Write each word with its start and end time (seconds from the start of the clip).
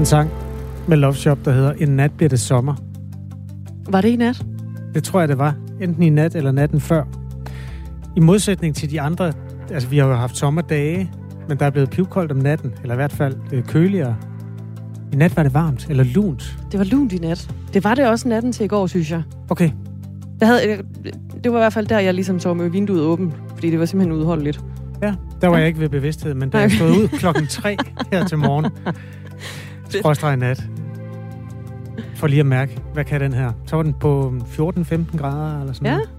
En 0.00 0.06
sang 0.06 0.30
med 0.88 0.96
Love 0.96 1.14
Shop, 1.14 1.38
der 1.44 1.52
hedder 1.52 1.72
En 1.72 1.88
nat 1.88 2.12
bliver 2.12 2.28
det 2.28 2.40
sommer. 2.40 2.74
Var 3.88 4.00
det 4.00 4.08
i 4.08 4.16
nat? 4.16 4.44
Det 4.94 5.04
tror 5.04 5.20
jeg, 5.20 5.28
det 5.28 5.38
var. 5.38 5.54
Enten 5.80 6.02
i 6.02 6.10
nat 6.10 6.34
eller 6.34 6.52
natten 6.52 6.80
før. 6.80 7.04
I 8.16 8.20
modsætning 8.20 8.74
til 8.74 8.90
de 8.90 9.00
andre, 9.00 9.32
altså 9.70 9.88
vi 9.88 9.98
har 9.98 10.06
jo 10.06 10.14
haft 10.14 10.36
sommerdage, 10.36 11.10
men 11.48 11.58
der 11.58 11.66
er 11.66 11.70
blevet 11.70 11.90
pivkoldt 11.90 12.32
om 12.32 12.38
natten, 12.38 12.72
eller 12.82 12.94
i 12.94 12.96
hvert 12.96 13.12
fald 13.12 13.36
øh, 13.52 13.64
køligere. 13.64 14.16
I 15.12 15.16
nat 15.16 15.36
var 15.36 15.42
det 15.42 15.54
varmt, 15.54 15.86
eller 15.90 16.04
lunt. 16.04 16.58
Det 16.72 16.78
var 16.78 16.84
lunt 16.84 17.12
i 17.12 17.18
nat. 17.18 17.50
Det 17.74 17.84
var 17.84 17.94
det 17.94 18.08
også 18.08 18.28
natten 18.28 18.52
til 18.52 18.64
i 18.64 18.68
går, 18.68 18.86
synes 18.86 19.10
jeg. 19.10 19.22
Okay. 19.50 19.70
Det, 20.40 20.48
havde, 20.48 20.82
det 21.44 21.52
var 21.52 21.58
i 21.58 21.62
hvert 21.62 21.72
fald 21.72 21.86
der, 21.86 21.98
jeg 21.98 22.14
ligesom 22.14 22.38
så 22.38 22.54
med 22.54 22.68
vinduet 22.68 23.02
åbent, 23.02 23.34
fordi 23.54 23.70
det 23.70 23.78
var 23.78 23.86
simpelthen 23.86 24.18
udholdeligt. 24.20 24.60
Ja, 25.02 25.14
der 25.40 25.48
var 25.48 25.58
jeg 25.58 25.66
ikke 25.66 25.80
ved 25.80 25.88
bevidsthed, 25.88 26.34
men 26.34 26.50
da 26.50 26.58
jeg 26.58 26.70
stod 26.70 26.90
ud 26.90 27.08
klokken 27.08 27.46
3 27.46 27.76
her 28.12 28.26
til 28.26 28.38
morgen, 28.38 28.66
skråstrej 29.98 30.36
nat, 30.36 30.64
for 32.16 32.26
lige 32.26 32.40
at 32.40 32.46
mærke, 32.46 32.78
hvad 32.92 33.04
kan 33.04 33.20
den 33.20 33.32
her? 33.32 33.52
Så 33.66 33.76
var 33.76 33.82
den 33.82 33.94
på 34.00 34.34
14-15 34.44 35.16
grader 35.16 35.60
eller 35.60 35.72
sådan 35.72 35.86
Ja. 35.86 35.92
noget. 35.92 36.10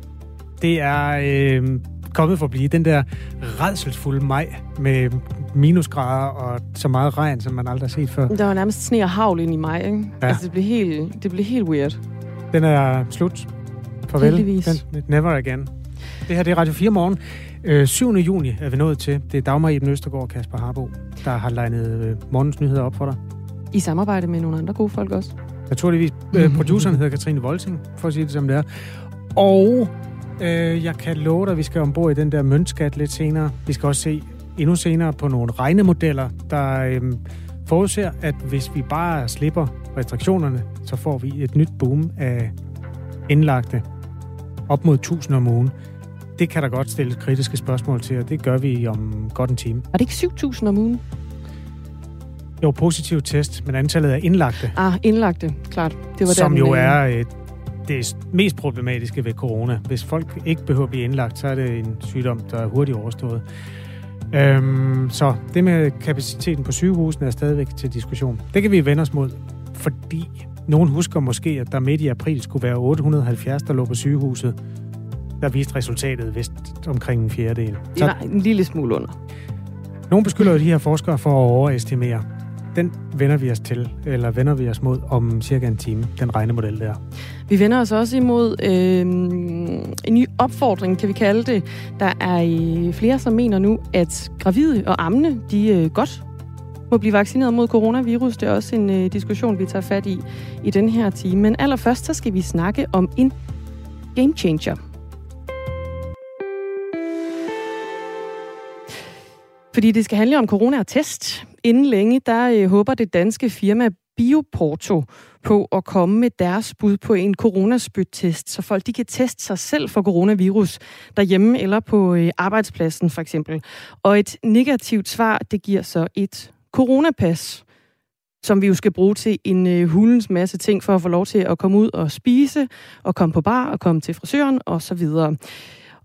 Det 0.62 0.82
er 0.82 1.20
øh, 1.62 1.80
kommet 2.14 2.40
for 2.40 2.46
at 2.46 2.52
blive 2.52 2.68
den 2.68 2.86
der 2.86 3.04
redselsfulde 3.42 4.26
maj 4.26 4.56
med 4.80 5.10
minusgrader 5.56 6.28
og 6.28 6.60
så 6.76 6.88
meget 6.88 7.18
regn, 7.18 7.42
som 7.42 7.54
man 7.54 7.68
aldrig 7.68 7.90
har 7.90 7.92
set 7.92 8.10
før. 8.10 8.28
Der 8.28 8.46
var 8.46 8.54
nærmest 8.54 8.86
sne 8.86 9.04
og 9.04 9.10
havl 9.10 9.40
ind 9.40 9.54
i 9.54 9.58
mig, 9.58 9.84
ikke? 9.86 10.04
Ja. 10.22 10.28
Altså, 10.28 10.44
det 10.44 10.52
blev 10.52 10.64
helt, 10.64 11.24
det 11.24 11.32
blev 11.32 11.46
helt 11.46 11.70
weird. 11.70 11.98
Den 12.54 12.64
er 12.64 13.06
slut. 13.10 13.48
Farvel. 14.08 14.26
Heldigvis. 14.28 14.86
Den, 14.94 15.04
never 15.08 15.30
again. 15.32 15.68
Det 16.28 16.36
her 16.36 16.44
det 16.44 16.52
er 16.52 16.58
Radio 16.58 16.74
4 16.74 16.90
morgen. 16.90 17.18
Øh, 17.64 17.88
7. 17.88 18.12
juni 18.16 18.56
er 18.62 18.70
vi 18.70 18.78
nået 18.78 18.98
til. 19.00 19.22
Det 19.32 19.38
er 19.38 19.42
Dagmar 19.42 19.70
Eben 19.70 19.90
Østergaard 19.90 20.24
og 20.24 20.30
Kasper 20.30 20.58
Harbo, 20.58 20.90
der 21.26 21.32
har 21.32 21.50
legnet 21.50 22.04
øh, 22.06 22.16
morgens 22.32 22.60
nyheder 22.62 22.82
op 22.82 22.96
for 22.96 23.06
dig. 23.06 23.16
I 23.74 23.80
samarbejde 23.80 24.28
med 24.28 24.42
nogle 24.42 24.58
andre 24.58 24.74
gode 24.74 24.90
folk 24.90 25.12
også. 25.12 25.32
Naturligvis. 25.70 26.12
Øh, 26.36 26.56
produceren 26.56 26.96
hedder 26.96 27.10
Katrine 27.10 27.42
Volsing, 27.42 27.80
for 27.98 28.08
at 28.08 28.14
sige 28.14 28.24
det 28.24 28.32
som 28.32 28.48
det 28.48 28.58
er. 28.58 28.64
Og 29.36 29.88
øh, 30.42 30.84
jeg 30.84 30.96
kan 30.96 31.18
love 31.18 31.46
dig, 31.46 31.52
at 31.52 31.58
vi 31.58 31.64
skal 31.64 31.82
ombord 31.82 32.12
i 32.12 32.14
den 32.14 32.32
der 32.32 32.42
møntskat 32.42 32.98
lidt 32.98 33.12
senere. 33.12 33.50
Vi 33.68 33.74
skal 33.74 33.88
også 33.88 34.02
se 34.02 34.24
endnu 34.58 34.76
senere 34.76 35.14
på 35.14 35.28
nogle 35.28 35.52
regnemodeller, 35.52 36.30
der 36.50 36.82
øh, 36.82 37.02
forudser, 37.68 38.12
at 38.22 38.36
hvis 38.50 38.76
vi 38.76 38.82
bare 38.90 39.28
slipper 39.28 39.68
restriktionerne, 39.98 40.64
så 40.86 40.96
får 40.96 41.18
vi 41.18 41.34
et 41.44 41.56
nyt 41.56 41.70
boom 41.80 42.12
af 42.18 42.52
indlagte 43.30 43.84
op 44.70 44.86
mod 44.86 44.96
1000 44.96 45.36
om 45.36 45.48
ugen. 45.48 45.70
Det 46.40 46.50
kan 46.50 46.64
der 46.64 46.70
godt 46.70 46.90
stilles 46.90 47.16
kritiske 47.16 47.58
spørgsmål 47.58 48.02
til, 48.02 48.20
og 48.20 48.30
det 48.30 48.44
gør 48.44 48.58
vi 48.58 48.88
om 48.88 49.32
godt 49.34 49.50
en 49.50 49.56
time. 49.56 49.82
Var 49.92 49.98
det 49.98 50.02
ikke 50.02 50.48
7.000 50.48 50.68
om 50.68 50.78
ugen? 50.78 51.02
Jo, 52.64 52.72
positiv 52.72 53.22
test, 53.22 53.64
men 53.66 53.76
antallet 53.76 54.10
af 54.10 54.20
indlagte, 54.24 54.72
Ah, 54.78 54.94
indlagte, 55.04 55.54
klart. 55.72 55.98
Det 56.20 56.28
var 56.28 56.34
som 56.34 56.52
den, 56.52 56.60
jo 56.60 56.76
øh, 56.76 56.80
er 56.82 57.08
øh, 57.08 57.26
det 57.88 58.18
mest 58.34 58.56
problematiske 58.56 59.26
ved 59.26 59.34
corona. 59.34 59.80
Hvis 59.88 60.04
folk 60.04 60.42
ikke 60.46 60.66
behøver 60.66 60.84
at 60.84 60.90
blive 60.90 61.04
indlagt, 61.04 61.40
så 61.40 61.48
er 61.48 61.56
det 61.56 61.80
en 61.80 61.96
sygdom, 62.00 62.40
der 62.52 62.58
er 62.58 62.66
hurtigt 62.68 62.98
overstået. 62.98 63.42
Øhm, 64.34 65.10
så 65.10 65.34
det 65.54 65.64
med 65.64 65.92
kapaciteten 65.92 66.64
på 66.64 66.72
sygehusene 66.72 67.28
er 67.28 67.32
stadigvæk 67.32 67.68
til 67.78 67.94
diskussion. 67.94 68.42
Det 68.54 68.62
kan 68.62 68.72
vi 68.72 68.86
vende 68.86 69.02
os 69.02 69.14
mod, 69.14 69.30
fordi 69.74 70.30
nogen 70.68 70.90
husker 70.90 71.20
måske, 71.20 71.50
at 71.50 71.72
der 71.72 71.80
midt 71.80 72.02
i 72.02 72.08
april 72.08 72.42
skulle 72.42 72.64
være 72.64 72.76
870, 72.76 73.64
der 73.64 73.74
lå 73.74 73.86
på 73.86 73.96
sygehuset. 73.96 74.64
Der 75.42 75.50
viste 75.50 75.76
resultatet 75.76 76.36
vist 76.36 76.52
omkring 76.88 77.24
en 77.24 77.30
fjerdedel. 77.30 77.78
Så 77.96 78.06
var 78.06 78.18
en 78.24 78.40
lille 78.40 78.64
smule 78.64 78.96
under. 78.96 79.28
nogen 80.10 80.24
beskylder 80.24 80.52
jo 80.52 80.58
de 80.58 80.64
her 80.64 80.78
forskere 80.78 81.18
for 81.18 81.30
at 81.30 81.36
overestimere. 81.52 82.24
Den 82.76 82.92
vender 83.16 83.38
vi 83.38 83.52
os 83.52 83.60
til, 83.60 83.90
eller 84.06 84.32
vender 84.32 84.54
vi 84.54 84.70
os 84.70 84.82
mod 84.82 85.00
om 85.10 85.42
cirka 85.42 85.68
en 85.68 85.78
time, 85.78 86.08
den 86.20 86.36
regnemodel 86.36 86.80
der. 86.80 86.94
Vi 87.50 87.60
vender 87.60 87.80
os 87.80 87.92
også 87.92 88.18
imod 88.18 88.56
øh, 88.64 89.02
en 90.06 90.14
ny 90.14 90.26
opfordring, 90.38 90.98
kan 90.98 91.08
vi 91.08 91.14
kalde 91.14 91.44
det. 91.44 91.64
Der 92.00 92.14
er 92.20 92.92
flere, 92.94 93.20
som 93.20 93.34
mener 93.34 93.60
nu, 93.60 93.80
at 93.94 94.32
gravide 94.40 94.84
og 94.88 95.06
ammende, 95.06 95.42
de 95.52 95.68
øh, 95.68 95.90
godt 95.90 96.24
må 96.92 96.98
blive 96.98 97.14
vaccineret 97.14 97.54
mod 97.54 97.68
coronavirus. 97.68 98.38
Det 98.38 98.50
er 98.50 98.54
også 98.54 98.76
en 98.76 98.90
øh, 98.90 99.14
diskussion, 99.14 99.60
vi 99.60 99.66
tager 99.66 99.82
fat 99.82 100.06
i 100.06 100.20
i 100.64 100.72
den 100.72 100.90
her 100.90 101.10
time. 101.10 101.42
Men 101.42 101.56
allerførst, 101.60 102.06
så 102.06 102.14
skal 102.14 102.34
vi 102.34 102.42
snakke 102.42 102.86
om 102.94 103.10
en 103.18 103.34
game 104.16 104.34
changer. 104.38 104.91
Fordi 109.74 109.92
det 109.92 110.06
skal 110.06 110.18
handle 110.18 110.38
om 110.38 110.48
corona 110.48 110.80
og 110.80 110.88
test. 110.88 111.46
Inden 111.64 111.86
længe, 111.86 112.22
der 112.26 112.50
øh, 112.50 112.70
håber 112.70 112.94
det 112.94 113.14
danske 113.14 113.50
firma 113.50 113.90
Bioporto 114.18 115.04
på 115.44 115.66
at 115.72 115.86
komme 115.86 116.20
med 116.20 116.30
deres 116.40 116.74
bud 116.80 116.98
på 116.98 117.14
en 117.14 117.34
coronaspyttest, 117.34 118.50
så 118.50 118.62
folk 118.62 118.86
de 118.86 118.94
kan 118.94 119.06
teste 119.06 119.44
sig 119.44 119.60
selv 119.60 119.90
for 119.90 120.02
coronavirus 120.02 120.80
derhjemme 121.18 121.62
eller 121.62 121.80
på 121.80 122.16
øh, 122.16 122.30
arbejdspladsen 122.38 123.10
for 123.10 123.22
eksempel. 123.22 123.64
Og 124.04 124.20
et 124.20 124.38
negativt 124.44 125.10
svar, 125.10 125.38
det 125.52 125.62
giver 125.62 125.82
så 125.82 126.08
et 126.16 126.52
coronapas 126.72 127.66
som 128.44 128.62
vi 128.62 128.68
jo 128.68 128.74
skal 128.74 128.94
bruge 128.94 129.16
til 129.16 129.40
en 129.44 129.68
øh, 129.68 129.88
hulens 129.90 130.30
masse 130.30 130.58
ting 130.58 130.84
for 130.84 130.96
at 130.96 131.02
få 131.02 131.08
lov 131.08 131.26
til 131.26 131.40
at 131.40 131.58
komme 131.58 131.78
ud 131.78 131.90
og 131.94 132.12
spise, 132.12 132.68
og 133.04 133.16
komme 133.16 133.34
på 133.34 133.42
bar, 133.42 133.72
og 133.72 133.80
komme 133.80 134.02
til 134.02 134.14
frisøren 134.14 134.62
og 134.66 134.82
så 134.82 134.96
videre. 134.96 135.36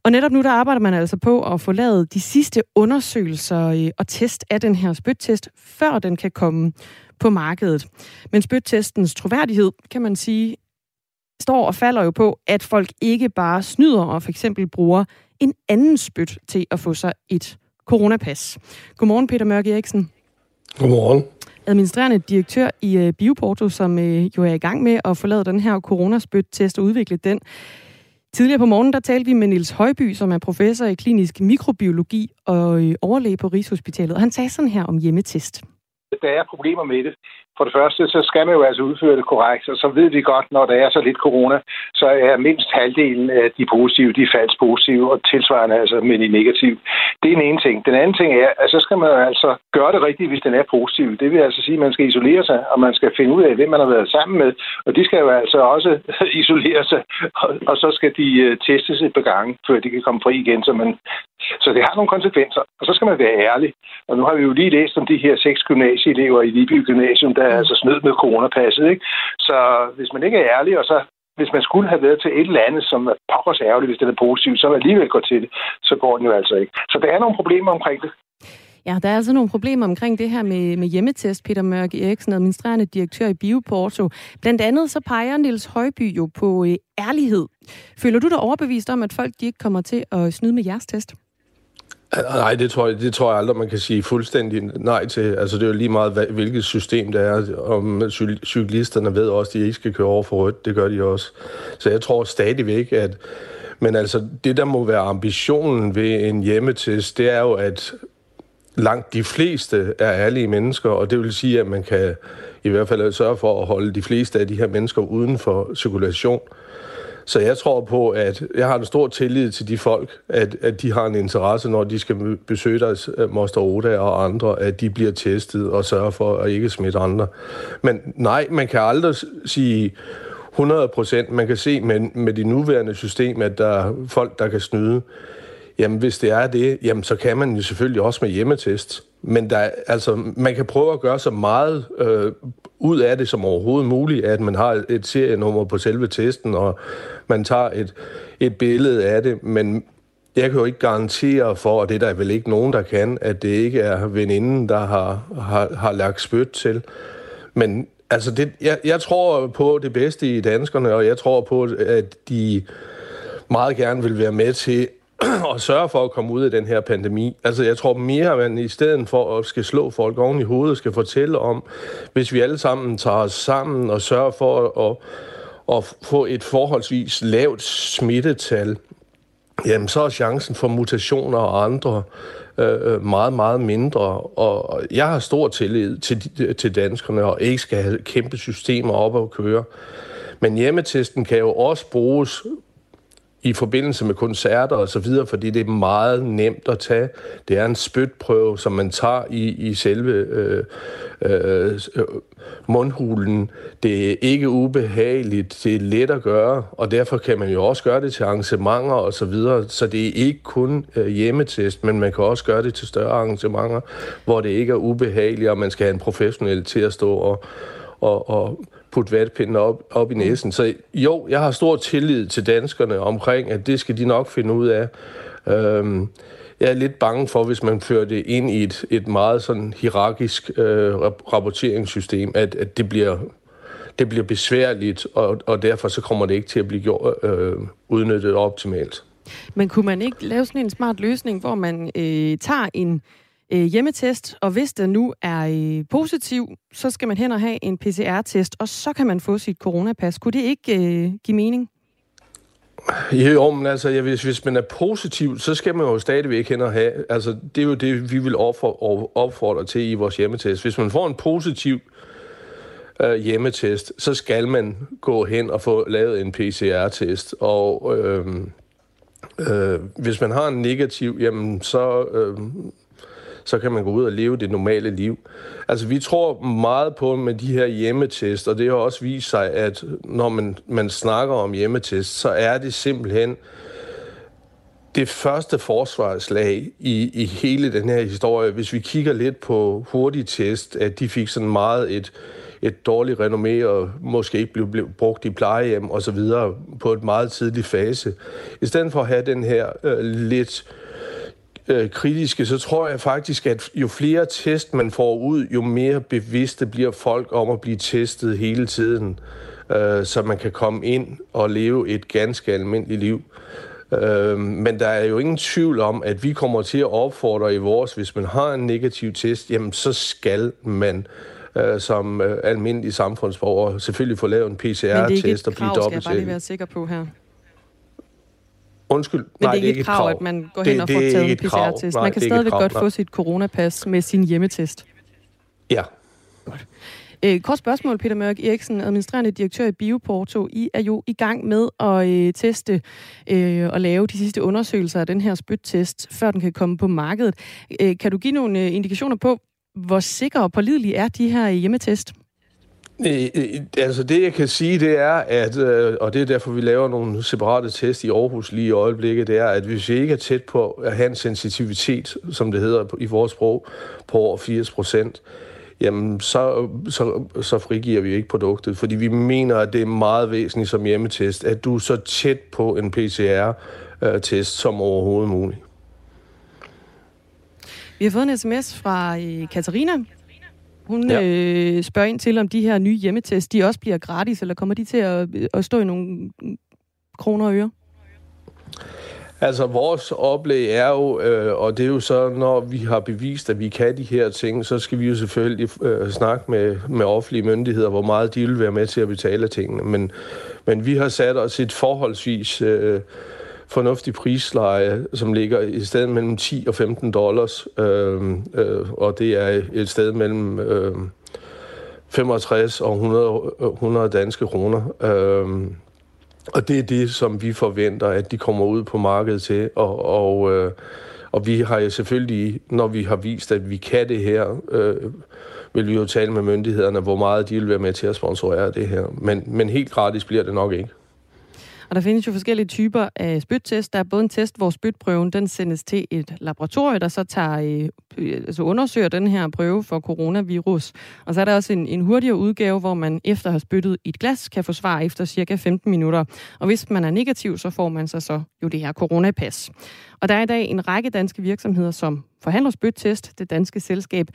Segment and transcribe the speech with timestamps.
[0.06, 3.90] Og netop nu, der arbejder man altså på at få lavet de sidste undersøgelser øh,
[3.98, 6.72] og test af den her spyttest, før den kan komme
[7.20, 7.86] på markedet.
[8.32, 10.56] Men spyttestens troværdighed, kan man sige,
[11.42, 15.04] står og falder jo på, at folk ikke bare snyder og for eksempel bruger
[15.40, 18.58] en anden spyt til at få sig et coronapas.
[18.96, 20.10] Godmorgen, Peter Mørk Eriksen
[20.78, 21.24] Godmorgen.
[21.66, 25.46] administrerende direktør i øh, Bioporto, som øh, jo er i gang med at få lavet
[25.46, 27.40] den her coronaspyt-test og udvikle den.
[28.34, 32.31] Tidligere på morgen, der talte vi med Nils Højby, som er professor i klinisk mikrobiologi
[32.47, 34.14] og øh, overlæge på Rigshospitalet.
[34.14, 35.62] Og han sagde sådan her om hjemmetest
[36.22, 37.15] der er problemer med det.
[37.56, 40.22] For det første, så skal man jo altså udføre det korrekt, og så ved vi
[40.22, 41.59] godt, når der er så lidt corona,
[41.94, 46.28] så er mindst halvdelen af de positive, de falsk positive, og tilsvarende altså med de
[46.28, 46.78] negative.
[47.22, 47.87] Det er den ene ting.
[47.87, 50.65] Den anden ting er, at så skal man altså gøre det rigtigt, hvis den er
[50.71, 51.16] positiv.
[51.16, 53.54] Det vil altså sige, at man skal isolere sig, og man skal finde ud af,
[53.54, 54.53] hvem man har været sammen med,
[54.87, 55.91] og de skal jo altså også
[56.43, 57.03] isolere sig,
[57.71, 60.62] og, så skal de øh, testes et par gange, før de kan komme fri igen.
[60.62, 60.98] Så, man,
[61.62, 63.70] så det har nogle konsekvenser, og så skal man være ærlig.
[64.08, 67.34] Og nu har vi jo lige læst om de her seks gymnasieelever i Viby Gymnasium,
[67.34, 68.86] der er altså snød med coronapasset.
[68.92, 69.04] Ikke?
[69.38, 69.56] Så
[69.97, 70.97] hvis man ikke er ærlig, og så
[71.36, 74.09] hvis man skulle have været til et eller andet, som er pokkers ærgerligt, hvis det
[74.09, 75.50] er positivt, så alligevel går til det,
[75.82, 76.72] så går den jo altså ikke.
[76.92, 78.10] Så der er nogle problemer omkring det.
[78.86, 82.32] Ja, der er altså nogle problemer omkring det her med, med hjemmetest, Peter Mørk Eriksen,
[82.32, 84.09] administrerende direktør i Bioporto.
[84.42, 86.76] Blandt andet så peger Nils Højby jo på øh,
[87.09, 87.47] ærlighed.
[87.98, 90.86] Føler du dig overbevist om, at folk de ikke kommer til at snyde med jeres
[90.86, 91.15] test?
[92.22, 95.34] Nej, det tror, jeg, det tror jeg aldrig, man kan sige fuldstændig nej til.
[95.34, 97.57] Altså, det er jo lige meget, hvilket system det er.
[97.59, 98.10] Om
[98.45, 100.65] cyklisterne ved også, at de ikke skal køre over for rødt.
[100.65, 101.33] Det gør de også.
[101.78, 103.16] Så jeg tror stadigvæk, at...
[103.80, 107.95] Men altså, det der må være ambitionen ved en hjemmetest, det er jo, at
[108.77, 112.15] langt de fleste er ærlige mennesker, og det vil sige, at man kan
[112.65, 115.71] i hvert fald sørge for at holde de fleste af de her mennesker uden for
[115.74, 116.41] cirkulation.
[117.28, 120.82] Så jeg tror på, at jeg har en stor tillid til de folk, at, at
[120.82, 124.80] de har en interesse, når de skal besøge deres øh, moster Oda og andre, at
[124.80, 127.26] de bliver testet og sørger for at ikke smitte andre.
[127.82, 129.14] Men nej, man kan aldrig
[129.44, 129.94] sige
[130.52, 131.30] 100 procent.
[131.30, 135.02] Man kan se med, med de nuværende system, at der er folk, der kan snyde.
[135.78, 139.02] Jamen, hvis det er det, jamen, så kan man jo selvfølgelig også med hjemmetest.
[139.28, 142.32] Men der, altså, man kan prøve at gøre så meget øh,
[142.78, 146.78] ud af det som overhovedet muligt, at man har et serienummer på selve testen, og
[147.26, 147.94] man tager et,
[148.40, 149.84] et billede af det, men
[150.36, 153.18] jeg kan jo ikke garantere for, og det er der vel ikke nogen, der kan,
[153.20, 156.82] at det ikke er veninden, der har, har, har lagt spyt til.
[157.54, 161.68] Men altså, det, jeg, jeg tror på det bedste i danskerne, og jeg tror på,
[161.78, 162.62] at de
[163.50, 164.88] meget gerne vil være med til
[165.51, 167.36] og sørge for at komme ud af den her pandemi.
[167.45, 170.45] Altså, jeg tror mere, at man i stedet for at skal slå folk oven i
[170.45, 171.63] hovedet, skal fortælle om,
[172.13, 174.97] hvis vi alle sammen tager os sammen og sørger for at,
[175.77, 178.77] at få et forholdsvis lavt smittetal,
[179.66, 182.03] jamen så er chancen for mutationer og andre
[182.59, 184.21] øh, øh, meget, meget mindre.
[184.21, 189.15] Og jeg har stor tillid til, til danskerne, og ikke skal have kæmpe systemer op
[189.15, 189.65] og køre.
[190.41, 192.42] Men hjemmetesten kan jo også bruges
[193.47, 197.09] i forbindelse med koncerter og så videre, fordi det er meget nemt at tage.
[197.48, 200.65] Det er en spytprøve, som man tager i, i selve øh,
[201.22, 201.81] øh,
[202.66, 203.51] mundhulen.
[203.83, 207.83] Det er ikke ubehageligt, det er let at gøre, og derfor kan man jo også
[207.83, 209.65] gøre det til arrangementer og så videre.
[209.69, 213.10] Så det er ikke kun øh, hjemmetest, men man kan også gøre det til større
[213.10, 213.81] arrangementer,
[214.25, 217.45] hvor det ikke er ubehageligt, og man skal have en professionel til at stå og,
[218.01, 218.65] og, og
[218.97, 220.21] putte vatpinden op, op i mm.
[220.21, 220.53] næsen.
[220.53, 224.54] Så jo, jeg har stor tillid til danskerne omkring, at det skal de nok finde
[224.54, 224.89] ud af.
[225.47, 226.09] Øhm,
[226.60, 229.75] jeg er lidt bange for, hvis man fører det ind i et, et meget sådan
[229.77, 230.95] hierarkisk øh,
[231.33, 233.19] rapporteringssystem, at, at det bliver
[233.98, 237.53] det bliver besværligt, og, og derfor så kommer det ikke til at blive gjort, øh,
[237.89, 239.04] udnyttet optimalt.
[239.54, 243.03] Men kunne man ikke lave sådan en smart løsning, hvor man øh, tager en
[243.53, 245.47] øh, hjemmetest, og hvis den nu er
[245.78, 249.39] øh, positiv, så skal man hen og have en PCR-test, og så kan man få
[249.39, 250.19] sit coronapas.
[250.19, 251.71] Kunne det ikke øh, give mening?
[253.13, 256.61] Jo, men altså, ja, hvis, hvis man er positiv, så skal man jo stadigvæk hen
[256.61, 260.62] og have, altså, det er jo det, vi vil opfordre, opfordre til i vores hjemmetest.
[260.62, 261.78] Hvis man får en positiv
[263.00, 268.26] øh, hjemmetest, så skal man gå hen og få lavet en PCR-test, og øh,
[269.38, 272.04] øh, hvis man har en negativ, jamen, så...
[272.12, 272.38] Øh,
[273.47, 275.19] så kan man gå ud og leve det normale liv.
[275.69, 279.50] Altså, vi tror meget på med de her hjemmetest, og det har også vist sig,
[279.50, 283.37] at når man, man snakker om hjemmetest, så er det simpelthen
[284.95, 288.50] det første forsvarslag i, i hele den her historie.
[288.50, 292.12] Hvis vi kigger lidt på hurtigtest, at de fik sådan meget et,
[292.62, 296.93] et dårligt renommé og måske ikke blev, blev brugt i plejehjem og så videre på
[296.93, 298.14] et meget tidlig fase.
[298.61, 300.86] I stedet for at have den her øh, lidt øh,
[301.92, 306.66] kritiske, så tror jeg faktisk, at jo flere test man får ud, jo mere bevidste
[306.66, 309.18] bliver folk om at blive testet hele tiden,
[309.71, 313.23] øh, så man kan komme ind og leve et ganske almindeligt liv.
[313.92, 317.59] Øh, men der er jo ingen tvivl om, at vi kommer til at opfordre i
[317.59, 321.07] vores, hvis man har en negativ test, jamen så skal man
[321.57, 325.69] øh, som øh, almindelig samfundsborger selvfølgelig få lavet en PCR-test og blive dobbelt Men det
[325.69, 327.07] er ikke et krav, skal jeg bare lige være sikker på her.
[328.88, 330.88] Undskyld, Men nej, det er ikke et krav, krav, at man går hen det, og
[330.88, 331.95] får taget en PCR-test.
[331.95, 334.87] Man kan stadigvæk godt få sit coronapas med sin hjemmetest.
[335.71, 335.83] Ja.
[336.45, 336.66] Godt.
[337.23, 340.49] Øh, kort spørgsmål, Peter Mørk Eriksen, administrerende direktør i Bioporto.
[340.52, 342.83] I er jo i gang med at øh, teste
[343.31, 346.87] øh, og lave de sidste undersøgelser af den her spyttest, før den kan komme på
[346.87, 347.35] markedet.
[347.81, 349.38] Øh, kan du give nogle øh, indikationer på,
[349.75, 352.12] hvor sikre og pålidelige er de her hjemmetest?
[353.00, 356.50] Øh, øh, altså det, jeg kan sige, det er, at, øh, og det er derfor,
[356.50, 359.95] vi laver nogle separate test i Aarhus lige i øjeblikket, det er, at hvis vi
[359.95, 363.67] ikke er tæt på at have en sensitivitet, som det hedder i vores sprog,
[364.07, 365.23] på over 80 procent,
[365.81, 370.31] jamen så, så, så frigiver vi ikke produktet, fordi vi mener, at det er meget
[370.31, 375.61] væsentligt som hjemmetest, at du er så tæt på en PCR-test øh, som overhovedet muligt.
[377.99, 379.93] Vi har fået en sms fra øh, Katarina,
[380.87, 381.23] hun ja.
[381.23, 384.75] øh, spørger ind til, om de her nye hjemmetest, de også bliver gratis, eller kommer
[384.75, 386.31] de til at, at stå i nogle
[387.19, 387.71] kroner og øre?
[389.40, 393.50] Altså, vores oplæg er jo, øh, og det er jo så, når vi har bevist,
[393.50, 397.07] at vi kan de her ting, så skal vi jo selvfølgelig øh, snakke med, med
[397.07, 399.83] offentlige myndigheder, hvor meget de vil være med til at betale tingene.
[399.83, 400.12] Men,
[400.66, 403.00] men vi har sat os et forholdsvis øh,
[403.68, 409.32] fornuftig prisleje, som ligger i stedet mellem 10 og 15 dollars, øh, øh, og det
[409.42, 410.94] er et sted mellem øh,
[412.08, 413.40] 65 og 100,
[413.73, 414.82] 100 danske kroner.
[415.02, 415.66] Øh,
[416.52, 419.70] Og det er det, som vi forventer, at de kommer ud på markedet til.
[419.76, 420.73] Og, og, øh,
[421.32, 424.96] og vi har jo selvfølgelig, når vi har vist, at vi kan det her, øh,
[425.75, 428.70] vil vi jo tale med myndighederne, hvor meget de vil være med til at sponsorere
[428.70, 429.06] det her.
[429.18, 430.88] Men, men helt gratis bliver det nok ikke.
[431.90, 433.93] Og der findes jo forskellige typer af spyttest.
[433.93, 437.90] Der er både en test, hvor spytprøven den sendes til et laboratorium, der så tager,
[438.19, 440.93] øh, altså undersøger den her prøve for coronavirus.
[441.25, 443.97] Og så er der også en, en hurtigere udgave, hvor man efter at have spyttet
[444.05, 446.25] i et glas, kan få svar efter cirka 15 minutter.
[446.59, 449.71] Og hvis man er negativ, så får man så, så jo det her coronapas.
[450.20, 453.38] Og der er i dag en række danske virksomheder, som forhandler spyttest.
[453.38, 454.26] Det danske selskab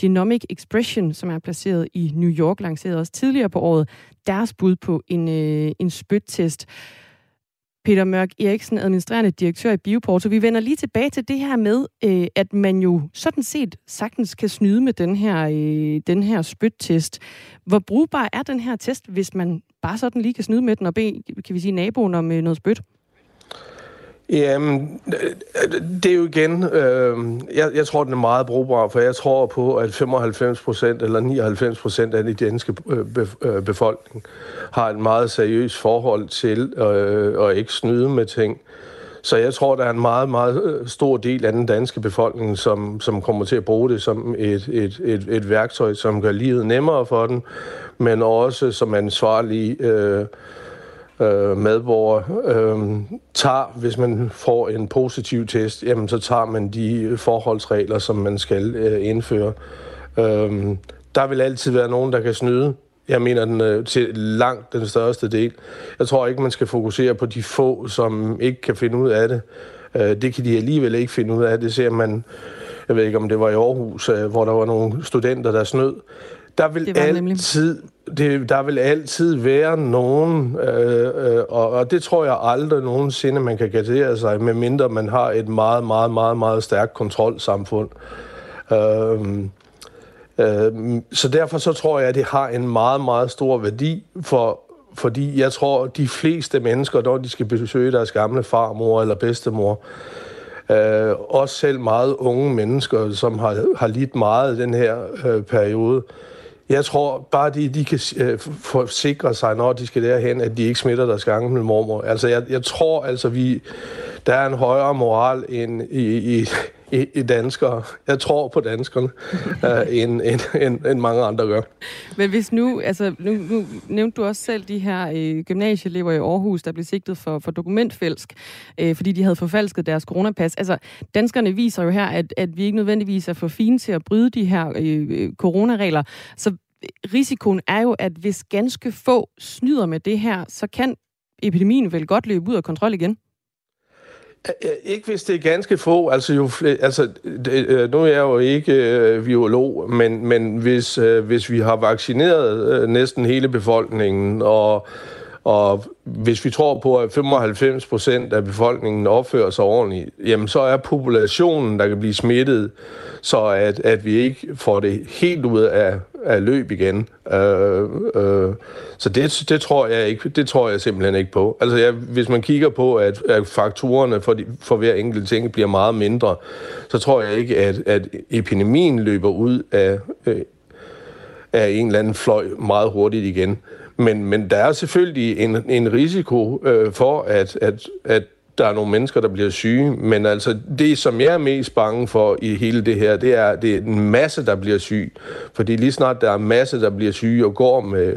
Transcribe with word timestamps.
Genomic 0.00 0.42
Expression, 0.50 1.12
som 1.12 1.30
er 1.30 1.38
placeret 1.38 1.88
i 1.94 2.12
New 2.14 2.30
York, 2.30 2.60
lancerede 2.60 3.00
også 3.00 3.12
tidligere 3.12 3.50
på 3.50 3.60
året 3.60 3.88
deres 4.26 4.54
bud 4.54 4.76
på 4.76 5.02
en, 5.08 5.28
øh, 5.28 5.72
en 5.78 5.90
spyttest. 5.90 6.66
Peter 7.84 8.04
Mørk 8.04 8.28
Eriksen, 8.40 8.78
administrerende 8.78 9.30
direktør 9.30 9.72
i 9.72 9.76
Bioporto. 9.76 10.28
Vi 10.28 10.42
vender 10.42 10.60
lige 10.60 10.76
tilbage 10.76 11.10
til 11.10 11.28
det 11.28 11.38
her 11.38 11.56
med, 11.56 11.86
øh, 12.04 12.26
at 12.36 12.52
man 12.52 12.78
jo 12.78 13.02
sådan 13.14 13.42
set 13.42 13.76
sagtens 13.86 14.34
kan 14.34 14.48
snyde 14.48 14.80
med 14.80 14.92
den 14.92 15.16
her, 15.16 15.48
øh, 15.48 16.00
den 16.06 16.22
her 16.22 16.42
spyttest. 16.42 17.18
Hvor 17.64 17.78
brugbar 17.78 18.28
er 18.32 18.42
den 18.42 18.60
her 18.60 18.76
test, 18.76 19.08
hvis 19.08 19.34
man 19.34 19.62
bare 19.82 19.98
sådan 19.98 20.22
lige 20.22 20.34
kan 20.34 20.44
snyde 20.44 20.62
med 20.62 20.76
den 20.76 20.86
og 20.86 20.94
bede, 20.94 21.22
kan 21.44 21.54
vi 21.54 21.60
sige, 21.60 21.72
naboen 21.72 22.14
om 22.14 22.32
øh, 22.32 22.42
noget 22.42 22.56
spyt? 22.56 22.80
Jamen, 24.30 25.00
det 26.02 26.12
er 26.12 26.16
jo 26.16 26.24
igen, 26.24 26.64
øh, 26.64 27.16
jeg, 27.54 27.70
jeg 27.74 27.86
tror, 27.86 28.04
den 28.04 28.12
er 28.12 28.16
meget 28.16 28.46
brugbar, 28.46 28.88
for 28.88 29.00
jeg 29.00 29.16
tror 29.16 29.46
på, 29.46 29.76
at 29.76 29.94
95 29.94 30.60
procent 30.60 31.02
eller 31.02 31.20
99 31.20 31.78
procent 31.78 32.14
af 32.14 32.24
den 32.24 32.34
danske 32.34 32.74
øh, 32.90 33.26
øh, 33.42 33.62
befolkning 33.62 34.24
har 34.72 34.88
et 34.88 34.98
meget 34.98 35.30
seriøst 35.30 35.76
forhold 35.76 36.28
til 36.28 36.72
øh, 36.76 37.50
at 37.50 37.56
ikke 37.56 37.72
snyde 37.72 38.08
med 38.08 38.26
ting. 38.26 38.60
Så 39.22 39.36
jeg 39.36 39.54
tror, 39.54 39.76
der 39.76 39.84
er 39.84 39.90
en 39.90 40.00
meget, 40.00 40.28
meget 40.28 40.62
øh, 40.64 40.88
stor 40.88 41.16
del 41.16 41.44
af 41.44 41.52
den 41.52 41.66
danske 41.66 42.00
befolkning, 42.00 42.58
som, 42.58 43.00
som 43.00 43.22
kommer 43.22 43.44
til 43.44 43.56
at 43.56 43.64
bruge 43.64 43.90
det 43.90 44.02
som 44.02 44.34
et, 44.38 44.68
et, 44.72 45.00
et, 45.04 45.26
et 45.28 45.48
værktøj, 45.48 45.94
som 45.94 46.22
gør 46.22 46.32
livet 46.32 46.66
nemmere 46.66 47.06
for 47.06 47.26
den, 47.26 47.42
men 47.98 48.22
også 48.22 48.72
som 48.72 48.94
ansvarlige 48.94 49.76
øh, 49.80 50.26
øh, 51.20 51.56
medborger 51.56 52.22
øh, 52.44 53.00
tager, 53.34 53.72
hvis 53.76 53.98
man 53.98 54.30
får 54.32 54.68
en 54.68 54.88
positiv 54.88 55.46
test, 55.46 55.82
jamen 55.82 56.08
så 56.08 56.18
tager 56.18 56.44
man 56.44 56.68
de 56.68 57.16
forholdsregler, 57.16 57.98
som 57.98 58.16
man 58.16 58.38
skal 58.38 58.74
øh, 58.76 59.06
indføre. 59.06 59.52
Øh, 60.18 60.76
der 61.14 61.26
vil 61.26 61.40
altid 61.40 61.72
være 61.72 61.88
nogen, 61.88 62.12
der 62.12 62.20
kan 62.20 62.34
snyde. 62.34 62.74
Jeg 63.08 63.22
mener 63.22 63.44
den 63.44 63.60
øh, 63.60 63.84
til 63.84 64.08
langt 64.14 64.72
den 64.72 64.86
største 64.86 65.28
del. 65.28 65.52
Jeg 65.98 66.08
tror 66.08 66.26
ikke, 66.26 66.42
man 66.42 66.50
skal 66.50 66.66
fokusere 66.66 67.14
på 67.14 67.26
de 67.26 67.42
få, 67.42 67.88
som 67.88 68.40
ikke 68.40 68.60
kan 68.60 68.76
finde 68.76 68.96
ud 68.96 69.10
af 69.10 69.28
det. 69.28 69.40
Øh, 69.94 70.22
det 70.22 70.34
kan 70.34 70.44
de 70.44 70.56
alligevel 70.56 70.94
ikke 70.94 71.12
finde 71.12 71.34
ud 71.34 71.44
af. 71.44 71.60
Det 71.60 71.74
ser 71.74 71.90
man, 71.90 72.24
jeg 72.88 72.96
ved 72.96 73.04
ikke 73.04 73.18
om 73.18 73.28
det 73.28 73.40
var 73.40 73.48
i 73.48 73.54
Aarhus, 73.54 74.08
øh, 74.08 74.26
hvor 74.26 74.44
der 74.44 74.52
var 74.52 74.64
nogle 74.64 75.04
studenter, 75.04 75.52
der 75.52 75.64
snød. 75.64 75.94
Der 76.58 76.68
vil 76.68 76.98
altid, 76.98 77.82
det, 78.16 78.48
der 78.48 78.62
vil 78.62 78.78
altid 78.78 79.36
være 79.36 79.76
nogen, 79.76 80.56
øh, 80.56 81.34
øh, 81.34 81.44
og, 81.48 81.70
og 81.70 81.90
det 81.90 82.02
tror 82.02 82.24
jeg 82.24 82.38
aldrig 82.42 82.82
nogensinde, 82.82 83.40
man 83.40 83.58
kan 83.58 83.70
gardere 83.70 84.16
sig, 84.16 84.40
medmindre 84.40 84.88
man 84.88 85.08
har 85.08 85.30
et 85.30 85.48
meget, 85.48 85.84
meget, 85.84 86.10
meget, 86.10 86.36
meget 86.36 86.64
stærkt 86.64 86.94
kontrolsamfund. 86.94 87.88
Øh, 88.72 89.38
øh, 90.38 91.02
så 91.12 91.28
derfor 91.28 91.58
så 91.58 91.72
tror 91.72 91.98
jeg, 91.98 92.08
at 92.08 92.14
det 92.14 92.24
har 92.24 92.48
en 92.48 92.68
meget, 92.68 93.00
meget 93.00 93.30
stor 93.30 93.58
værdi 93.58 94.04
for 94.20 94.60
fordi 94.94 95.40
jeg 95.40 95.52
tror, 95.52 95.84
at 95.84 95.96
de 95.96 96.08
fleste 96.08 96.60
mennesker, 96.60 97.02
når 97.02 97.18
de 97.18 97.28
skal 97.28 97.46
besøge 97.46 97.92
deres 97.92 98.12
gamle 98.12 98.42
farmor 98.42 99.02
eller 99.02 99.14
bedstemor, 99.14 99.80
øh, 100.70 101.14
også 101.28 101.54
selv 101.54 101.80
meget 101.80 102.14
unge 102.14 102.54
mennesker, 102.54 103.12
som 103.12 103.38
har, 103.38 103.64
har 103.76 103.86
lidt 103.86 104.14
meget 104.14 104.58
den 104.58 104.74
her 104.74 104.96
øh, 105.26 105.42
periode, 105.42 106.02
jeg 106.68 106.84
tror 106.84 107.28
bare, 107.30 107.50
de, 107.50 107.68
de 107.68 107.84
kan 107.84 108.00
øh, 108.16 108.38
forsikre 108.62 109.34
sig, 109.34 109.54
når 109.54 109.72
de 109.72 109.86
skal 109.86 110.02
derhen, 110.02 110.40
at 110.40 110.56
de 110.56 110.62
ikke 110.62 110.80
smitter 110.80 111.06
deres 111.06 111.24
gange 111.24 111.50
med 111.50 111.62
mormor. 111.62 112.02
Altså, 112.02 112.28
jeg, 112.28 112.42
jeg 112.48 112.64
tror 112.64 113.04
altså, 113.04 113.28
vi, 113.28 113.62
der 114.26 114.34
er 114.34 114.46
en 114.46 114.54
højere 114.54 114.94
moral 114.94 115.44
end 115.48 115.82
i, 115.90 116.38
i, 116.38 116.48
i, 116.92 117.06
i 117.14 117.22
danskere. 117.22 117.82
Jeg 118.06 118.18
tror 118.20 118.48
på 118.48 118.60
danskerne, 118.60 119.08
uh, 119.62 119.96
end, 120.02 120.22
end, 120.24 120.62
end, 120.62 120.86
end 120.86 121.00
mange 121.00 121.22
andre 121.22 121.46
gør. 121.46 121.62
Men 122.16 122.30
hvis 122.30 122.52
nu, 122.52 122.80
altså 122.80 123.14
nu, 123.18 123.32
nu 123.32 123.66
nævnte 123.88 124.22
du 124.22 124.26
også 124.26 124.42
selv 124.42 124.64
de 124.64 124.78
her 124.78 125.12
øh, 125.14 125.44
gymnasieelever 125.44 126.12
i 126.12 126.16
Aarhus, 126.16 126.62
der 126.62 126.72
blev 126.72 126.84
sigtet 126.84 127.18
for, 127.18 127.38
for 127.38 127.50
dokumentfælsk, 127.50 128.32
øh, 128.80 128.96
fordi 128.96 129.12
de 129.12 129.22
havde 129.22 129.36
forfalsket 129.36 129.86
deres 129.86 130.02
coronapas. 130.02 130.54
Altså, 130.54 130.78
danskerne 131.14 131.52
viser 131.52 131.82
jo 131.82 131.90
her, 131.90 132.06
at, 132.06 132.34
at 132.36 132.56
vi 132.56 132.64
ikke 132.64 132.76
nødvendigvis 132.76 133.28
er 133.28 133.32
for 133.32 133.48
fine 133.48 133.78
til 133.78 133.92
at 133.92 134.04
bryde 134.04 134.30
de 134.30 134.44
her 134.44 134.72
øh, 134.76 135.06
øh 135.10 135.32
coronaregler. 135.32 136.02
Så 136.36 136.52
risikoen 137.14 137.60
er 137.66 137.80
jo, 137.80 137.92
at 137.98 138.12
hvis 138.12 138.44
ganske 138.44 138.92
få 138.92 139.30
snyder 139.38 139.86
med 139.86 140.00
det 140.00 140.18
her, 140.18 140.44
så 140.48 140.66
kan 140.66 140.94
epidemien 141.42 141.92
vel 141.92 142.06
godt 142.06 142.26
løbe 142.26 142.50
ud 142.50 142.54
af 142.56 142.64
kontrol 142.64 142.94
igen? 142.94 143.16
Øh, 144.48 144.70
øh, 144.70 144.76
ikke 144.84 145.06
hvis 145.06 145.24
det 145.24 145.34
er 145.34 145.50
ganske 145.50 145.78
få. 145.78 146.08
Altså, 146.08 146.34
jo, 146.34 146.50
altså 146.80 147.08
det, 147.44 147.66
øh, 147.68 147.92
nu 147.92 147.98
er 147.98 148.06
jeg 148.06 148.18
jo 148.18 148.38
ikke 148.38 148.72
øh, 148.72 149.24
biolog, 149.24 149.90
men, 149.90 150.26
men 150.26 150.56
hvis, 150.56 150.98
øh, 150.98 151.24
hvis 151.24 151.50
vi 151.50 151.60
har 151.60 151.76
vaccineret 151.76 152.82
øh, 152.82 152.88
næsten 152.88 153.26
hele 153.26 153.48
befolkningen, 153.48 154.42
og, 154.42 154.86
og 155.48 155.84
hvis 156.04 156.44
vi 156.44 156.50
tror 156.50 156.78
på, 156.78 156.96
at 156.96 157.12
95 157.12 157.86
procent 157.86 158.32
af 158.32 158.44
befolkningen 158.44 159.06
opfører 159.06 159.50
sig 159.50 159.64
ordentligt, 159.64 160.10
jamen 160.26 160.48
så 160.48 160.60
er 160.60 160.76
populationen, 160.76 161.78
der 161.78 161.88
kan 161.88 162.00
blive 162.00 162.14
smittet, 162.14 162.70
så 163.22 163.44
at, 163.44 163.80
at 163.80 164.04
vi 164.04 164.16
ikke 164.16 164.48
får 164.54 164.80
det 164.80 165.00
helt 165.08 165.44
ud 165.44 165.60
af, 165.60 165.94
af 166.24 166.44
løb 166.44 166.70
igen. 166.70 167.08
Øh, 167.32 167.82
øh, 168.14 168.54
så 168.98 169.08
det, 169.08 169.44
det, 169.48 169.60
tror 169.60 169.86
jeg 169.86 170.08
ikke, 170.08 170.28
det 170.28 170.48
tror 170.48 170.70
jeg 170.70 170.80
simpelthen 170.80 171.14
ikke 171.14 171.32
på. 171.32 171.58
Altså 171.60 171.76
jeg, 171.76 171.92
hvis 171.92 172.28
man 172.28 172.42
kigger 172.42 172.68
på, 172.68 172.94
at, 172.94 173.22
at 173.28 173.46
faktorerne 173.46 174.20
for, 174.20 174.34
de, 174.34 174.44
for 174.60 174.76
hver 174.76 174.94
enkelt 174.94 175.28
ting 175.28 175.52
bliver 175.52 175.68
meget 175.68 175.94
mindre, 175.94 176.36
så 176.88 176.98
tror 176.98 177.22
jeg 177.22 177.32
ikke, 177.32 177.56
at, 177.56 177.82
at 177.86 178.08
epidemien 178.30 178.98
løber 178.98 179.28
ud 179.28 179.62
af, 179.72 179.98
øh, 180.26 180.40
af 181.52 181.68
en 181.68 181.86
eller 181.86 181.98
anden 181.98 182.14
fløj 182.14 182.44
meget 182.58 182.90
hurtigt 182.90 183.24
igen. 183.24 183.58
Men, 183.98 184.24
men 184.24 184.50
der 184.50 184.56
er 184.56 184.72
selvfølgelig 184.72 185.38
en, 185.38 185.70
en 185.70 185.92
risiko 185.92 186.62
øh, 186.64 186.92
for, 186.92 187.22
at, 187.22 187.58
at, 187.62 187.88
at 188.04 188.22
der 188.58 188.66
er 188.66 188.72
nogle 188.72 188.90
mennesker, 188.90 189.20
der 189.20 189.28
bliver 189.28 189.50
syge. 189.50 189.90
Men 189.90 190.26
altså, 190.26 190.56
det, 190.78 190.98
som 190.98 191.20
jeg 191.20 191.34
er 191.34 191.38
mest 191.38 191.74
bange 191.74 192.08
for 192.08 192.36
i 192.42 192.54
hele 192.54 192.80
det 192.80 192.96
her, 192.96 193.16
det 193.16 193.34
er, 193.34 193.56
det 193.56 193.74
er 193.74 193.78
en 193.78 194.10
masse, 194.10 194.46
der 194.46 194.54
bliver 194.54 194.78
syg. 194.78 195.12
Fordi 195.54 195.76
lige 195.76 195.92
snart 195.92 196.20
der 196.20 196.30
er 196.30 196.34
en 196.34 196.48
masse, 196.48 196.80
der 196.80 196.90
bliver 196.90 197.12
syge 197.12 197.44
og 197.44 197.54
går 197.54 197.80
med 197.80 198.16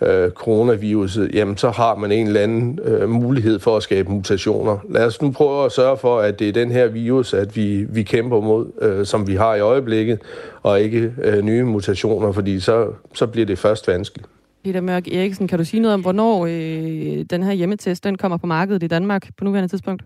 øh, 0.00 0.30
coronaviruset, 0.30 1.30
jamen 1.34 1.56
så 1.56 1.70
har 1.70 1.94
man 1.94 2.12
en 2.12 2.26
eller 2.26 2.40
anden 2.40 2.78
øh, 2.84 3.08
mulighed 3.08 3.58
for 3.58 3.76
at 3.76 3.82
skabe 3.82 4.10
mutationer. 4.10 4.78
Lad 4.90 5.06
os 5.06 5.22
nu 5.22 5.30
prøve 5.30 5.64
at 5.64 5.72
sørge 5.72 5.96
for, 5.96 6.18
at 6.18 6.38
det 6.38 6.48
er 6.48 6.52
den 6.52 6.70
her 6.70 6.86
virus, 6.86 7.34
at 7.34 7.56
vi, 7.56 7.86
vi 7.88 8.02
kæmper 8.02 8.40
mod, 8.40 8.66
øh, 8.82 9.06
som 9.06 9.28
vi 9.28 9.34
har 9.34 9.54
i 9.54 9.60
øjeblikket, 9.60 10.18
og 10.62 10.80
ikke 10.80 11.12
øh, 11.22 11.42
nye 11.42 11.64
mutationer, 11.64 12.32
fordi 12.32 12.60
så, 12.60 12.88
så 13.14 13.26
bliver 13.26 13.46
det 13.46 13.58
først 13.58 13.88
vanskeligt. 13.88 14.28
Peter 14.66 14.80
Mørk 14.80 15.08
Eriksen, 15.08 15.48
kan 15.48 15.58
du 15.58 15.64
sige 15.64 15.80
noget 15.80 15.94
om, 15.94 16.00
hvornår 16.00 16.46
øh, 16.46 17.24
den 17.30 17.42
her 17.42 17.52
hjemmetest 17.52 18.04
den 18.04 18.18
kommer 18.18 18.38
på 18.38 18.46
markedet 18.46 18.82
i 18.82 18.86
Danmark 18.86 19.28
på 19.38 19.44
nuværende 19.44 19.68
tidspunkt? 19.68 20.02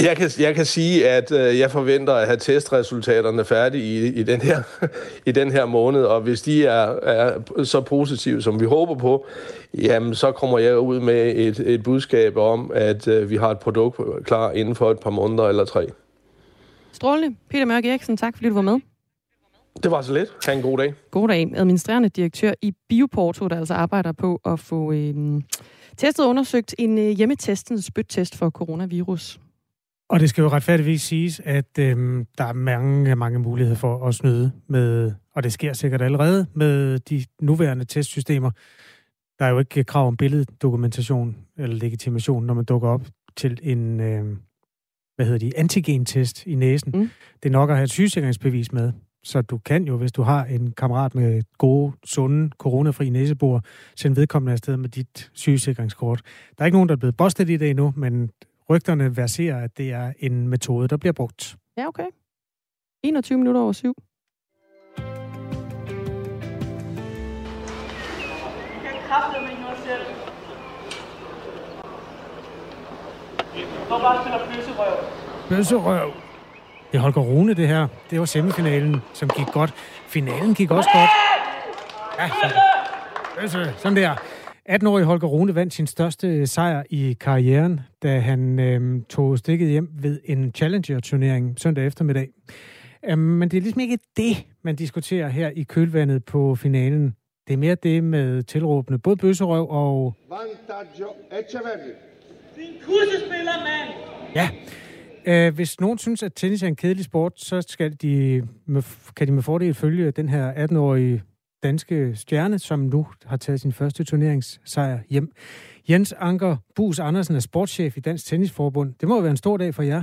Jeg 0.00 0.16
kan, 0.16 0.30
jeg 0.38 0.54
kan 0.54 0.66
sige, 0.66 1.08
at 1.08 1.32
øh, 1.32 1.58
jeg 1.58 1.70
forventer 1.70 2.12
at 2.12 2.26
have 2.26 2.36
testresultaterne 2.36 3.44
færdige 3.44 3.84
i, 3.84 4.20
i, 4.20 4.22
den 4.22 4.40
her, 4.40 4.62
i 5.30 5.32
den 5.32 5.52
her 5.52 5.64
måned, 5.64 6.02
og 6.02 6.20
hvis 6.20 6.42
de 6.42 6.66
er, 6.66 6.96
er 7.02 7.64
så 7.64 7.80
positive, 7.80 8.42
som 8.42 8.60
vi 8.60 8.64
håber 8.64 8.94
på, 8.94 9.26
jamen 9.74 10.14
så 10.14 10.32
kommer 10.32 10.58
jeg 10.58 10.78
ud 10.78 11.00
med 11.00 11.36
et, 11.36 11.60
et 11.60 11.82
budskab 11.82 12.36
om, 12.36 12.70
at 12.74 13.08
øh, 13.08 13.30
vi 13.30 13.36
har 13.36 13.50
et 13.50 13.58
produkt 13.58 14.00
klar 14.24 14.50
inden 14.50 14.74
for 14.74 14.90
et 14.90 14.98
par 14.98 15.10
måneder 15.10 15.48
eller 15.48 15.64
tre. 15.64 15.86
Strålende. 16.92 17.36
Peter 17.50 17.64
Mørk 17.64 17.84
Eriksen, 17.84 18.16
tak 18.16 18.36
fordi 18.36 18.48
du 18.48 18.54
var 18.54 18.62
med. 18.62 18.80
Det 19.82 19.90
var 19.90 20.02
så 20.02 20.12
lidt. 20.12 20.28
Ha' 20.46 20.52
en 20.52 20.62
god 20.62 20.78
dag. 20.78 20.94
God 21.10 21.28
dag. 21.28 21.52
Administrerende 21.54 22.08
direktør 22.08 22.52
i 22.62 22.72
Bioporto, 22.88 23.48
der 23.48 23.56
altså 23.56 23.74
arbejder 23.74 24.12
på 24.12 24.40
at 24.44 24.60
få 24.60 24.92
øh, 24.92 25.42
testet 25.96 26.24
og 26.24 26.30
undersøgt 26.30 26.74
en 26.78 26.98
øh, 26.98 27.10
hjemmetest, 27.10 27.70
en 27.70 27.82
spyttest 27.82 28.36
for 28.36 28.50
coronavirus. 28.50 29.40
Og 30.08 30.20
det 30.20 30.30
skal 30.30 30.42
jo 30.42 30.48
retfærdigvis 30.48 31.02
siges, 31.02 31.40
at 31.44 31.78
øh, 31.78 32.24
der 32.38 32.44
er 32.44 32.52
mange, 32.52 33.16
mange 33.16 33.38
muligheder 33.38 33.76
for 33.76 34.06
at 34.06 34.14
snyde 34.14 34.52
med, 34.68 35.12
og 35.34 35.42
det 35.42 35.52
sker 35.52 35.72
sikkert 35.72 36.02
allerede 36.02 36.46
med 36.54 36.98
de 36.98 37.24
nuværende 37.40 37.84
testsystemer. 37.84 38.50
Der 39.38 39.44
er 39.44 39.50
jo 39.50 39.58
ikke 39.58 39.84
krav 39.84 40.06
om 40.06 40.16
billeddokumentation 40.16 41.36
eller 41.56 41.76
legitimation, 41.76 42.46
når 42.46 42.54
man 42.54 42.64
dukker 42.64 42.88
op 42.88 43.06
til 43.36 43.58
en, 43.62 44.00
øh, 44.00 44.36
hvad 45.16 45.26
hedder 45.26 45.38
de, 45.38 45.58
antigentest 45.58 46.46
i 46.46 46.54
næsen. 46.54 46.92
Mm. 46.94 47.10
Det 47.42 47.48
er 47.48 47.52
nok 47.52 47.70
at 47.70 47.76
have 47.76 47.84
et 47.84 47.90
sygesikringsbevis 47.90 48.72
med. 48.72 48.92
Så 49.24 49.42
du 49.42 49.58
kan 49.58 49.84
jo, 49.84 49.96
hvis 49.96 50.12
du 50.12 50.22
har 50.22 50.44
en 50.44 50.72
kammerat 50.72 51.14
med 51.14 51.42
gode, 51.58 51.92
sunde, 52.04 52.50
coronafri 52.58 53.10
næsebor, 53.10 53.62
sende 53.96 54.16
vedkommende 54.16 54.52
afsted 54.52 54.76
med 54.76 54.88
dit 54.88 55.30
sygesikringskort. 55.32 56.22
Der 56.58 56.62
er 56.62 56.66
ikke 56.66 56.76
nogen, 56.76 56.88
der 56.88 56.94
er 56.94 56.98
blevet 56.98 57.16
bustet 57.16 57.50
i 57.50 57.56
det 57.56 57.70
endnu, 57.70 57.92
men 57.96 58.30
rygterne 58.70 59.16
verserer, 59.16 59.64
at 59.64 59.78
det 59.78 59.92
er 59.92 60.12
en 60.18 60.48
metode, 60.48 60.88
der 60.88 60.96
bliver 60.96 61.12
brugt. 61.12 61.56
Ja, 61.76 61.86
okay. 61.88 62.06
21 63.02 63.38
minutter 63.38 63.60
over 63.60 63.72
syv. 63.72 63.94
Kom 73.88 74.00
bare 74.00 74.20
spiller 74.22 74.38
bøsserøv. 74.46 74.96
Bøsserøv. 75.48 76.23
Det 76.94 76.98
er 76.98 77.02
Holger 77.02 77.20
Rune, 77.20 77.54
det 77.54 77.68
her. 77.68 77.88
Det 78.10 78.18
var 78.20 78.24
semifinalen, 78.24 78.96
som 79.14 79.28
gik 79.28 79.46
godt. 79.46 79.74
Finalen 80.08 80.54
gik 80.54 80.70
også 80.70 80.88
godt. 80.94 81.10
Ja, 82.18 82.28
sådan. 83.48 83.74
Sådan 83.76 83.96
der. 83.96 84.14
18-årige 84.70 85.04
Holger 85.04 85.26
Rune 85.26 85.54
vandt 85.54 85.74
sin 85.74 85.86
største 85.86 86.46
sejr 86.46 86.82
i 86.90 87.16
karrieren, 87.20 87.80
da 88.02 88.18
han 88.18 88.58
øhm, 88.58 89.04
tog 89.04 89.38
stikket 89.38 89.68
hjem 89.68 89.88
ved 89.92 90.20
en 90.24 90.52
Challenger-turnering 90.56 91.60
søndag 91.60 91.86
eftermiddag. 91.86 92.28
Øhm, 93.04 93.18
men 93.18 93.48
det 93.48 93.56
er 93.56 93.60
ligesom 93.60 93.80
ikke 93.80 93.98
det, 94.16 94.46
man 94.62 94.76
diskuterer 94.76 95.28
her 95.28 95.50
i 95.56 95.62
kølvandet 95.62 96.24
på 96.24 96.54
finalen. 96.54 97.14
Det 97.48 97.54
er 97.54 97.58
mere 97.58 97.74
det 97.74 98.04
med 98.04 98.42
tilråbende 98.42 98.98
både 98.98 99.16
bøsserøv 99.16 99.70
og... 99.70 100.14
Vantaggio 100.30 101.08
Echeverri. 101.30 101.90
Din 102.56 102.74
kursespiller, 102.86 103.52
mand! 103.64 103.94
Ja. 104.34 104.48
Øh, 105.26 105.54
hvis 105.54 105.80
nogen 105.80 105.98
synes, 105.98 106.22
at 106.22 106.32
tennis 106.34 106.62
er 106.62 106.68
en 106.68 106.76
kedelig 106.76 107.04
sport, 107.04 107.32
så 107.36 107.62
skal 107.62 107.92
de 108.02 108.42
med, 108.66 108.82
kan 109.16 109.26
de 109.26 109.32
med 109.32 109.42
fordel 109.42 109.74
følge 109.74 110.10
den 110.10 110.28
her 110.28 110.52
18-årige 110.52 111.22
danske 111.62 112.16
stjerne, 112.16 112.58
som 112.58 112.78
nu 112.78 113.06
har 113.26 113.36
taget 113.36 113.60
sin 113.60 113.72
første 113.72 114.04
turneringssejr 114.04 114.98
hjem. 115.10 115.32
Jens 115.90 116.12
Anker 116.12 116.56
Bus 116.76 116.98
Andersen 116.98 117.36
er 117.36 117.40
sportschef 117.40 117.96
i 117.96 118.00
Dansk 118.00 118.26
Tennisforbund. 118.26 118.94
Det 119.00 119.08
må 119.08 119.20
være 119.20 119.30
en 119.30 119.36
stor 119.36 119.56
dag 119.56 119.74
for 119.74 119.82
jer. 119.82 120.02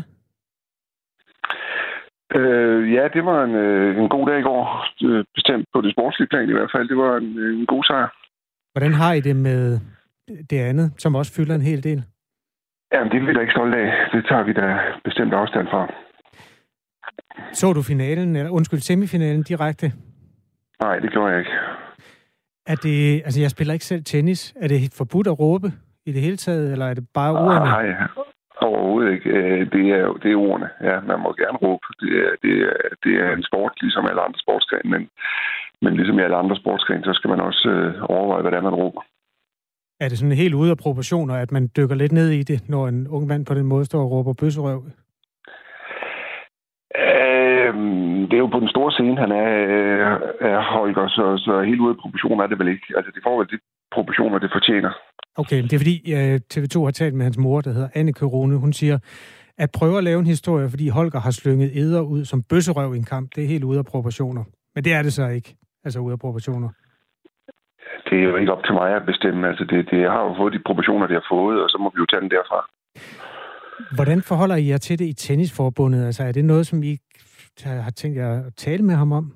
Øh, 2.35 2.93
ja, 2.93 3.07
det 3.13 3.25
var 3.25 3.43
en, 3.43 3.55
øh, 3.55 4.03
en 4.03 4.09
god 4.09 4.27
dag 4.27 4.39
i 4.39 4.41
går. 4.41 4.63
Øh, 5.03 5.25
bestemt 5.35 5.65
på 5.73 5.81
det 5.81 5.91
sportslige 5.91 6.29
plan 6.29 6.49
i 6.49 6.53
hvert 6.53 6.71
fald. 6.75 6.89
Det 6.89 6.97
var 6.97 7.17
en, 7.17 7.39
en 7.39 7.65
god 7.65 7.83
sejr. 7.83 8.07
Hvordan 8.73 8.93
har 8.93 9.13
I 9.13 9.21
det 9.21 9.35
med 9.35 9.79
det 10.49 10.59
andet, 10.59 10.93
som 10.97 11.15
også 11.15 11.33
fylder 11.35 11.55
en 11.55 11.61
hel 11.61 11.83
del? 11.83 12.03
Jamen, 12.93 13.11
det 13.11 13.17
er 13.21 13.25
vi 13.25 13.33
da 13.33 13.39
ikke 13.39 13.51
stolte 13.51 13.77
af. 13.77 13.91
Det 14.13 14.25
tager 14.29 14.43
vi 14.43 14.53
da 14.53 14.79
bestemt 15.03 15.33
afstand 15.33 15.67
fra. 15.67 15.87
Så 17.53 17.73
du 17.73 17.81
finalen, 17.81 18.35
eller 18.35 18.51
undskyld, 18.51 18.79
semifinalen 18.79 19.43
direkte? 19.43 19.91
Nej, 20.81 20.99
det 20.99 21.11
gjorde 21.11 21.31
jeg 21.31 21.39
ikke. 21.39 21.51
Er 22.67 22.75
det, 22.75 23.21
altså 23.25 23.41
jeg 23.41 23.51
spiller 23.51 23.73
ikke 23.73 23.85
selv 23.85 24.03
tennis. 24.03 24.53
Er 24.61 24.67
det 24.67 24.93
forbudt 24.97 25.27
at 25.27 25.39
råbe 25.39 25.67
i 26.05 26.11
det 26.11 26.21
hele 26.21 26.37
taget, 26.37 26.71
eller 26.71 26.85
er 26.85 26.93
det 26.93 27.07
bare 27.13 27.31
ordene? 27.31 27.65
Nej, 27.65 27.87
overhovedet 28.61 29.11
ikke. 29.13 29.29
Øh, 29.29 29.71
det 29.71 29.83
er, 29.97 30.13
det 30.23 30.31
er 30.31 30.35
ordene. 30.35 30.69
Ja, 30.81 30.99
man 30.99 31.19
må 31.19 31.29
gerne 31.43 31.57
råbe. 31.65 31.85
Det 32.01 32.11
er, 32.25 32.31
det 32.43 32.53
er, 32.69 32.73
det 33.03 33.13
er 33.23 33.29
en 33.31 33.43
sport, 33.43 33.73
ligesom 33.81 34.05
alle 34.05 34.21
andre 34.21 34.39
sportsgrene, 34.39 34.89
men, 34.93 35.09
men 35.81 35.95
ligesom 35.97 36.19
i 36.19 36.21
alle 36.21 36.37
andre 36.43 36.55
sportsgrene, 36.55 37.03
så 37.03 37.13
skal 37.13 37.29
man 37.29 37.39
også 37.39 37.69
øh, 37.69 37.93
overveje, 38.03 38.57
er, 38.57 38.61
man 38.61 38.79
råber. 38.83 39.01
Er 40.01 40.09
det 40.09 40.17
sådan 40.17 40.41
helt 40.43 40.53
ude 40.53 40.71
af 40.71 40.77
proportioner, 40.77 41.35
at 41.35 41.51
man 41.51 41.69
dykker 41.77 41.95
lidt 41.95 42.11
ned 42.11 42.29
i 42.29 42.43
det, 42.43 42.69
når 42.69 42.87
en 42.87 43.07
ung 43.07 43.27
mand 43.27 43.45
på 43.45 43.53
den 43.53 43.65
måde 43.65 43.85
står 43.85 44.01
og 44.03 44.11
råber 44.11 44.33
bøsserøv? 44.33 44.79
Øhm, 47.03 48.19
det 48.27 48.35
er 48.35 48.43
jo 48.45 48.51
på 48.55 48.59
den 48.59 48.69
store 48.69 48.91
scene, 48.91 49.17
han 49.17 49.31
er, 49.31 49.49
øh, 49.67 50.51
er 50.51 50.61
Holger, 50.73 51.07
så, 51.07 51.25
så 51.45 51.61
helt 51.61 51.79
ude 51.79 51.89
af 51.89 52.01
proportioner 52.01 52.43
er 52.43 52.47
det 52.47 52.59
vel 52.59 52.67
ikke. 52.67 52.87
Altså, 52.97 53.11
det 53.15 53.21
får 53.25 53.37
vel 53.37 53.47
de 53.47 53.59
proportioner, 53.95 54.39
det 54.39 54.49
fortjener. 54.53 54.91
Okay, 55.35 55.63
det 55.63 55.73
er 55.73 55.81
fordi 55.83 55.97
uh, 56.17 56.35
TV2 56.53 56.75
har 56.83 56.91
talt 56.91 57.15
med 57.15 57.25
hans 57.25 57.37
mor, 57.37 57.61
der 57.61 57.71
hedder 57.71 57.89
Anne 57.93 58.13
Korone. 58.13 58.57
Hun 58.57 58.73
siger, 58.73 58.97
at 59.57 59.69
prøve 59.71 59.97
at 59.97 60.03
lave 60.03 60.19
en 60.19 60.33
historie, 60.35 60.69
fordi 60.69 60.87
Holger 60.89 61.19
har 61.19 61.31
slynget 61.31 61.71
æder 61.75 62.01
ud 62.01 62.25
som 62.25 62.43
bøsserøv 62.43 62.93
i 62.93 62.97
en 62.97 63.09
kamp, 63.13 63.35
det 63.35 63.43
er 63.43 63.47
helt 63.47 63.63
ude 63.63 63.79
af 63.79 63.85
proportioner. 63.85 64.43
Men 64.75 64.83
det 64.83 64.93
er 64.93 65.01
det 65.03 65.13
så 65.13 65.27
ikke, 65.27 65.55
altså 65.85 65.99
ude 65.99 66.11
af 66.11 66.19
proportioner 66.19 66.69
det 68.11 68.19
er 68.19 68.23
jo 68.23 68.35
ikke 68.35 68.51
op 68.51 68.63
til 68.63 68.73
mig 68.73 68.95
at 68.95 69.05
bestemme. 69.05 69.47
Altså, 69.47 69.63
det, 69.63 69.91
det 69.91 70.09
har 70.11 70.23
jo 70.23 70.35
fået 70.37 70.53
de 70.53 70.59
proportioner, 70.65 71.07
det 71.07 71.15
har 71.15 71.27
fået, 71.35 71.63
og 71.63 71.69
så 71.69 71.77
må 71.79 71.89
vi 71.89 71.99
jo 71.99 72.05
tage 72.05 72.21
den 72.21 72.31
derfra. 72.31 72.59
Hvordan 73.95 74.21
forholder 74.21 74.55
I 74.55 74.67
jer 74.69 74.77
til 74.77 74.99
det 74.99 75.05
i 75.05 75.13
tennisforbundet? 75.13 76.05
Altså, 76.05 76.23
er 76.23 76.31
det 76.31 76.45
noget, 76.45 76.67
som 76.67 76.83
I 76.83 76.97
har 77.65 77.91
tænkt 77.91 78.17
jer 78.17 78.45
at 78.47 78.53
tale 78.57 78.83
med 78.83 78.95
ham 78.95 79.11
om? 79.11 79.33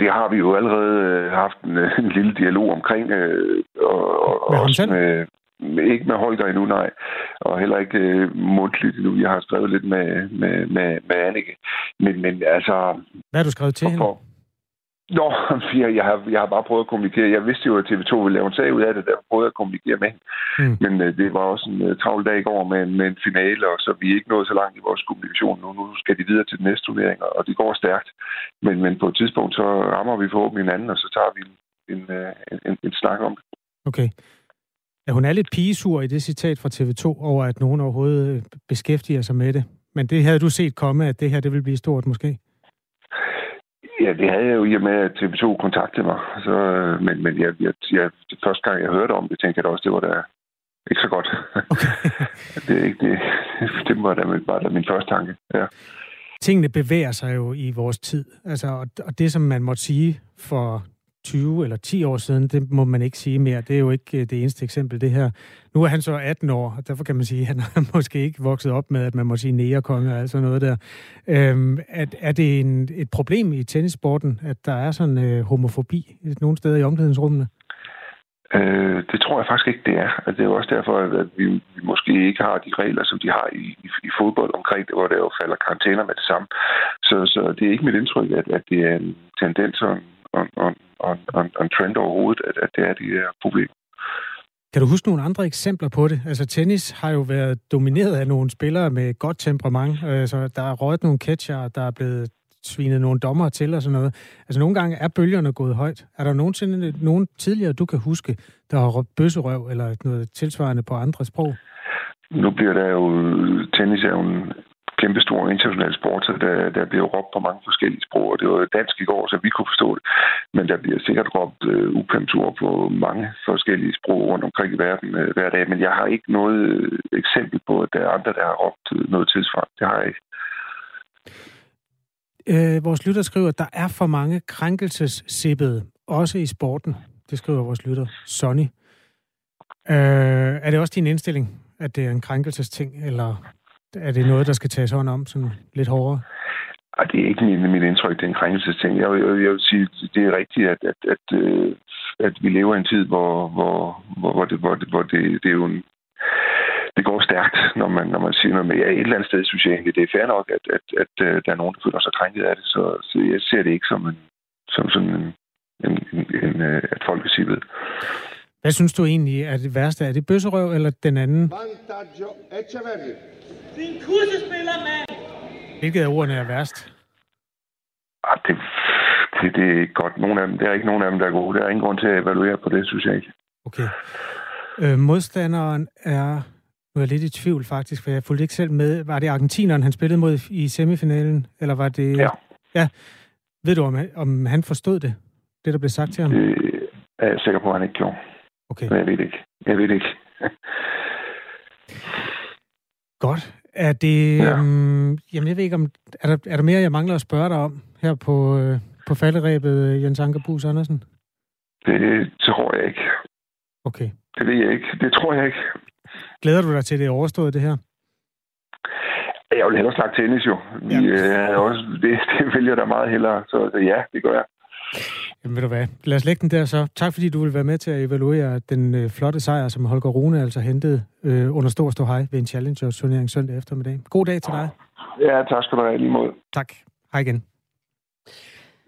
Det, 0.00 0.10
har 0.12 0.28
vi 0.30 0.36
jo 0.36 0.56
allerede 0.56 0.96
øh, 1.00 1.32
haft 1.32 1.58
en, 1.64 1.76
øh, 1.76 1.98
en 1.98 2.08
lille 2.08 2.34
dialog 2.34 2.70
omkring. 2.70 3.10
Øh, 3.10 3.64
og, 3.80 4.52
med 4.52 4.58
ham 4.58 4.68
selv? 4.68 4.90
Med, 4.90 5.26
ikke 5.92 6.04
med 6.04 6.16
Holger 6.16 6.46
endnu, 6.46 6.64
nej. 6.66 6.90
Og 7.40 7.60
heller 7.60 7.78
ikke 7.78 7.98
øh, 7.98 8.36
mundtligt 8.36 8.96
endnu. 8.96 9.16
Jeg 9.20 9.30
har 9.30 9.40
skrevet 9.40 9.70
lidt 9.70 9.84
med, 9.84 10.28
med, 10.28 10.66
med, 10.66 10.98
med 11.08 11.16
Annike. 11.16 11.56
Men, 12.00 12.22
men 12.22 12.42
altså... 12.46 13.00
Hvad 13.30 13.38
har 13.40 13.44
du 13.44 13.50
skrevet 13.50 13.74
til 13.74 13.84
for, 13.84 13.90
hende? 13.90 14.33
Nå, 15.10 15.26
jeg 15.98 16.04
har, 16.08 16.18
jeg 16.34 16.40
har 16.40 16.50
bare 16.54 16.68
prøvet 16.68 16.84
at 16.84 16.90
kommunikere. 16.92 17.34
Jeg 17.36 17.46
vidste 17.46 17.66
jo, 17.66 17.78
at 17.78 17.88
TV2 17.90 18.12
ville 18.16 18.36
lave 18.38 18.46
en 18.46 18.58
sag 18.58 18.74
ud 18.74 18.82
af 18.82 18.94
det, 18.94 19.04
der 19.06 19.26
prøvede 19.30 19.50
at 19.50 19.58
kommunikere 19.58 19.98
med 20.04 20.12
mm. 20.58 20.76
Men 20.84 20.92
uh, 21.04 21.16
det 21.20 21.28
var 21.36 21.44
også 21.54 21.66
en 21.72 21.80
uh, 21.88 21.96
travl 22.02 22.24
dag 22.28 22.38
i 22.38 22.46
går 22.48 22.64
med, 22.72 22.86
med 22.98 23.06
en 23.06 23.18
finale, 23.26 23.64
og 23.72 23.78
så 23.84 23.90
vi 24.00 24.06
er 24.10 24.16
ikke 24.18 24.32
nået 24.34 24.46
så 24.50 24.54
langt 24.60 24.76
i 24.78 24.86
vores 24.88 25.02
kommunikation 25.08 25.60
nu. 25.60 25.68
Nu 25.72 25.84
skal 26.02 26.16
de 26.18 26.24
videre 26.28 26.46
til 26.46 26.58
den 26.58 26.66
næste 26.68 26.86
turnering, 26.86 27.18
og 27.38 27.42
det 27.46 27.56
går 27.56 27.72
stærkt. 27.82 28.08
Men, 28.66 28.74
men 28.84 28.98
på 28.98 29.06
et 29.08 29.16
tidspunkt, 29.20 29.54
så 29.54 29.66
rammer 29.96 30.16
vi 30.16 30.32
forhåbentlig 30.34 30.64
hinanden, 30.64 30.90
og 30.90 30.98
så 31.02 31.08
tager 31.16 31.32
vi 31.36 31.40
en, 31.46 31.54
en, 31.94 32.02
uh, 32.18 32.32
en, 32.68 32.76
en 32.86 32.92
snak 33.02 33.20
om 33.28 33.32
det. 33.36 33.44
Okay. 33.90 34.08
Ja, 35.06 35.12
hun 35.12 35.24
er 35.24 35.32
lidt 35.32 35.50
pigesur 35.52 36.00
i 36.02 36.06
det 36.06 36.22
citat 36.22 36.58
fra 36.58 36.70
TV2 36.76 37.04
over, 37.30 37.44
at 37.44 37.60
nogen 37.60 37.80
overhovedet 37.80 38.46
beskæftiger 38.68 39.22
sig 39.22 39.36
med 39.36 39.52
det. 39.52 39.64
Men 39.94 40.06
det 40.06 40.24
havde 40.24 40.38
du 40.38 40.50
set 40.50 40.74
komme, 40.74 41.06
at 41.06 41.20
det 41.20 41.30
her 41.30 41.40
det 41.40 41.52
vil 41.52 41.62
blive 41.62 41.76
stort 41.76 42.06
måske? 42.06 42.38
Ja, 44.04 44.12
det 44.20 44.30
havde 44.30 44.46
jeg 44.50 44.56
jo 44.60 44.64
i 44.64 44.74
og 44.74 44.82
med, 44.88 44.96
at 45.06 45.12
TV2 45.18 45.56
kontaktede 45.64 46.06
mig. 46.06 46.20
Så, 46.44 46.54
øh, 46.74 47.02
men 47.02 47.22
men 47.22 47.40
jeg, 47.40 47.52
jeg, 47.60 47.72
jeg, 47.92 48.10
det 48.30 48.38
første 48.44 48.62
gang, 48.70 48.82
jeg 48.82 48.90
hørte 48.90 49.12
om 49.12 49.28
det, 49.28 49.36
tænkte 49.40 49.58
jeg 49.58 49.64
da 49.64 49.68
også, 49.68 49.84
det 49.86 49.92
var 49.92 50.00
da 50.00 50.14
ikke 50.90 51.02
så 51.04 51.08
godt. 51.08 51.28
Okay. 51.72 51.92
det, 52.66 52.84
ikke, 52.86 52.98
det, 53.06 53.18
det 53.88 54.02
var 54.02 54.14
da, 54.14 54.22
var 54.46 54.58
da 54.58 54.68
min 54.68 54.84
første 54.90 55.10
tanke, 55.14 55.34
ja. 55.54 55.66
Tingene 56.40 56.68
bevæger 56.68 57.12
sig 57.12 57.36
jo 57.36 57.52
i 57.52 57.70
vores 57.70 57.98
tid. 57.98 58.24
Altså, 58.44 58.86
og 59.06 59.18
det, 59.18 59.32
som 59.32 59.42
man 59.42 59.62
måtte 59.62 59.82
sige 59.82 60.20
for 60.38 60.82
20 61.24 61.64
eller 61.64 61.76
10 61.76 62.04
år 62.04 62.16
siden, 62.16 62.48
det 62.48 62.70
må 62.70 62.84
man 62.84 63.02
ikke 63.02 63.18
sige 63.18 63.38
mere. 63.38 63.60
Det 63.60 63.76
er 63.76 63.78
jo 63.78 63.90
ikke 63.90 64.20
øh, 64.20 64.26
det 64.30 64.40
eneste 64.40 64.64
eksempel, 64.64 65.00
det 65.00 65.10
her. 65.10 65.30
Nu 65.74 65.82
er 65.82 65.88
han 65.88 66.02
så 66.02 66.14
18 66.22 66.50
år, 66.50 66.74
og 66.76 66.88
derfor 66.88 67.04
kan 67.04 67.16
man 67.16 67.24
sige, 67.24 67.40
at 67.40 67.46
han 67.46 67.60
har 67.60 67.84
måske 67.94 68.18
ikke 68.18 68.42
vokset 68.42 68.72
op 68.72 68.90
med, 68.90 69.06
at 69.06 69.14
man 69.14 69.26
må 69.26 69.36
sige 69.36 69.52
nærekonge 69.52 70.12
og 70.12 70.18
alt 70.18 70.30
sådan 70.30 70.46
noget 70.46 70.62
der. 70.62 70.76
Øhm, 71.28 71.78
er, 71.88 72.06
er 72.20 72.32
det 72.32 72.60
en, 72.60 72.88
et 72.96 73.10
problem 73.10 73.52
i 73.52 73.62
tennissporten, 73.62 74.40
at 74.42 74.56
der 74.66 74.74
er 74.74 74.90
sådan 74.90 75.18
øh, 75.18 75.44
homofobi 75.44 76.16
nogle 76.40 76.56
steder 76.56 76.76
i 76.76 76.82
omklædningsrummene? 76.82 77.46
Øh, 78.54 79.02
det 79.12 79.18
tror 79.20 79.38
jeg 79.38 79.46
faktisk 79.50 79.68
ikke, 79.68 79.84
det 79.86 79.96
er. 80.06 80.10
Altså, 80.24 80.32
det 80.36 80.40
er 80.40 80.50
jo 80.52 80.58
også 80.60 80.74
derfor, 80.76 80.94
at 80.98 81.28
vi, 81.36 81.44
vi 81.46 81.80
måske 81.82 82.12
ikke 82.28 82.42
har 82.42 82.58
de 82.58 82.72
regler, 82.82 83.04
som 83.04 83.18
de 83.18 83.28
har 83.28 83.48
i, 83.52 83.64
i, 83.84 83.88
i 84.08 84.10
fodbold 84.18 84.50
omkring 84.54 84.86
det, 84.86 84.94
hvor 84.96 85.06
der 85.06 85.16
jo 85.16 85.30
falder 85.40 85.56
karantæner 85.64 86.04
med 86.04 86.14
det 86.14 86.26
samme. 86.30 86.46
Så, 87.08 87.16
så 87.34 87.54
det 87.56 87.64
er 87.66 87.72
ikke 87.72 87.84
mit 87.84 88.00
indtryk, 88.00 88.30
at, 88.30 88.46
at 88.56 88.62
det 88.70 88.80
er 88.88 88.94
en 88.96 89.16
tendens 89.40 89.82
og 89.82 89.96
og, 90.38 90.46
og, 90.56 90.70
og, 91.08 91.14
og, 91.36 91.42
og 91.56 91.62
en 91.64 91.70
trend 91.76 91.96
overhovedet, 91.96 92.40
at, 92.48 92.56
at 92.64 92.70
det 92.76 92.82
er 92.88 92.94
de 92.94 93.04
her 93.04 93.28
problemer. 93.42 93.74
Kan 94.72 94.82
du 94.82 94.88
huske 94.88 95.08
nogle 95.08 95.22
andre 95.22 95.46
eksempler 95.46 95.88
på 95.88 96.08
det? 96.08 96.20
Altså 96.26 96.46
tennis 96.46 96.90
har 96.90 97.10
jo 97.10 97.20
været 97.20 97.72
domineret 97.72 98.16
af 98.16 98.26
nogle 98.26 98.50
spillere 98.50 98.90
med 98.90 99.18
godt 99.18 99.38
temperament. 99.38 99.96
Altså, 100.02 100.38
der 100.56 100.62
er 100.62 100.72
røget 100.72 101.02
nogle 101.02 101.18
catcher, 101.18 101.68
der 101.68 101.82
er 101.86 101.90
blevet 101.90 102.30
svinet 102.62 103.00
nogle 103.00 103.20
dommer 103.20 103.48
til 103.48 103.74
og 103.74 103.82
sådan 103.82 103.98
noget. 103.98 104.14
Altså 104.48 104.60
nogle 104.60 104.74
gange 104.74 104.96
er 104.96 105.08
bølgerne 105.08 105.52
gået 105.52 105.74
højt. 105.74 106.06
Er 106.18 106.24
der 106.24 106.32
nogensinde 106.32 107.04
nogen 107.04 107.26
tidligere, 107.38 107.72
du 107.72 107.86
kan 107.86 107.98
huske, 107.98 108.36
der 108.70 108.78
har 108.78 108.88
råbt 108.88 109.08
bøsserøv 109.16 109.68
eller 109.70 109.96
noget 110.04 110.30
tilsvarende 110.32 110.82
på 110.82 110.94
andre 110.94 111.24
sprog? 111.24 111.54
Nu 112.30 112.50
bliver 112.50 112.72
der 112.72 112.88
jo... 112.88 113.02
Tennis 113.76 114.04
er 114.04 114.08
jo 114.08 114.20
en 114.20 114.52
kæmpestor 115.04 115.40
international 115.54 115.92
sport, 116.00 116.22
så 116.28 116.32
der, 116.44 116.54
der 116.76 116.84
bliver 116.92 117.06
råbt 117.14 117.30
på 117.34 117.40
mange 117.46 117.60
forskellige 117.68 118.06
sprog, 118.06 118.26
og 118.32 118.36
det 118.40 118.48
var 118.48 118.74
dansk 118.78 118.96
i 119.00 119.08
går, 119.12 119.22
så 119.30 119.36
vi 119.44 119.50
kunne 119.50 119.70
forstå 119.72 119.88
det. 119.96 120.02
Men 120.56 120.64
der 120.70 120.78
bliver 120.84 121.00
sikkert 121.06 121.28
råbt 121.36 121.62
øh, 121.72 121.88
upæmtur 122.00 122.46
på 122.60 122.68
mange 123.06 123.24
forskellige 123.48 123.94
sprog 123.98 124.20
rundt 124.30 124.44
omkring 124.48 124.70
i 124.74 124.82
verden 124.86 125.08
øh, 125.20 125.30
hver 125.36 125.50
dag, 125.54 125.64
men 125.70 125.78
jeg 125.86 125.92
har 125.98 126.06
ikke 126.14 126.28
noget 126.38 126.58
øh, 126.70 126.98
eksempel 127.20 127.58
på, 127.68 127.74
at 127.84 127.88
der 127.94 128.00
er 128.06 128.10
andre, 128.16 128.32
der 128.38 128.44
har 128.50 128.56
råbt 128.64 128.86
øh, 128.96 129.10
noget 129.14 129.26
tilsvarende. 129.34 129.74
Det 129.78 129.86
har 129.88 129.96
jeg 130.00 130.08
ikke. 130.10 130.22
Øh, 132.54 132.84
vores 132.88 133.06
lytter 133.06 133.22
skriver, 133.22 133.48
at 133.48 133.58
der 133.58 133.70
er 133.72 133.88
for 133.98 134.06
mange 134.06 134.40
krænkelsessippede, 134.56 135.78
også 136.20 136.38
i 136.38 136.46
sporten. 136.46 136.92
Det 137.30 137.38
skriver 137.38 137.62
vores 137.62 137.86
lytter, 137.86 138.06
Sonny. 138.26 138.66
Øh, 139.94 140.54
er 140.64 140.70
det 140.70 140.80
også 140.80 140.92
din 140.94 141.06
indstilling, 141.06 141.46
at 141.80 141.96
det 141.96 142.06
er 142.06 142.10
en 142.10 142.20
krænkelsesting, 142.20 143.06
eller 143.06 143.54
er 143.96 144.12
det 144.12 144.26
noget, 144.26 144.46
der 144.46 144.52
skal 144.52 144.70
tages 144.70 144.90
hånd 144.90 145.08
om 145.08 145.26
sådan 145.26 145.52
lidt 145.74 145.88
hårdere? 145.88 146.20
Ej, 146.98 147.04
det 147.04 147.20
er 147.20 147.28
ikke 147.28 147.44
min, 147.44 147.72
mit 147.72 147.82
indtryk, 147.82 148.16
det 148.16 148.24
er 148.24 148.28
en 148.28 148.40
krænkelsesting. 148.40 148.98
Jeg, 148.98 149.10
jeg, 149.10 149.42
jeg 149.44 149.50
vil 149.52 149.60
sige, 149.60 149.88
det 150.14 150.22
er 150.24 150.36
rigtigt, 150.36 150.68
at, 150.68 150.78
at, 150.82 151.00
at, 151.14 151.38
øh, 151.38 151.76
at 152.20 152.34
vi 152.40 152.48
lever 152.48 152.74
i 152.74 152.78
en 152.78 152.90
tid, 152.92 153.04
hvor, 153.06 153.48
hvor, 153.48 154.04
hvor, 154.20 154.32
hvor, 154.32 154.44
det, 154.44 154.58
hvor, 154.58 154.74
det, 154.74 154.88
hvor 154.88 155.02
det, 155.02 155.42
det 155.42 155.48
er 155.48 155.58
jo 155.60 155.64
en, 155.64 155.82
det 156.96 157.04
går 157.04 157.20
stærkt, 157.28 157.58
når 157.76 157.88
man, 157.88 158.06
når 158.06 158.18
man 158.18 158.32
siger 158.32 158.52
noget 158.52 158.66
med, 158.66 158.76
ja, 158.76 158.86
et 158.90 159.00
eller 159.00 159.16
andet 159.16 159.28
sted 159.28 159.44
synes 159.44 159.64
jeg 159.64 159.72
egentlig, 159.72 159.94
det 159.94 160.02
er 160.02 160.14
fair 160.14 160.26
nok, 160.26 160.46
at, 160.56 160.64
at, 160.76 160.84
at, 161.02 161.26
at 161.26 161.42
der 161.46 161.52
er 161.52 161.60
nogen, 161.62 161.74
der 161.74 161.80
føler 161.84 162.00
sig 162.00 162.12
krænket 162.18 162.44
af 162.44 162.56
det, 162.56 162.64
så, 162.64 162.82
så 163.02 163.18
jeg 163.32 163.40
ser 163.40 163.62
det 163.62 163.72
ikke 163.72 163.90
som, 163.92 164.06
en, 164.06 164.18
som 164.68 164.90
sådan 164.90 165.08
en, 165.08 165.26
en, 165.84 165.94
en, 166.12 166.26
en 166.44 166.60
at 166.94 167.02
folk 167.06 167.20
er 167.26 167.44
ved. 167.50 167.60
Hvad 168.62 168.72
synes 168.72 168.92
du 168.92 169.04
egentlig 169.04 169.42
er 169.42 169.56
det 169.56 169.74
værste? 169.74 170.04
Er 170.04 170.12
det 170.12 170.26
bøsserøv 170.26 170.72
eller 170.72 170.90
den 171.02 171.16
anden? 171.16 171.42
Vantaggio 171.50 172.28
Echeverri. 172.58 173.12
Din 173.76 173.94
kursespiller, 174.06 174.76
mand! 174.86 175.08
Hvilket 175.80 176.02
af 176.02 176.06
ordene 176.06 176.34
er 176.34 176.44
værst? 176.44 176.92
Ah, 178.24 178.38
det, 178.46 178.56
det, 179.42 179.56
det 179.56 179.64
er 179.76 179.80
ikke 179.80 179.94
godt. 179.94 180.18
Nogle 180.18 180.42
af 180.42 180.48
dem, 180.48 180.58
det 180.58 180.68
er 180.68 180.72
ikke 180.72 180.86
nogen 180.86 181.02
af 181.02 181.10
dem, 181.10 181.18
der 181.18 181.26
er 181.26 181.30
gode. 181.30 181.58
Der 181.58 181.64
er 181.64 181.68
ingen 181.68 181.84
grund 181.84 181.98
til 181.98 182.06
at 182.06 182.22
evaluere 182.22 182.58
på 182.58 182.68
det, 182.68 182.86
synes 182.86 183.04
jeg 183.04 183.14
ikke. 183.16 183.32
Okay. 183.66 183.88
Øh, 184.78 184.98
modstanderen 184.98 185.88
er... 186.04 186.34
Nu 186.94 186.98
er 186.98 187.02
jeg 187.02 187.08
lidt 187.08 187.22
i 187.22 187.40
tvivl 187.42 187.64
faktisk, 187.64 188.04
for 188.04 188.10
jeg 188.10 188.24
fulgte 188.24 188.44
ikke 188.44 188.54
selv 188.54 188.70
med. 188.70 189.04
Var 189.04 189.18
det 189.18 189.28
argentineren, 189.28 189.82
han 189.82 189.92
spillede 189.92 190.20
mod 190.20 190.38
i 190.50 190.68
semifinalen? 190.68 191.46
Eller 191.60 191.74
var 191.74 191.88
det... 191.88 192.16
Ja. 192.16 192.28
Ja. 192.74 192.88
Ved 193.64 193.74
du, 193.74 193.82
om, 193.82 193.96
om 194.16 194.46
han 194.46 194.62
forstod 194.62 195.00
det? 195.00 195.14
Det, 195.64 195.72
der 195.72 195.78
blev 195.78 195.88
sagt 195.88 196.12
til 196.12 196.22
ham? 196.22 196.30
Det 196.30 196.88
er 197.18 197.26
jeg 197.26 197.40
sikker 197.40 197.60
på, 197.60 197.68
at 197.68 197.74
han 197.74 197.82
ikke 197.82 197.94
gjorde. 197.94 198.16
Okay. 198.70 198.88
Men 198.88 198.98
jeg 198.98 199.06
ved 199.06 199.16
det 199.16 199.24
ikke. 199.24 199.44
Jeg 199.66 199.76
ved 199.76 199.88
det 199.88 199.94
ikke. 199.94 200.06
Godt. 203.20 203.54
Er 203.76 203.92
det... 203.92 204.38
Ja. 204.38 204.60
Um, 204.60 205.18
jamen, 205.32 205.48
jeg 205.48 205.56
ved 205.56 205.64
ikke, 205.64 205.76
om... 205.76 205.90
Er 206.20 206.28
der, 206.28 206.36
er 206.46 206.56
der 206.56 206.62
mere, 206.62 206.80
jeg 206.80 206.92
mangler 206.92 207.14
at 207.14 207.20
spørge 207.20 207.48
dig 207.48 207.56
om 207.56 207.82
her 208.02 208.14
på, 208.14 208.58
øh, 208.58 208.78
på 209.06 209.14
falderæbet, 209.14 210.02
Jens 210.02 210.20
Anker 210.20 210.40
Bus 210.46 210.64
Andersen? 210.64 211.02
Det 211.86 212.32
tror 212.40 212.76
jeg 212.76 212.86
ikke. 212.86 213.00
Okay. 213.84 214.10
Det 214.38 214.46
ved 214.46 214.54
jeg 214.54 214.72
ikke. 214.72 214.86
Det 215.00 215.12
tror 215.12 215.34
jeg 215.34 215.46
ikke. 215.46 215.58
Glæder 216.42 216.62
du 216.62 216.72
dig 216.72 216.84
til, 216.84 216.98
det 216.98 217.06
er 217.06 217.10
overstået, 217.10 217.54
det 217.54 217.62
her? 217.62 217.76
Jeg 219.56 219.66
vil 219.66 219.76
hellere 219.76 219.94
snakke 219.94 220.22
tennis 220.22 220.46
jo. 220.46 220.56
Vi, 220.82 220.94
ja. 220.94 221.52
øh, 221.52 221.60
også, 221.60 221.82
det, 222.02 222.18
det 222.38 222.54
vælger 222.54 222.74
der 222.74 222.84
meget 222.84 223.10
hellere, 223.10 223.44
så 223.48 223.70
ja, 223.74 224.02
det 224.12 224.22
gør 224.22 224.32
jeg. 224.32 224.44
Jamen 225.44 225.56
ved 225.56 225.62
du 225.62 225.68
hvad, 225.68 225.86
lad 226.04 226.16
os 226.16 226.24
lægge 226.24 226.40
den 226.40 226.50
der 226.50 226.64
så. 226.64 226.86
Tak 226.96 227.12
fordi 227.12 227.28
du 227.28 227.42
vil 227.42 227.54
være 227.54 227.64
med 227.64 227.78
til 227.78 227.90
at 227.90 228.02
evaluere 228.04 228.58
den 228.58 228.94
øh, 228.94 229.10
flotte 229.10 229.40
sejr, 229.40 229.68
som 229.68 229.84
Holger 229.84 230.10
Rune 230.10 230.40
altså 230.40 230.60
hentede 230.60 231.04
øh, 231.22 231.56
under 231.56 231.70
stor 231.70 231.90
stå 231.90 232.04
hej 232.04 232.26
ved 232.30 232.38
en 232.38 232.46
Challenger-turnering 232.46 233.30
søndag 233.30 233.58
eftermiddag. 233.58 234.00
God 234.10 234.24
dag 234.26 234.42
til 234.42 234.52
dig. 234.52 234.68
Ja, 235.20 235.42
tak 235.48 235.64
skal 235.64 235.78
du 235.78 235.82
have 235.84 235.98
lige 235.98 236.10
mod. 236.10 236.32
Tak. 236.52 236.72
Hej 237.12 237.20
igen. 237.20 237.44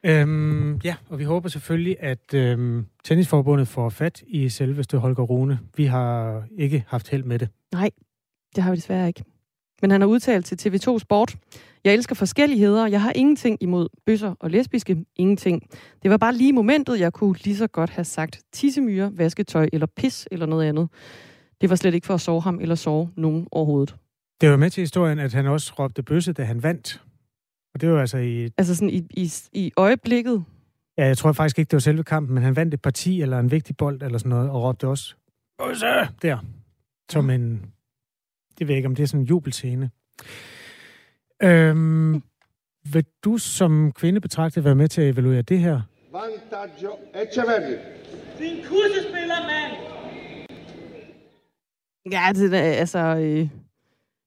Øhm, 0.04 0.76
ja, 0.84 0.94
og 1.10 1.18
vi 1.18 1.24
håber 1.24 1.48
selvfølgelig, 1.48 1.96
at 2.00 2.34
øhm, 2.34 2.86
Tennisforbundet 3.04 3.68
får 3.68 3.88
fat 3.88 4.22
i 4.26 4.48
selveste 4.48 4.98
Holger 4.98 5.22
Rune. 5.22 5.58
Vi 5.76 5.84
har 5.84 6.42
ikke 6.58 6.84
haft 6.88 7.10
held 7.10 7.24
med 7.24 7.38
det. 7.38 7.48
Nej, 7.72 7.90
det 8.56 8.64
har 8.64 8.70
vi 8.70 8.76
desværre 8.76 9.08
ikke. 9.08 9.24
Men 9.82 9.90
han 9.90 10.00
har 10.00 10.08
udtalt 10.08 10.46
til 10.46 10.68
TV2 10.68 10.98
Sport, 10.98 11.36
jeg 11.86 11.94
elsker 11.94 12.14
forskelligheder, 12.14 12.86
jeg 12.86 13.02
har 13.02 13.12
ingenting 13.14 13.62
imod 13.62 13.88
bøsser 14.06 14.34
og 14.40 14.50
lesbiske, 14.50 15.04
ingenting. 15.16 15.62
Det 16.02 16.10
var 16.10 16.16
bare 16.16 16.34
lige 16.34 16.52
momentet, 16.52 17.00
jeg 17.00 17.12
kunne 17.12 17.36
lige 17.44 17.56
så 17.56 17.66
godt 17.66 17.90
have 17.90 18.04
sagt 18.04 18.40
tissemyre, 18.52 19.18
vasketøj 19.18 19.68
eller 19.72 19.86
pis 19.86 20.28
eller 20.30 20.46
noget 20.46 20.68
andet. 20.68 20.88
Det 21.60 21.70
var 21.70 21.76
slet 21.76 21.94
ikke 21.94 22.06
for 22.06 22.14
at 22.14 22.20
sove 22.20 22.42
ham 22.42 22.58
eller 22.60 22.74
sove 22.74 23.10
nogen 23.16 23.48
overhovedet. 23.50 23.96
Det 24.40 24.50
var 24.50 24.56
med 24.56 24.70
til 24.70 24.80
historien, 24.80 25.18
at 25.18 25.32
han 25.32 25.46
også 25.46 25.72
råbte 25.78 26.02
bøsse, 26.02 26.32
da 26.32 26.44
han 26.44 26.62
vandt. 26.62 27.02
Og 27.74 27.80
det 27.80 27.92
var 27.92 28.00
altså 28.00 28.18
i... 28.18 28.44
Altså 28.58 28.74
sådan 28.74 28.90
i, 28.90 29.02
i, 29.10 29.32
i 29.52 29.72
øjeblikket? 29.76 30.44
Ja, 30.98 31.06
jeg 31.06 31.18
tror 31.18 31.32
faktisk 31.32 31.58
ikke, 31.58 31.70
det 31.70 31.76
var 31.76 31.80
selve 31.80 32.04
kampen, 32.04 32.34
men 32.34 32.42
han 32.42 32.56
vandt 32.56 32.74
et 32.74 32.82
parti 32.82 33.22
eller 33.22 33.38
en 33.38 33.50
vigtig 33.50 33.76
bold 33.76 34.02
eller 34.02 34.18
sådan 34.18 34.30
noget, 34.30 34.50
og 34.50 34.62
råbte 34.62 34.88
også 34.88 35.14
bøsse 35.58 35.86
der. 36.22 36.38
Som 37.10 37.30
en... 37.30 37.62
Det 38.58 38.68
ved 38.68 38.74
jeg 38.74 38.76
ikke, 38.76 38.86
om 38.86 38.94
det 38.94 39.02
er 39.02 39.06
sådan 39.06 39.20
en 39.20 39.26
jubelscene. 39.26 39.90
Øhm, 41.42 42.22
vil 42.92 43.04
du 43.24 43.38
som 43.38 43.92
kvinde 43.92 44.20
betragte 44.20 44.64
være 44.64 44.74
med 44.74 44.88
til 44.88 45.00
at 45.00 45.08
evaluere 45.08 45.42
det 45.42 45.58
her? 45.58 45.80
Vantaggio 46.12 46.90
Echeverri. 47.14 47.76
Din 48.38 48.56
kursespiller, 48.64 49.36
mand! 49.46 49.76
Ja, 52.12 52.32
det 52.34 52.54
er, 52.54 52.72
altså... 52.72 52.98
Øh, 52.98 53.48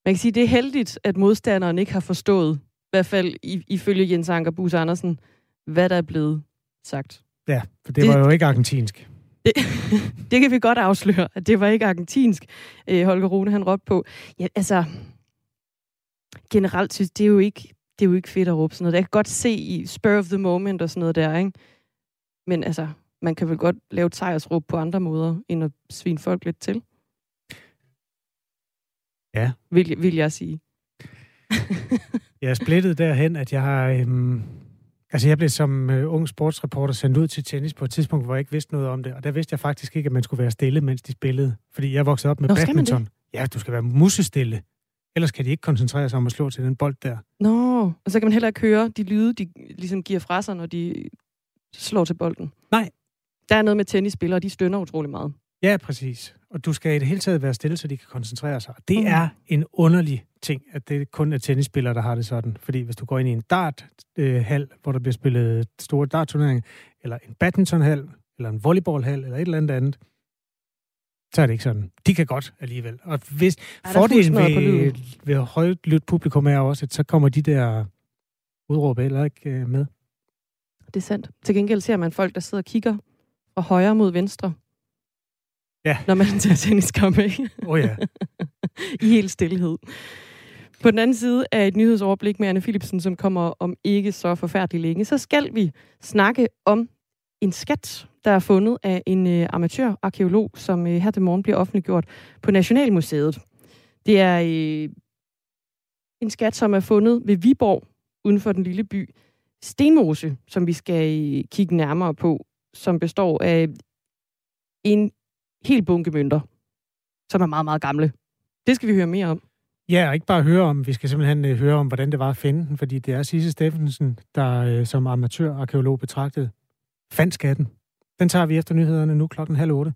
man 0.05 0.13
kan 0.13 0.17
sige, 0.17 0.31
det 0.31 0.43
er 0.43 0.47
heldigt, 0.47 0.99
at 1.03 1.17
modstanderen 1.17 1.79
ikke 1.79 1.93
har 1.93 1.99
forstået, 1.99 2.59
i 2.63 2.89
hvert 2.91 3.05
fald 3.05 3.35
ifølge 3.67 4.11
Jens 4.11 4.29
Anker 4.29 4.51
Bus 4.51 4.73
Andersen, 4.73 5.19
hvad 5.65 5.89
der 5.89 5.95
er 5.95 6.01
blevet 6.01 6.43
sagt. 6.83 7.23
Ja, 7.47 7.61
for 7.85 7.91
det, 7.91 8.03
det 8.03 8.09
var 8.09 8.19
jo 8.19 8.29
ikke 8.29 8.45
argentinsk. 8.45 9.09
Det, 9.45 9.53
det 10.31 10.41
kan 10.41 10.51
vi 10.51 10.59
godt 10.59 10.77
afsløre, 10.77 11.27
at 11.33 11.47
det 11.47 11.59
var 11.59 11.67
ikke 11.67 11.85
argentinsk, 11.85 12.45
øh, 12.87 13.05
Holger 13.05 13.27
Rune 13.27 13.51
han 13.51 13.63
råbte 13.63 13.85
på. 13.85 14.05
Ja, 14.39 14.47
altså, 14.55 14.85
generelt 16.51 16.93
synes 16.93 17.11
det 17.11 17.23
er 17.23 17.27
jo 17.27 17.39
ikke, 17.39 17.73
det 17.99 18.05
er 18.05 18.09
jo 18.09 18.15
ikke 18.15 18.29
fedt 18.29 18.47
at 18.47 18.55
råbe 18.55 18.75
sådan 18.75 18.83
noget. 18.83 18.93
Jeg 18.93 19.03
kan 19.03 19.09
godt 19.11 19.27
se 19.27 19.51
i 19.51 19.85
spur 19.85 20.17
of 20.17 20.25
the 20.25 20.37
moment 20.37 20.81
og 20.81 20.89
sådan 20.89 20.99
noget 20.99 21.15
der, 21.15 21.37
ikke? 21.37 21.51
Men 22.47 22.63
altså, 22.63 22.87
man 23.21 23.35
kan 23.35 23.49
vel 23.49 23.57
godt 23.57 23.75
lave 23.91 24.05
et 24.05 24.15
sejrsråb 24.15 24.63
på 24.67 24.77
andre 24.77 24.99
måder, 24.99 25.41
end 25.47 25.63
at 25.63 25.71
svine 25.89 26.19
folk 26.19 26.45
lidt 26.45 26.59
til. 26.59 26.83
Ja. 29.33 29.51
Vil, 29.71 29.95
vil 30.03 30.15
jeg 30.15 30.31
sige. 30.31 30.59
jeg 32.41 32.49
er 32.49 32.53
splittet 32.53 32.97
derhen, 32.97 33.35
at 33.35 33.53
jeg 33.53 33.61
har... 33.61 33.89
Øhm, 33.89 34.43
altså, 35.11 35.27
jeg 35.27 35.37
blev 35.37 35.49
som 35.49 35.89
øh, 35.89 36.13
ung 36.13 36.29
sportsreporter 36.29 36.93
sendt 36.93 37.17
ud 37.17 37.27
til 37.27 37.43
tennis 37.43 37.73
på 37.73 37.85
et 37.85 37.91
tidspunkt, 37.91 38.25
hvor 38.25 38.35
jeg 38.35 38.39
ikke 38.39 38.51
vidste 38.51 38.73
noget 38.73 38.87
om 38.87 39.03
det. 39.03 39.13
Og 39.13 39.23
der 39.23 39.31
vidste 39.31 39.53
jeg 39.53 39.59
faktisk 39.59 39.95
ikke, 39.95 40.07
at 40.07 40.13
man 40.13 40.23
skulle 40.23 40.41
være 40.41 40.51
stille, 40.51 40.81
mens 40.81 41.01
de 41.01 41.11
spillede. 41.11 41.55
Fordi 41.73 41.93
jeg 41.93 42.05
voksede 42.05 42.31
op 42.31 42.39
med 42.39 42.49
Nå, 42.49 42.55
badminton. 42.55 43.07
Ja, 43.33 43.45
du 43.53 43.59
skal 43.59 43.73
være 43.73 43.81
musestille. 43.81 44.61
Ellers 45.15 45.31
kan 45.31 45.45
de 45.45 45.49
ikke 45.49 45.61
koncentrere 45.61 46.09
sig 46.09 46.17
om 46.17 46.25
at 46.25 46.31
slå 46.31 46.49
til 46.49 46.63
den 46.63 46.75
bold 46.75 46.95
der. 47.03 47.17
Nå, 47.39 47.81
og 48.05 48.11
så 48.11 48.19
kan 48.19 48.25
man 48.25 48.33
heller 48.33 48.47
ikke 48.47 48.61
høre 48.61 48.89
de 48.89 49.03
lyde, 49.03 49.33
de 49.33 49.47
ligesom 49.77 50.03
giver 50.03 50.19
fra 50.19 50.41
sig, 50.41 50.55
når 50.55 50.65
de 50.65 51.09
slår 51.75 52.05
til 52.05 52.13
bolden. 52.13 52.51
Nej. 52.71 52.89
Der 53.49 53.55
er 53.55 53.61
noget 53.61 53.77
med 53.77 53.85
tennisspillere, 53.85 54.39
de 54.39 54.49
stønner 54.49 54.79
utrolig 54.79 55.11
meget. 55.11 55.33
Ja, 55.63 55.77
præcis. 55.77 56.35
Og 56.49 56.65
du 56.65 56.73
skal 56.73 56.95
i 56.95 56.99
det 56.99 57.07
hele 57.07 57.19
taget 57.19 57.41
være 57.41 57.53
stille, 57.53 57.77
så 57.77 57.87
de 57.87 57.97
kan 57.97 58.07
koncentrere 58.09 58.61
sig. 58.61 58.73
Det 58.87 58.99
mm. 58.99 59.07
er 59.07 59.27
en 59.47 59.65
underlig 59.73 60.25
ting, 60.41 60.63
at 60.71 60.89
det 60.89 61.11
kun 61.11 61.33
er 61.33 61.37
tennisspillere, 61.37 61.93
der 61.93 62.01
har 62.01 62.15
det 62.15 62.25
sådan. 62.25 62.57
Fordi 62.59 62.81
hvis 62.81 62.95
du 62.95 63.05
går 63.05 63.19
ind 63.19 63.29
i 63.29 63.31
en 63.31 63.43
darthal, 63.49 63.89
øh, 64.17 64.67
hvor 64.83 64.91
der 64.91 64.99
bliver 64.99 65.13
spillet 65.13 65.67
store 65.79 66.07
dartturneringer, 66.07 66.61
eller 67.03 67.17
en 67.27 67.33
badmintonhal, 67.33 68.09
eller 68.37 68.49
en 68.49 68.63
volleyballhal, 68.63 69.23
eller 69.23 69.35
et 69.35 69.41
eller 69.41 69.57
andet 69.57 69.75
andet, 69.75 69.99
så 71.33 71.41
er 71.41 71.45
det 71.45 71.53
ikke 71.53 71.63
sådan. 71.63 71.91
De 72.07 72.15
kan 72.15 72.25
godt 72.25 72.53
alligevel. 72.59 72.99
Og 73.03 73.19
hvis 73.37 73.55
fordelen 73.85 74.35
ved, 74.35 74.93
ved 75.23 75.35
højt 75.35 75.87
lyt 75.87 76.03
publikum 76.03 76.47
er 76.47 76.59
også, 76.59 76.85
at 76.85 76.93
så 76.93 77.03
kommer 77.03 77.29
de 77.29 77.41
der 77.41 77.85
udråb 78.69 78.99
heller 78.99 79.23
ikke 79.23 79.49
øh, 79.49 79.69
med. 79.69 79.85
Det 80.85 80.95
er 80.95 81.01
sandt. 81.01 81.29
Til 81.43 81.55
gengæld 81.55 81.81
ser 81.81 81.97
man 81.97 82.11
folk, 82.11 82.35
der 82.35 82.41
sidder 82.41 82.61
og 82.61 82.65
kigger 82.65 82.97
fra 83.53 83.61
højre 83.61 83.95
mod 83.95 84.11
venstre. 84.11 84.53
Ja. 85.85 85.97
Når 86.07 86.15
man 86.15 86.27
tager 86.39 86.55
tenniskamp, 86.55 87.17
ikke? 87.17 87.49
Åh 87.63 87.69
oh, 87.69 87.79
ja. 87.79 87.95
I 89.01 89.05
helt 89.05 89.31
stillhed. 89.31 89.77
På 90.83 90.91
den 90.91 90.99
anden 90.99 91.13
side 91.13 91.45
af 91.51 91.67
et 91.67 91.75
nyhedsoverblik 91.75 92.39
med 92.39 92.47
Anne 92.47 92.61
Philipsen, 92.61 92.99
som 92.99 93.15
kommer 93.15 93.53
om 93.59 93.75
ikke 93.83 94.11
så 94.11 94.35
forfærdeligt 94.35 94.81
længe, 94.81 95.05
så 95.05 95.17
skal 95.17 95.55
vi 95.55 95.71
snakke 96.01 96.47
om 96.65 96.89
en 97.41 97.51
skat, 97.51 98.07
der 98.25 98.31
er 98.31 98.39
fundet 98.39 98.77
af 98.83 99.03
en 99.05 99.27
øh, 99.27 99.47
amatørarkeolog, 99.53 100.51
som 100.55 100.87
øh, 100.87 100.93
her 100.93 101.11
til 101.11 101.21
morgen 101.21 101.43
bliver 101.43 101.57
offentliggjort 101.57 102.05
på 102.41 102.51
Nationalmuseet. 102.51 103.39
Det 104.05 104.19
er 104.19 104.39
øh, 104.39 104.89
en 106.21 106.29
skat, 106.29 106.55
som 106.55 106.73
er 106.73 106.79
fundet 106.79 107.21
ved 107.25 107.37
Viborg, 107.37 107.83
uden 108.23 108.39
for 108.39 108.51
den 108.51 108.63
lille 108.63 108.83
by 108.83 109.09
Stenmose, 109.63 110.37
som 110.47 110.67
vi 110.67 110.73
skal 110.73 111.19
øh, 111.19 111.43
kigge 111.51 111.75
nærmere 111.75 112.15
på, 112.15 112.45
som 112.73 112.99
består 112.99 113.43
af 113.43 113.67
en 114.83 115.11
hel 115.65 115.85
bunke 115.85 116.11
mønter, 116.11 116.39
som 117.31 117.41
er 117.41 117.45
meget, 117.45 117.65
meget 117.65 117.81
gamle. 117.81 118.11
Det 118.67 118.75
skal 118.75 118.89
vi 118.89 118.93
høre 118.93 119.07
mere 119.07 119.27
om. 119.27 119.48
Ja, 119.89 120.07
og 120.07 120.13
ikke 120.13 120.25
bare 120.25 120.43
høre 120.43 120.61
om, 120.61 120.87
vi 120.87 120.93
skal 120.93 121.09
simpelthen 121.09 121.45
øh, 121.45 121.57
høre 121.57 121.75
om, 121.75 121.87
hvordan 121.87 122.11
det 122.11 122.19
var 122.19 122.29
at 122.29 122.37
finde 122.37 122.67
den, 122.67 122.77
fordi 122.77 122.99
det 122.99 123.13
er 123.13 123.23
Sisse 123.23 123.51
Steffensen, 123.51 124.19
der 124.35 124.61
øh, 124.61 124.85
som 124.85 125.07
amatørarkeolog 125.07 125.99
betragtede 125.99 126.49
fandt 127.11 127.33
skatten. 127.33 127.67
Den 128.19 128.29
tager 128.29 128.45
vi 128.45 128.57
efter 128.57 128.75
nyhederne 128.75 129.15
nu 129.15 129.27
klokken 129.27 129.55
halv 129.55 129.71
otte. 129.71 129.93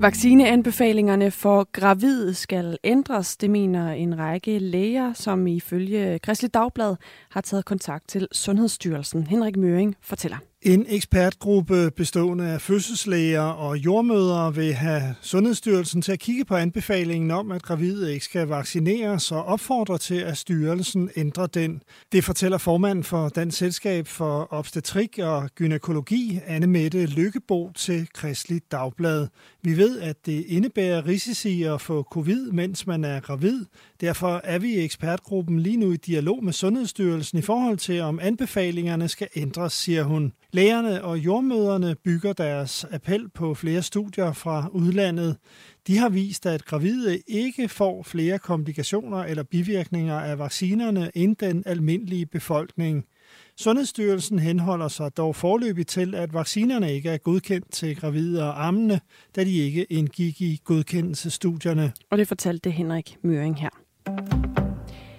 Vaccineanbefalingerne 0.00 1.30
for 1.30 1.68
gravide 1.72 2.34
skal 2.34 2.78
ændres, 2.84 3.36
det 3.36 3.50
mener 3.50 3.92
en 3.92 4.18
række 4.18 4.58
læger, 4.58 5.12
som 5.12 5.46
ifølge 5.46 6.18
Kristelig 6.18 6.54
Dagblad 6.54 6.96
har 7.30 7.40
taget 7.40 7.64
kontakt 7.64 8.08
til 8.08 8.28
Sundhedsstyrelsen. 8.32 9.26
Henrik 9.26 9.56
Møring 9.56 9.96
fortæller. 10.02 10.36
En 10.66 10.86
ekspertgruppe 10.88 11.90
bestående 11.96 12.44
af 12.44 12.60
fødselslæger 12.60 13.40
og 13.40 13.76
jordmødre 13.78 14.54
vil 14.54 14.74
have 14.74 15.14
Sundhedsstyrelsen 15.22 16.02
til 16.02 16.12
at 16.12 16.18
kigge 16.18 16.44
på 16.44 16.56
anbefalingen 16.56 17.30
om, 17.30 17.52
at 17.52 17.62
gravide 17.62 18.12
ikke 18.12 18.24
skal 18.24 18.48
vaccineres 18.48 19.32
og 19.32 19.44
opfordrer 19.44 19.96
til, 19.96 20.14
at 20.14 20.38
styrelsen 20.38 21.10
ændrer 21.16 21.46
den. 21.46 21.82
Det 22.12 22.24
fortæller 22.24 22.58
formanden 22.58 23.04
for 23.04 23.28
Dansk 23.28 23.58
Selskab 23.58 24.06
for 24.06 24.48
Obstetrik 24.50 25.18
og 25.22 25.50
Gynækologi, 25.54 26.40
Anne 26.46 26.66
Mette 26.66 27.06
Lykkebo, 27.06 27.70
til 27.74 28.08
Kristelig 28.14 28.62
Dagblad. 28.72 29.26
Vi 29.62 29.76
ved, 29.76 30.00
at 30.00 30.26
det 30.26 30.44
indebærer 30.48 31.06
risici 31.06 31.62
at 31.62 31.80
få 31.80 32.02
covid, 32.02 32.50
mens 32.50 32.86
man 32.86 33.04
er 33.04 33.20
gravid. 33.20 33.64
Derfor 34.00 34.40
er 34.44 34.58
vi 34.58 34.74
i 34.74 34.84
ekspertgruppen 34.84 35.60
lige 35.60 35.76
nu 35.76 35.92
i 35.92 35.96
dialog 35.96 36.44
med 36.44 36.52
Sundhedsstyrelsen 36.52 37.38
i 37.38 37.42
forhold 37.42 37.76
til, 37.76 38.00
om 38.00 38.18
anbefalingerne 38.22 39.08
skal 39.08 39.28
ændres, 39.36 39.72
siger 39.72 40.02
hun. 40.02 40.32
Lægerne 40.56 41.04
og 41.04 41.18
jordmøderne 41.18 41.94
bygger 42.04 42.32
deres 42.32 42.84
appel 42.84 43.28
på 43.28 43.54
flere 43.54 43.82
studier 43.82 44.32
fra 44.32 44.68
udlandet. 44.72 45.36
De 45.86 45.98
har 45.98 46.08
vist, 46.08 46.46
at 46.46 46.64
gravide 46.64 47.22
ikke 47.28 47.68
får 47.68 48.02
flere 48.02 48.38
komplikationer 48.38 49.18
eller 49.18 49.42
bivirkninger 49.42 50.14
af 50.20 50.38
vaccinerne 50.38 51.10
end 51.14 51.36
den 51.36 51.62
almindelige 51.66 52.26
befolkning. 52.26 53.04
Sundhedsstyrelsen 53.56 54.38
henholder 54.38 54.88
sig 54.88 55.16
dog 55.16 55.36
forløbig 55.36 55.86
til, 55.86 56.14
at 56.14 56.34
vaccinerne 56.34 56.92
ikke 56.92 57.10
er 57.10 57.18
godkendt 57.18 57.72
til 57.72 57.96
gravide 57.96 58.42
og 58.42 58.66
ammende, 58.66 59.00
da 59.36 59.44
de 59.44 59.58
ikke 59.58 59.84
indgik 59.84 60.40
i 60.40 60.60
godkendelsesstudierne. 60.64 61.92
Og 62.10 62.18
det 62.18 62.28
fortalte 62.28 62.70
Henrik 62.70 63.16
Møring 63.22 63.60
her. 63.60 63.85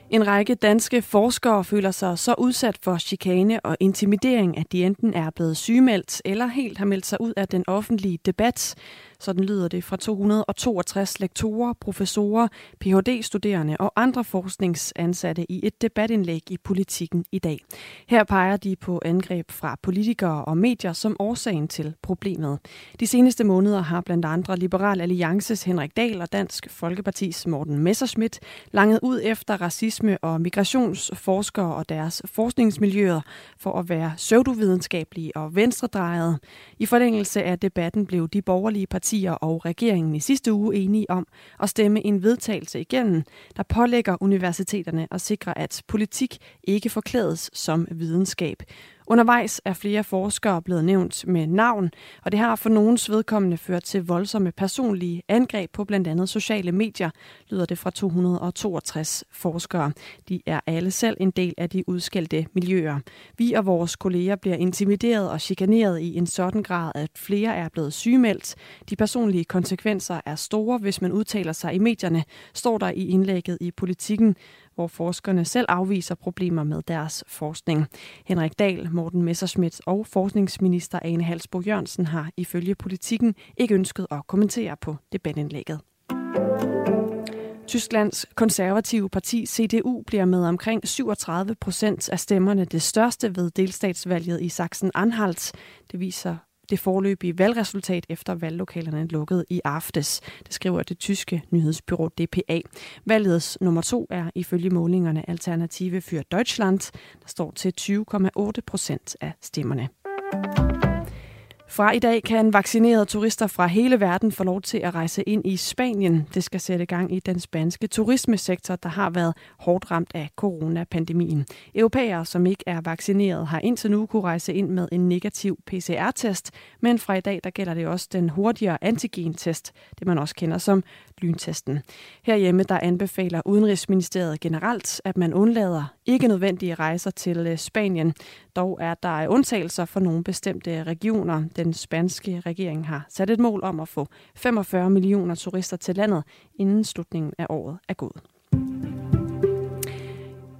En 0.10 0.28
række 0.28 0.56
danske 0.56 1.02
forskere 1.02 1.64
føler 1.64 1.92
sig 1.92 2.20
så 2.20 2.36
udsat 2.38 2.78
for 2.84 2.98
chikane 2.98 3.60
og 3.60 3.78
intimidering, 3.80 4.58
at 4.58 4.72
de 4.72 4.86
enten 4.86 5.14
er 5.14 5.30
blevet 5.30 5.58
sygemeldt 5.58 6.22
eller 6.26 6.48
helt 6.48 6.78
har 6.78 6.86
meldt 6.86 7.06
sig 7.06 7.22
ud 7.22 7.34
af 7.38 7.48
den 7.48 7.64
offentlige 7.68 8.20
debat. 8.26 8.76
Sådan 9.20 9.44
lyder 9.44 9.68
det 9.68 9.84
fra 9.84 9.98
262 9.98 11.20
lektorer, 11.20 11.74
professorer, 11.82 12.48
Ph.D.-studerende 12.80 13.78
og 13.80 13.92
andre 13.96 14.24
forskningsansatte 14.24 15.52
i 15.52 15.60
et 15.64 15.82
debatindlæg 15.82 16.52
i 16.52 16.58
politikken 16.64 17.26
i 17.32 17.40
dag. 17.40 17.60
Her 18.08 18.24
peger 18.24 18.58
de 18.58 18.76
på 18.76 19.02
angreb 19.06 19.52
fra 19.52 19.78
politikere 19.82 20.46
og 20.46 20.58
medier 20.58 20.94
som 20.94 21.16
årsagen 21.20 21.68
til 21.68 21.96
problemet. 22.02 22.60
De 23.00 23.08
seneste 23.08 23.44
måneder 23.44 23.82
har 23.82 24.02
blandt 24.02 24.26
andre 24.26 24.58
Liberal 24.58 25.02
Alliances 25.02 25.64
Henrik 25.64 25.98
Dahl 25.98 26.22
og 26.22 26.32
Dansk 26.32 26.70
Folkepartis 26.70 27.48
Morten 27.48 27.80
Messerschmidt 27.80 28.40
langet 28.72 29.00
ud 29.04 29.22
efter 29.24 29.62
racisme 29.62 30.18
og 30.22 30.42
migrationsforskere 30.42 31.76
og 31.76 31.90
deres 31.90 32.22
forskningsmiljøer 32.26 33.22
for 33.58 33.80
at 33.80 33.90
være 33.90 34.14
pseudovidenskabelige 34.16 35.38
og 35.38 35.56
venstredrejede. 35.56 36.40
I 36.80 36.86
forlængelse 36.86 37.44
af 37.44 37.60
debatten 37.60 38.06
blev 38.06 38.28
de 38.28 38.42
borgerlige 38.42 38.88
partier 38.88 39.07
partier 39.08 39.32
og 39.32 39.66
regeringen 39.66 40.16
i 40.16 40.20
sidste 40.20 40.54
uge 40.54 40.76
enige 40.76 41.10
om 41.10 41.28
at 41.60 41.70
stemme 41.70 42.06
en 42.06 42.24
vedtagelse 42.24 42.82
igennem, 42.82 43.24
der 43.58 43.64
pålægger 43.64 44.18
universiteterne 44.20 45.08
at 45.12 45.22
sikre, 45.22 45.58
at 45.58 45.84
politik 45.88 46.38
ikke 46.64 46.90
forklædes 46.90 47.50
som 47.54 47.88
videnskab. 47.92 48.64
Undervejs 49.10 49.62
er 49.66 49.74
flere 49.74 50.04
forskere 50.04 50.62
blevet 50.62 50.86
nævnt 50.86 51.28
med 51.28 51.48
navn, 51.48 51.92
og 52.26 52.32
det 52.32 52.40
har 52.40 52.56
for 52.56 52.70
nogens 52.70 53.10
vedkommende 53.10 53.58
ført 53.58 53.84
til 53.84 54.06
voldsomme 54.06 54.52
personlige 54.52 55.24
angreb 55.28 55.72
på 55.72 55.84
blandt 55.84 56.08
andet 56.08 56.30
sociale 56.30 56.72
medier, 56.72 57.10
lyder 57.50 57.66
det 57.66 57.78
fra 57.78 57.90
262 57.90 59.24
forskere. 59.32 59.92
De 60.30 60.42
er 60.46 60.60
alle 60.66 60.92
selv 60.92 61.18
en 61.20 61.32
del 61.32 61.54
af 61.58 61.70
de 61.70 61.90
udskældte 61.90 62.46
miljøer. 62.54 63.00
Vi 63.38 63.54
og 63.54 63.66
vores 63.66 63.96
kolleger 63.96 64.36
bliver 64.36 64.56
intimideret 64.56 65.30
og 65.30 65.42
chikaneret 65.42 66.00
i 66.00 66.16
en 66.18 66.28
sådan 66.28 66.64
grad, 66.64 66.92
at 66.96 67.10
flere 67.16 67.56
er 67.56 67.70
blevet 67.70 67.94
sygemeldt. 67.94 68.56
De 68.90 68.96
personlige 68.96 69.46
konsekvenser 69.46 70.22
er 70.26 70.36
store, 70.36 70.78
hvis 70.78 71.02
man 71.02 71.12
udtaler 71.12 71.54
sig 71.54 71.74
i 71.74 71.80
medierne, 71.80 72.24
står 72.54 72.78
der 72.78 72.90
i 72.90 73.08
indlægget 73.08 73.58
i 73.62 73.72
politikken 73.72 74.36
hvor 74.78 74.88
forskerne 74.88 75.46
selv 75.46 75.66
afviser 75.70 76.16
problemer 76.16 76.64
med 76.64 76.82
deres 76.88 77.24
forskning. 77.28 77.86
Henrik 78.26 78.60
Dahl, 78.60 78.90
Morten 78.92 79.24
Messerschmidt 79.24 79.82
og 79.86 80.08
forskningsminister 80.08 81.00
Ane 81.02 81.24
Halsbo 81.24 81.62
Jørgensen 81.62 82.06
har 82.06 82.32
ifølge 82.38 82.76
politikken 82.76 83.36
ikke 83.58 83.76
ønsket 83.76 84.08
at 84.12 84.28
kommentere 84.28 84.78
på 84.82 84.96
debatindlægget. 85.12 85.80
Tysklands 87.68 88.26
konservative 88.36 89.10
parti 89.10 89.46
CDU 89.46 90.04
bliver 90.08 90.26
med 90.26 90.46
omkring 90.46 90.88
37 90.88 91.56
procent 91.56 92.10
af 92.10 92.20
stemmerne 92.20 92.66
det 92.66 92.82
største 92.82 93.36
ved 93.36 93.52
delstatsvalget 93.52 94.42
i 94.42 94.50
Sachsen-Anhalt. 94.50 95.52
Det 95.92 96.00
viser 96.00 96.36
det 96.70 96.80
forløbige 96.80 97.38
valgresultat 97.40 98.06
efter 98.10 98.36
valglokalerne 98.36 99.08
lukkede 99.08 99.46
i 99.50 99.62
aftes. 99.64 100.22
Det 100.46 100.54
skriver 100.54 100.84
det 100.84 101.00
tyske 101.00 101.44
nyhedsbyrå 101.52 102.08
DPA. 102.08 102.62
Valgets 103.06 103.58
nummer 103.62 103.82
to 103.82 104.08
er 104.10 104.30
ifølge 104.36 104.70
målingerne 104.70 105.30
Alternative 105.30 106.02
für 106.02 106.22
Deutschland, 106.32 106.80
der 107.22 107.28
står 107.28 107.52
til 107.52 107.74
20,8 107.82 108.62
procent 108.66 109.16
af 109.22 109.34
stemmerne. 109.42 110.67
Fra 111.78 111.92
i 111.92 112.00
dag 112.00 112.24
kan 112.24 112.54
vaccinerede 112.54 113.06
turister 113.06 113.48
fra 113.48 113.68
hele 113.68 114.00
verden 114.00 114.32
få 114.32 114.44
lov 114.44 114.62
til 114.62 114.78
at 114.78 114.96
rejse 114.96 115.24
ind 115.24 115.48
i 115.48 115.58
Spanien. 115.58 116.28
Det 116.34 116.44
skal 116.44 116.60
sætte 116.60 116.86
gang 116.86 117.16
i 117.16 117.20
den 117.20 117.40
spanske 117.40 117.88
turismesektor, 117.88 118.76
der 118.76 118.90
har 118.90 119.10
været 119.10 119.34
hårdt 119.60 119.92
ramt 119.92 120.12
af 120.16 120.30
coronapandemien. 120.36 121.46
Europæere, 121.76 122.26
som 122.26 122.46
ikke 122.46 122.64
er 122.68 122.82
vaccineret, 122.82 123.48
har 123.48 123.60
indtil 123.60 123.92
nu 123.92 124.06
kunne 124.06 124.22
rejse 124.22 124.54
ind 124.54 124.70
med 124.70 124.88
en 124.92 125.10
negativ 125.10 125.58
PCR-test, 125.66 126.52
men 126.82 127.00
fra 127.00 127.16
i 127.16 127.22
dag 127.22 127.40
der 127.44 127.50
gælder 127.50 127.74
det 127.74 127.88
også 127.88 128.08
den 128.12 128.30
hurtigere 128.30 128.84
antigen-test, 128.84 129.72
det 130.00 130.08
man 130.08 130.18
også 130.18 130.36
kender 130.36 130.58
som 130.58 130.84
lyntesten. 131.22 131.80
Herhjemme 132.24 132.64
der 132.64 132.80
anbefaler 132.80 133.42
Udenrigsministeriet 133.46 134.40
generelt, 134.40 135.02
at 135.06 135.18
man 135.18 135.34
undlader 135.34 135.94
ikke 136.06 136.28
nødvendige 136.28 136.76
rejser 136.76 137.12
til 137.12 137.38
øh, 137.38 137.58
Spanien. 137.58 138.14
Dog 138.56 138.78
er 138.82 138.94
der 138.94 139.28
undtagelser 139.28 139.86
for 139.86 140.00
nogle 140.00 140.24
bestemte 140.24 140.84
regioner. 140.84 141.44
Den 141.56 141.74
spanske 141.74 142.42
regering 142.46 142.88
har 142.88 143.06
sat 143.10 143.30
et 143.30 143.40
mål 143.40 143.64
om 143.64 143.80
at 143.80 143.88
få 143.88 144.08
45 144.36 144.90
millioner 144.90 145.36
turister 145.36 145.78
til 145.78 145.96
landet, 145.96 146.24
inden 146.60 146.84
slutningen 146.84 147.34
af 147.38 147.46
året 147.50 147.78
er 147.90 147.94
gået. 147.94 148.22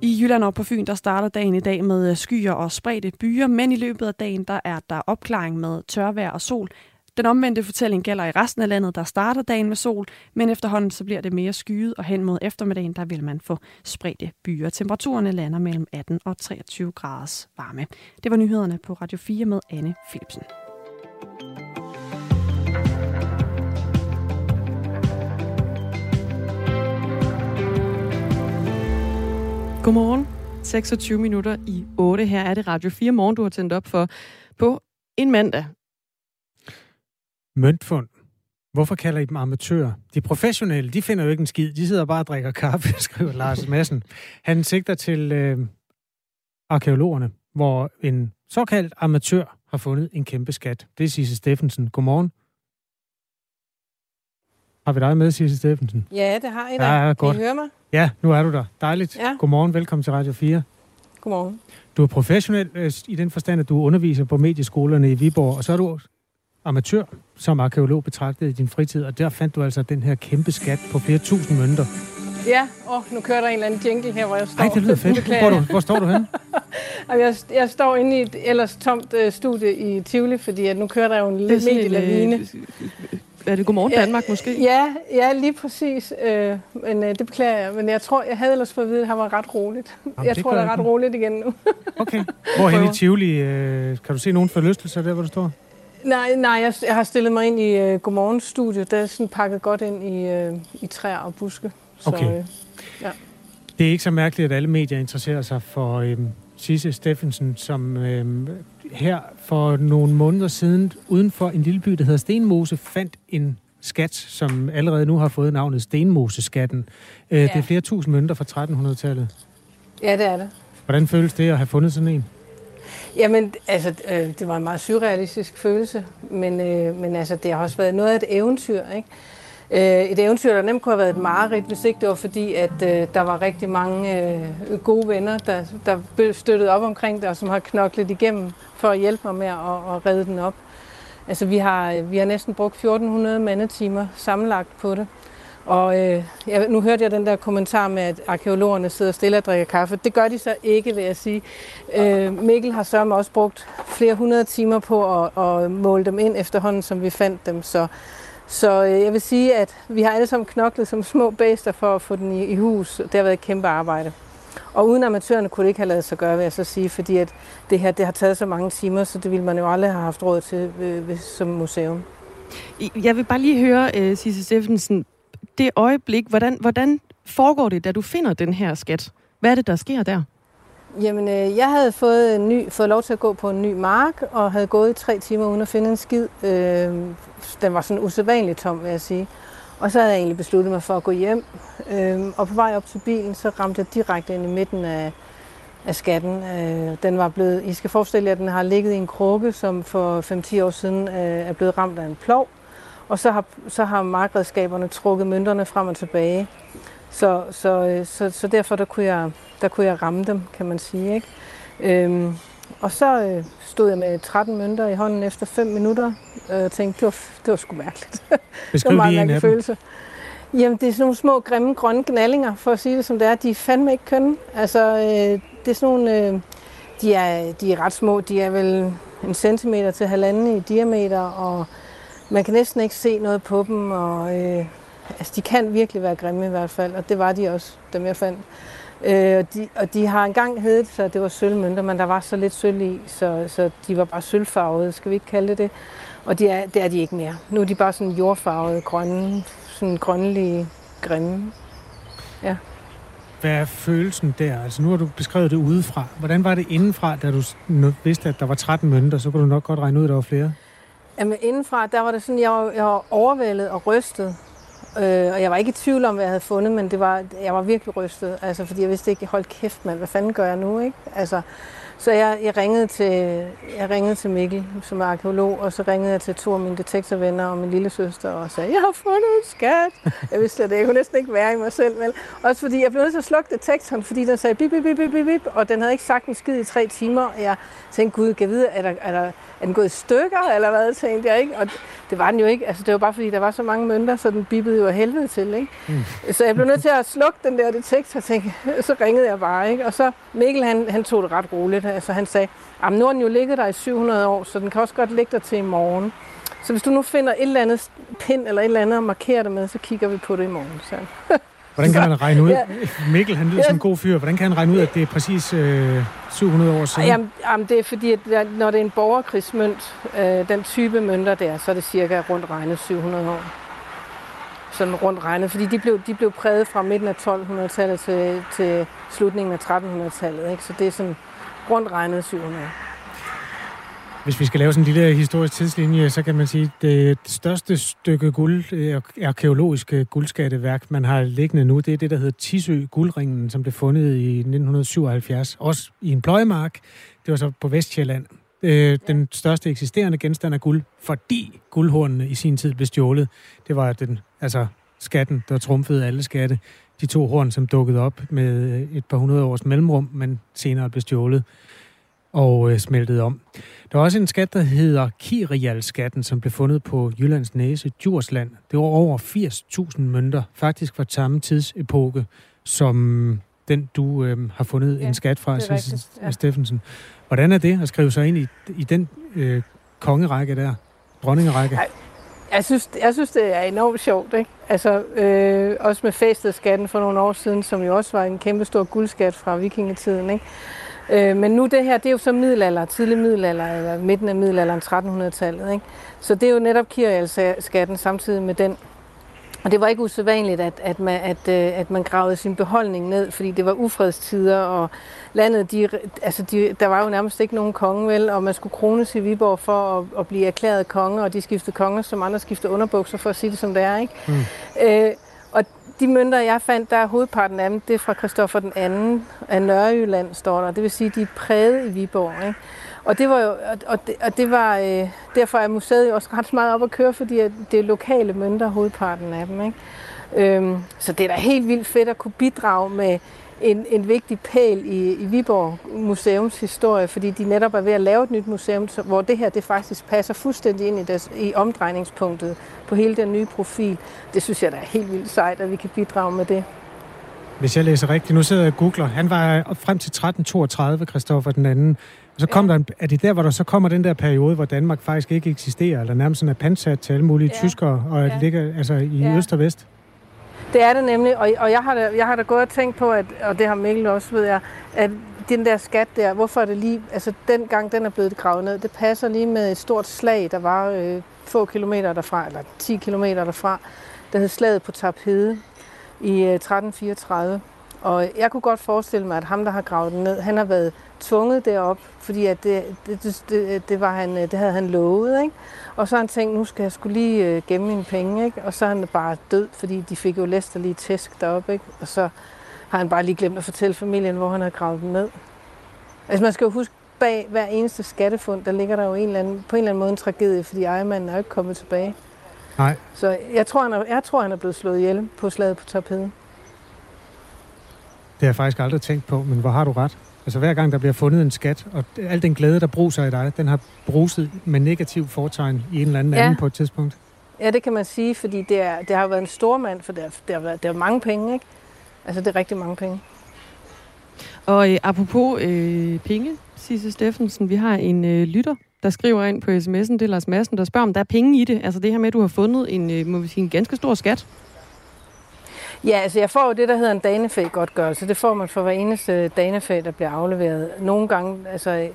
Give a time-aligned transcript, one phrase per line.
[0.02, 3.12] I Jylland og på Fyn, der starter dagen i dag med øh, skyer og spredte
[3.20, 6.70] byer, men i løbet af dagen, der er der opklaring med tørvejr og sol.
[7.18, 10.92] Den omvendte fortælling gælder i resten af landet, der starter dagen med sol, men efterhånden
[10.92, 14.70] så bliver det mere skyet, og hen mod eftermiddagen, der vil man få spredte byer.
[14.70, 17.86] Temperaturerne lander mellem 18 og 23 graders varme.
[18.24, 20.44] Det var nyhederne på Radio 4 med Anne Philipsen.
[29.84, 30.28] Godmorgen.
[30.64, 32.26] 26 minutter i 8.
[32.26, 34.08] Her er det Radio 4 morgen, du har tændt op for
[34.58, 34.82] på
[35.18, 35.66] en mandag.
[37.58, 38.08] Møntfund.
[38.74, 39.92] Hvorfor kalder I dem amatører?
[40.14, 41.74] De professionelle, de finder jo ikke en skid.
[41.74, 44.04] De sidder bare og drikker kaffe, skriver Lars Madsen.
[44.44, 45.68] Han sigter til øh,
[46.70, 50.88] arkeologerne, hvor en såkaldt amatør har fundet en kæmpe skat.
[50.98, 51.90] Det er Sisse Steffensen.
[51.90, 52.32] Godmorgen.
[54.86, 56.08] Har vi dig med, Sisse Steffensen?
[56.12, 56.86] Ja, det har I da.
[56.86, 57.36] Ja, godt.
[57.36, 57.70] Kan I høre mig?
[57.94, 58.66] Ja, nu er du der.
[58.82, 59.16] Dejligt.
[59.16, 59.36] Ja.
[59.40, 60.64] Godmorgen, velkommen til Radio 4.
[61.22, 61.62] Godmorgen.
[61.98, 65.64] Du er professionel øh, i den forstand, at du underviser på medieskolerne i Viborg, og
[65.64, 66.00] så er du
[66.68, 67.04] amatør
[67.36, 70.80] som arkeolog betragtet i din fritid, og der fandt du altså den her kæmpe skat
[70.92, 71.86] på flere tusind mønter.
[72.48, 74.64] Ja, og nu kører der en eller anden jingle her, hvor jeg står.
[74.64, 75.40] Nej, det lyder fedt.
[75.40, 76.28] Hvor, du, hvor står du henne?
[77.10, 80.88] jeg, jeg står inde i et ellers tomt uh, studie i Tivoli, fordi at nu
[80.88, 82.48] kører der jo en lille medielavine.
[83.46, 84.62] er det Godmorgen Danmark måske?
[84.62, 86.14] Ja, ja lige præcis.
[86.26, 87.74] Øh, men øh, det beklager jeg.
[87.74, 89.98] Men jeg tror, jeg havde ellers fået at vide, at han var ret roligt.
[90.06, 91.54] Jamen, jeg det tror, det er ret roligt igen nu.
[92.00, 92.24] Okay.
[92.58, 93.32] Hvorhen i Tivoli?
[93.32, 95.52] Øh, kan du se nogen forlystelser der, hvor du står?
[96.04, 98.84] Nej, nej, jeg, jeg har stillet mig ind i uh, Godmorgen Studio.
[98.92, 101.72] Der er sådan pakket godt ind i, uh, i træer og buske.
[102.00, 102.26] Så, Okay.
[102.38, 102.46] øh,
[103.02, 103.12] ja.
[103.80, 107.98] Det er ikke så mærkeligt, at alle medier interesserer sig for øhm, Sisse Steffensen, som
[107.98, 108.48] øhm,
[108.92, 113.58] her for nogle måneder siden uden for en lille by, der hedder Stenmose, fandt en
[113.82, 116.90] skat, som allerede nu har fået navnet Stenmoseskatten.
[117.32, 119.28] Øh, Det er flere tusind mønter fra 1300-tallet.
[120.04, 120.50] ja, det er det.
[120.86, 122.26] Hvordan føles det at have fundet sådan en?
[123.18, 127.64] Jamen, altså, øh, det var en meget surrealistisk følelse, men, øh, men altså, det har
[127.64, 129.08] også været noget af et eventyr, ikke?
[129.72, 132.54] Øh, et eventyr, der nemt kunne have været et mareridt, hvis ikke det var fordi,
[132.54, 137.30] at øh, der var rigtig mange øh, gode venner, der, der støttede op omkring det,
[137.30, 140.56] og som har knoklet igennem for at hjælpe mig med at, at redde den op.
[141.28, 145.08] Altså, vi har, vi har næsten brugt 1400 mandetimer sammenlagt på det.
[145.68, 149.46] Og øh, jeg, nu hørte jeg den der kommentar med, at arkeologerne sidder stille og
[149.46, 150.00] drikker kaffe.
[150.04, 151.42] Det gør de så ikke, vil jeg sige.
[151.96, 156.36] Øh, Mikkel har sørme også brugt flere hundrede timer på at, at måle dem ind
[156.38, 157.64] efterhånden, som vi fandt dem.
[157.64, 157.88] Så,
[158.48, 161.96] så øh, jeg vil sige, at vi har alle sammen knoklet som små bæster for
[161.96, 162.98] at få den i, i hus.
[162.98, 164.12] Det har været et kæmpe arbejde.
[164.74, 167.18] Og uden amatørerne kunne det ikke have lavet sig gøre, vil jeg så sige, fordi
[167.18, 167.34] at
[167.70, 170.04] det her det har taget så mange timer, så det ville man jo aldrig have
[170.04, 172.04] haft råd til øh, som museum.
[173.04, 175.06] Jeg vil bare lige høre, uh, Sisse Steffensen,
[175.58, 179.12] det øjeblik, hvordan, hvordan foregår det, da du finder den her skat?
[179.40, 180.24] Hvad er det, der sker der?
[181.02, 183.74] Jamen, øh, jeg havde fået, en ny, fået lov til at gå på en ny
[183.74, 186.28] mark, og havde gået i tre timer uden at finde en skid.
[186.44, 186.94] Øh,
[187.62, 189.28] den var sådan usædvanligt tom, vil jeg sige.
[189.80, 191.44] Og så havde jeg egentlig besluttet mig for at gå hjem.
[191.92, 195.12] Øh, og på vej op til bilen, så ramte jeg direkte ind i midten af,
[195.86, 196.44] af skatten.
[196.44, 199.52] Øh, den var blevet, I skal forestille jer, at den har ligget i en krukke,
[199.52, 202.48] som for 5-10 år siden øh, er blevet ramt af en plov.
[203.10, 206.48] Og så har, så har markredskaberne trukket mønterne frem og tilbage.
[207.10, 210.66] Så, så, øh, så, så derfor der kunne, jeg, der kunne jeg ramme dem, kan
[210.66, 211.16] man sige.
[211.16, 211.28] Ikke?
[211.80, 212.38] Øhm,
[212.82, 216.14] og så øh, stod jeg med 13 mønter i hånden efter 5 minutter,
[216.52, 217.16] øh, og tænkte, det var,
[217.46, 218.24] det var sgu mærkeligt.
[218.30, 218.38] det var
[218.72, 219.78] Beskriv en meget mærkelig følelse.
[220.54, 223.28] Jamen, det er sådan nogle små, grimme, grønne knallinger, for at sige det som det
[223.28, 223.36] er.
[223.36, 224.36] De er fandme ikke kønne.
[224.56, 226.28] Altså, øh, det er sådan nogle...
[226.28, 226.40] Øh,
[227.02, 228.22] de, er, de er ret små.
[228.22, 228.94] De er vel
[229.24, 231.66] en centimeter til halvanden i diameter, og
[232.30, 234.66] man kan næsten ikke se noget på dem, og øh,
[235.10, 238.06] altså, de kan virkelig være grimme i hvert fald, og det var de også, dem
[238.06, 238.40] jeg fandt.
[239.06, 242.20] Øh, og, de, og de har engang heddet, så det var sølvmønter, men der var
[242.20, 245.58] så lidt sølv i, så, så de var bare sølvfarvede, skal vi ikke kalde det
[245.58, 245.72] det.
[246.26, 247.36] Og de er, det er de ikke mere.
[247.50, 250.68] Nu er de bare sådan jordfarvede, grønne, sådan grønlige,
[251.02, 251.52] grimme.
[252.44, 252.56] Ja.
[253.42, 254.64] Hvad er følelsen der?
[254.64, 256.04] Altså nu har du beskrevet det udefra.
[256.20, 259.18] Hvordan var det indenfra, da du nu vidste, at der var 13 mønter?
[259.18, 260.54] Så kunne du nok godt regne ud, at der var flere.
[261.20, 264.36] Jamen indenfra, der var det sådan, jeg var, jeg var overvældet og rystet.
[264.98, 267.24] Øh, og jeg var ikke i tvivl om, hvad jeg havde fundet, men det var,
[267.44, 268.40] jeg var virkelig rystet.
[268.42, 270.98] Altså, fordi jeg vidste ikke, hold kæft mand, hvad fanden gør jeg nu, ikke?
[271.16, 271.42] Altså,
[272.00, 273.12] så jeg, jeg, ringede til,
[273.78, 276.78] jeg ringede til Mikkel, som er arkeolog, og så ringede jeg til to af mine
[276.78, 280.14] detektorvenner og min lille søster og sagde, jeg har fundet en skat.
[280.32, 282.14] Jeg vidste slet ikke, jeg kunne næsten ikke være i mig selv, vel?
[282.44, 285.12] Også fordi jeg blev nødt til at slukke detektoren, fordi den sagde bip, bip, bip,
[285.12, 287.22] bip, bip, og den havde ikke sagt en skid i tre timer.
[287.22, 287.56] Og jeg
[287.92, 290.70] tænkte, gud, kan jeg vide, er, der, er, der, er den gået i stykker, eller
[290.70, 291.58] hvad, tænkte jeg, ikke?
[291.58, 291.68] Og
[292.10, 292.68] det var den jo ikke.
[292.68, 294.94] Altså, det var bare fordi, der var så mange mønter, så den bippede jo af
[294.94, 295.68] helvede til, ikke?
[295.88, 296.04] Mm.
[296.32, 298.52] Så jeg blev nødt til at slukke den der detektor, og tænkte,
[298.88, 299.86] så ringede jeg bare, ikke?
[299.86, 301.86] Og så Mikkel, han, han tog det ret roligt.
[301.86, 302.48] Altså, han sagde,
[302.84, 305.12] jamen, nu har den jo ligget der i 700 år, så den kan også godt
[305.12, 306.14] ligge der til i morgen.
[306.64, 309.44] Så hvis du nu finder et eller andet pind eller et eller andet og markerer
[309.44, 310.82] det med, så kigger vi på det i morgen.
[310.90, 310.96] Så.
[311.78, 312.50] Hvordan kan man regne ud?
[312.50, 312.62] Ja.
[313.12, 313.64] Mikkel, han lyder Ja.
[313.68, 314.18] som en god fyr.
[314.18, 317.08] Hvordan kan han regne ud, at det er præcis øh, 700 år siden?
[317.08, 318.20] Jamen, jamen, det er fordi, at
[318.58, 322.50] når det er en borgerkrigsmønt, øh, den type mønter der, så er det cirka rundt
[322.50, 323.42] regnet 700 år.
[324.72, 328.86] Sådan rundt regnet, fordi de blev, de blev præget fra midten af 1200-tallet til, til
[329.12, 330.64] slutningen af 1300-tallet, ikke?
[330.64, 331.16] så det er sådan
[331.70, 332.70] rundt regnet 700 år.
[334.28, 337.18] Hvis vi skal lave sådan en lille historisk tidslinje, så kan man sige, at det
[337.26, 342.32] største stykke guld, øh, arkeologiske guldskatteværk, man har liggende nu, det er det, der hedder
[342.32, 345.58] Tisø Guldringen, som blev fundet i 1977.
[345.60, 346.74] Også i en pløjemark.
[347.26, 348.26] Det var så på Vestjylland.
[348.64, 353.28] Øh, den største eksisterende genstand af guld, fordi guldhornene i sin tid blev stjålet.
[353.68, 354.68] Det var den, altså
[355.00, 356.60] skatten, der trumfede alle skatte.
[357.02, 360.90] De to horn, som dukkede op med øh, et par hundrede års mellemrum, men senere
[360.90, 361.44] blev stjålet
[362.34, 363.42] og øh, smeltet om.
[363.92, 368.50] Der er også en skat, der hedder Kirial-skatten, som blev fundet på Jyllands Næse, Djursland.
[368.72, 372.26] Det var over 80.000 mønter, faktisk fra samme tidsepoke,
[372.64, 376.32] som den, du øh, har fundet Ja, en skat fra, Sissel ja.
[376.32, 376.82] Steffensen.
[377.28, 378.48] Hvordan er det at skrive sig ind i,
[378.78, 379.62] i den øh,
[380.00, 380.74] kongerække der?
[381.24, 381.76] Dronningerække?
[381.76, 381.88] Ej,
[382.54, 384.50] Jeg synes, jeg synes, det er enormt sjovt, ikke?
[384.70, 388.66] Altså, øh, også med fæstedskatten for nogle år siden, som jo også var en kæmpe
[388.66, 390.46] stor guldskat fra vikingetiden, ikke?
[391.10, 394.36] Øh, men nu det her, det er jo så middelalder, tidlig middelalder, eller midten af
[394.36, 394.82] middelalderen,
[395.22, 395.86] 1300-tallet, ikke?
[396.20, 398.78] Så det er jo netop Kiriel-skatten samtidig med den.
[399.64, 403.10] Og det var ikke usædvanligt, at, at, man, at, øh, at man gravede sin beholdning
[403.10, 404.90] ned, fordi det var ufredstider, og
[405.34, 405.90] landet, de,
[406.22, 409.20] altså de, der var jo nærmest ikke nogen konge, vel, og man skulle krones i
[409.20, 413.18] Viborg for at, at blive erklæret konge, og de skiftede konge, som andre skiftede underbukser,
[413.18, 414.14] for at sige det som det er, ikke?
[414.28, 414.34] Mm.
[414.82, 415.12] Øh,
[416.00, 419.26] de mønter, jeg fandt, der er hovedparten af dem, det er fra Christoffer den anden
[419.48, 420.72] af Nørrejylland, står der.
[420.72, 422.60] Det vil sige, de er præget i Viborg, ikke?
[423.06, 423.56] Og det var jo,
[423.88, 426.92] og det, og det var, øh, derfor er museet jo også ret meget op at
[426.92, 427.42] køre, fordi
[427.72, 429.62] det er lokale mønter, hovedparten af dem.
[429.62, 430.56] Ikke?
[430.56, 433.20] Øhm, så det er da helt vildt fedt at kunne bidrage med
[433.62, 438.02] en, en vigtig pæl i, i Viborg Museums historie, fordi de netop er ved at
[438.02, 441.54] lave et nyt museum, hvor det her det faktisk passer fuldstændig ind i, deres, i
[441.56, 442.56] omdrejningspunktet
[442.88, 443.98] på hele den nye profil.
[444.34, 446.64] Det synes jeg da er helt vildt sejt, at vi kan bidrage med det.
[447.60, 449.06] Hvis jeg læser rigtigt, nu sidder jeg og googler.
[449.06, 451.98] Han var frem til 1332, Christoffer den anden.
[452.38, 452.78] Så kom ja.
[452.78, 455.50] der, er det der, hvor der så kommer den der periode, hvor Danmark faktisk ikke
[455.50, 457.68] eksisterer, eller nærmest sådan er pansat til alle mulige ja.
[457.68, 458.40] tyskere, og ja.
[458.42, 459.38] ligger altså i ja.
[459.38, 459.88] øst og vest?
[460.74, 462.98] Det er det nemlig, og, og jeg, har da, jeg har da gået og tænkt
[462.98, 464.60] på, at, og det har Mikkel også, ved jeg,
[464.96, 465.12] at
[465.50, 468.64] den der skat der, hvorfor er det lige, altså den gang den er blevet gravet
[468.64, 472.60] ned, det passer lige med et stort slag, der var øh, få kilometer derfra, eller
[472.80, 473.80] 10 kilometer derfra,
[474.34, 475.58] der hed slaget på Taphede
[476.22, 477.62] i øh, 1334.
[478.02, 480.64] Og jeg kunne godt forestille mig, at ham, der har gravet den ned, han har
[480.64, 485.42] været tvunget derop, fordi at det, det, det, det, var han, det havde han lovet.
[485.44, 485.56] Ikke?
[485.96, 488.46] Og så har han tænkt, nu skal jeg skulle lige øh, gemme mine penge.
[488.46, 488.62] Ikke?
[488.64, 491.74] Og så er han bare død, fordi de fik jo Lester lige tæsk deroppe.
[491.74, 491.86] Ikke?
[492.02, 492.30] Og så
[492.90, 495.30] har han bare lige glemt at fortælle familien, hvor han har gravet den ned.
[496.28, 499.40] Altså man skal jo huske, bag hver eneste skattefund, der ligger der jo en eller
[499.40, 502.16] anden, på en eller anden måde en tragedie, fordi ejermanden er jo ikke kommet tilbage.
[502.78, 502.96] Nej.
[503.14, 505.86] Så jeg tror, han er, jeg tror, han er blevet slået ihjel på slaget på
[505.86, 506.32] Torpede.
[508.40, 510.18] Det har jeg faktisk aldrig tænkt på, men hvor har du ret?
[510.46, 513.32] Altså hver gang der bliver fundet en skat, og al den glæde, der bruser i
[513.32, 516.44] dig, den har bruset med negativ fortegn i en eller anden ja.
[516.44, 517.18] anden på et tidspunkt.
[517.60, 520.14] Ja, det kan man sige, fordi det, er, det har været en stor mand, for
[520.14, 521.66] det, er, det, har været, det er mange penge, ikke?
[522.26, 523.22] Altså det er rigtig mange penge.
[524.66, 529.62] Og øh, apropos øh, penge, Sisse Steffensen, vi har en øh, lytter, der skriver ind
[529.62, 531.82] på sms'en, det er Lars Madsen, der spørger, om der er penge i det.
[531.84, 533.96] Altså det her med, at du har fundet en, øh, må vi sige, en ganske
[533.96, 534.46] stor skat.
[536.04, 538.28] Ja, altså jeg får jo det, der hedder en danefæ-godtgørelse.
[538.28, 540.92] Det får man for hver eneste danefæ, der bliver afleveret.
[541.00, 542.10] Nogle gange, altså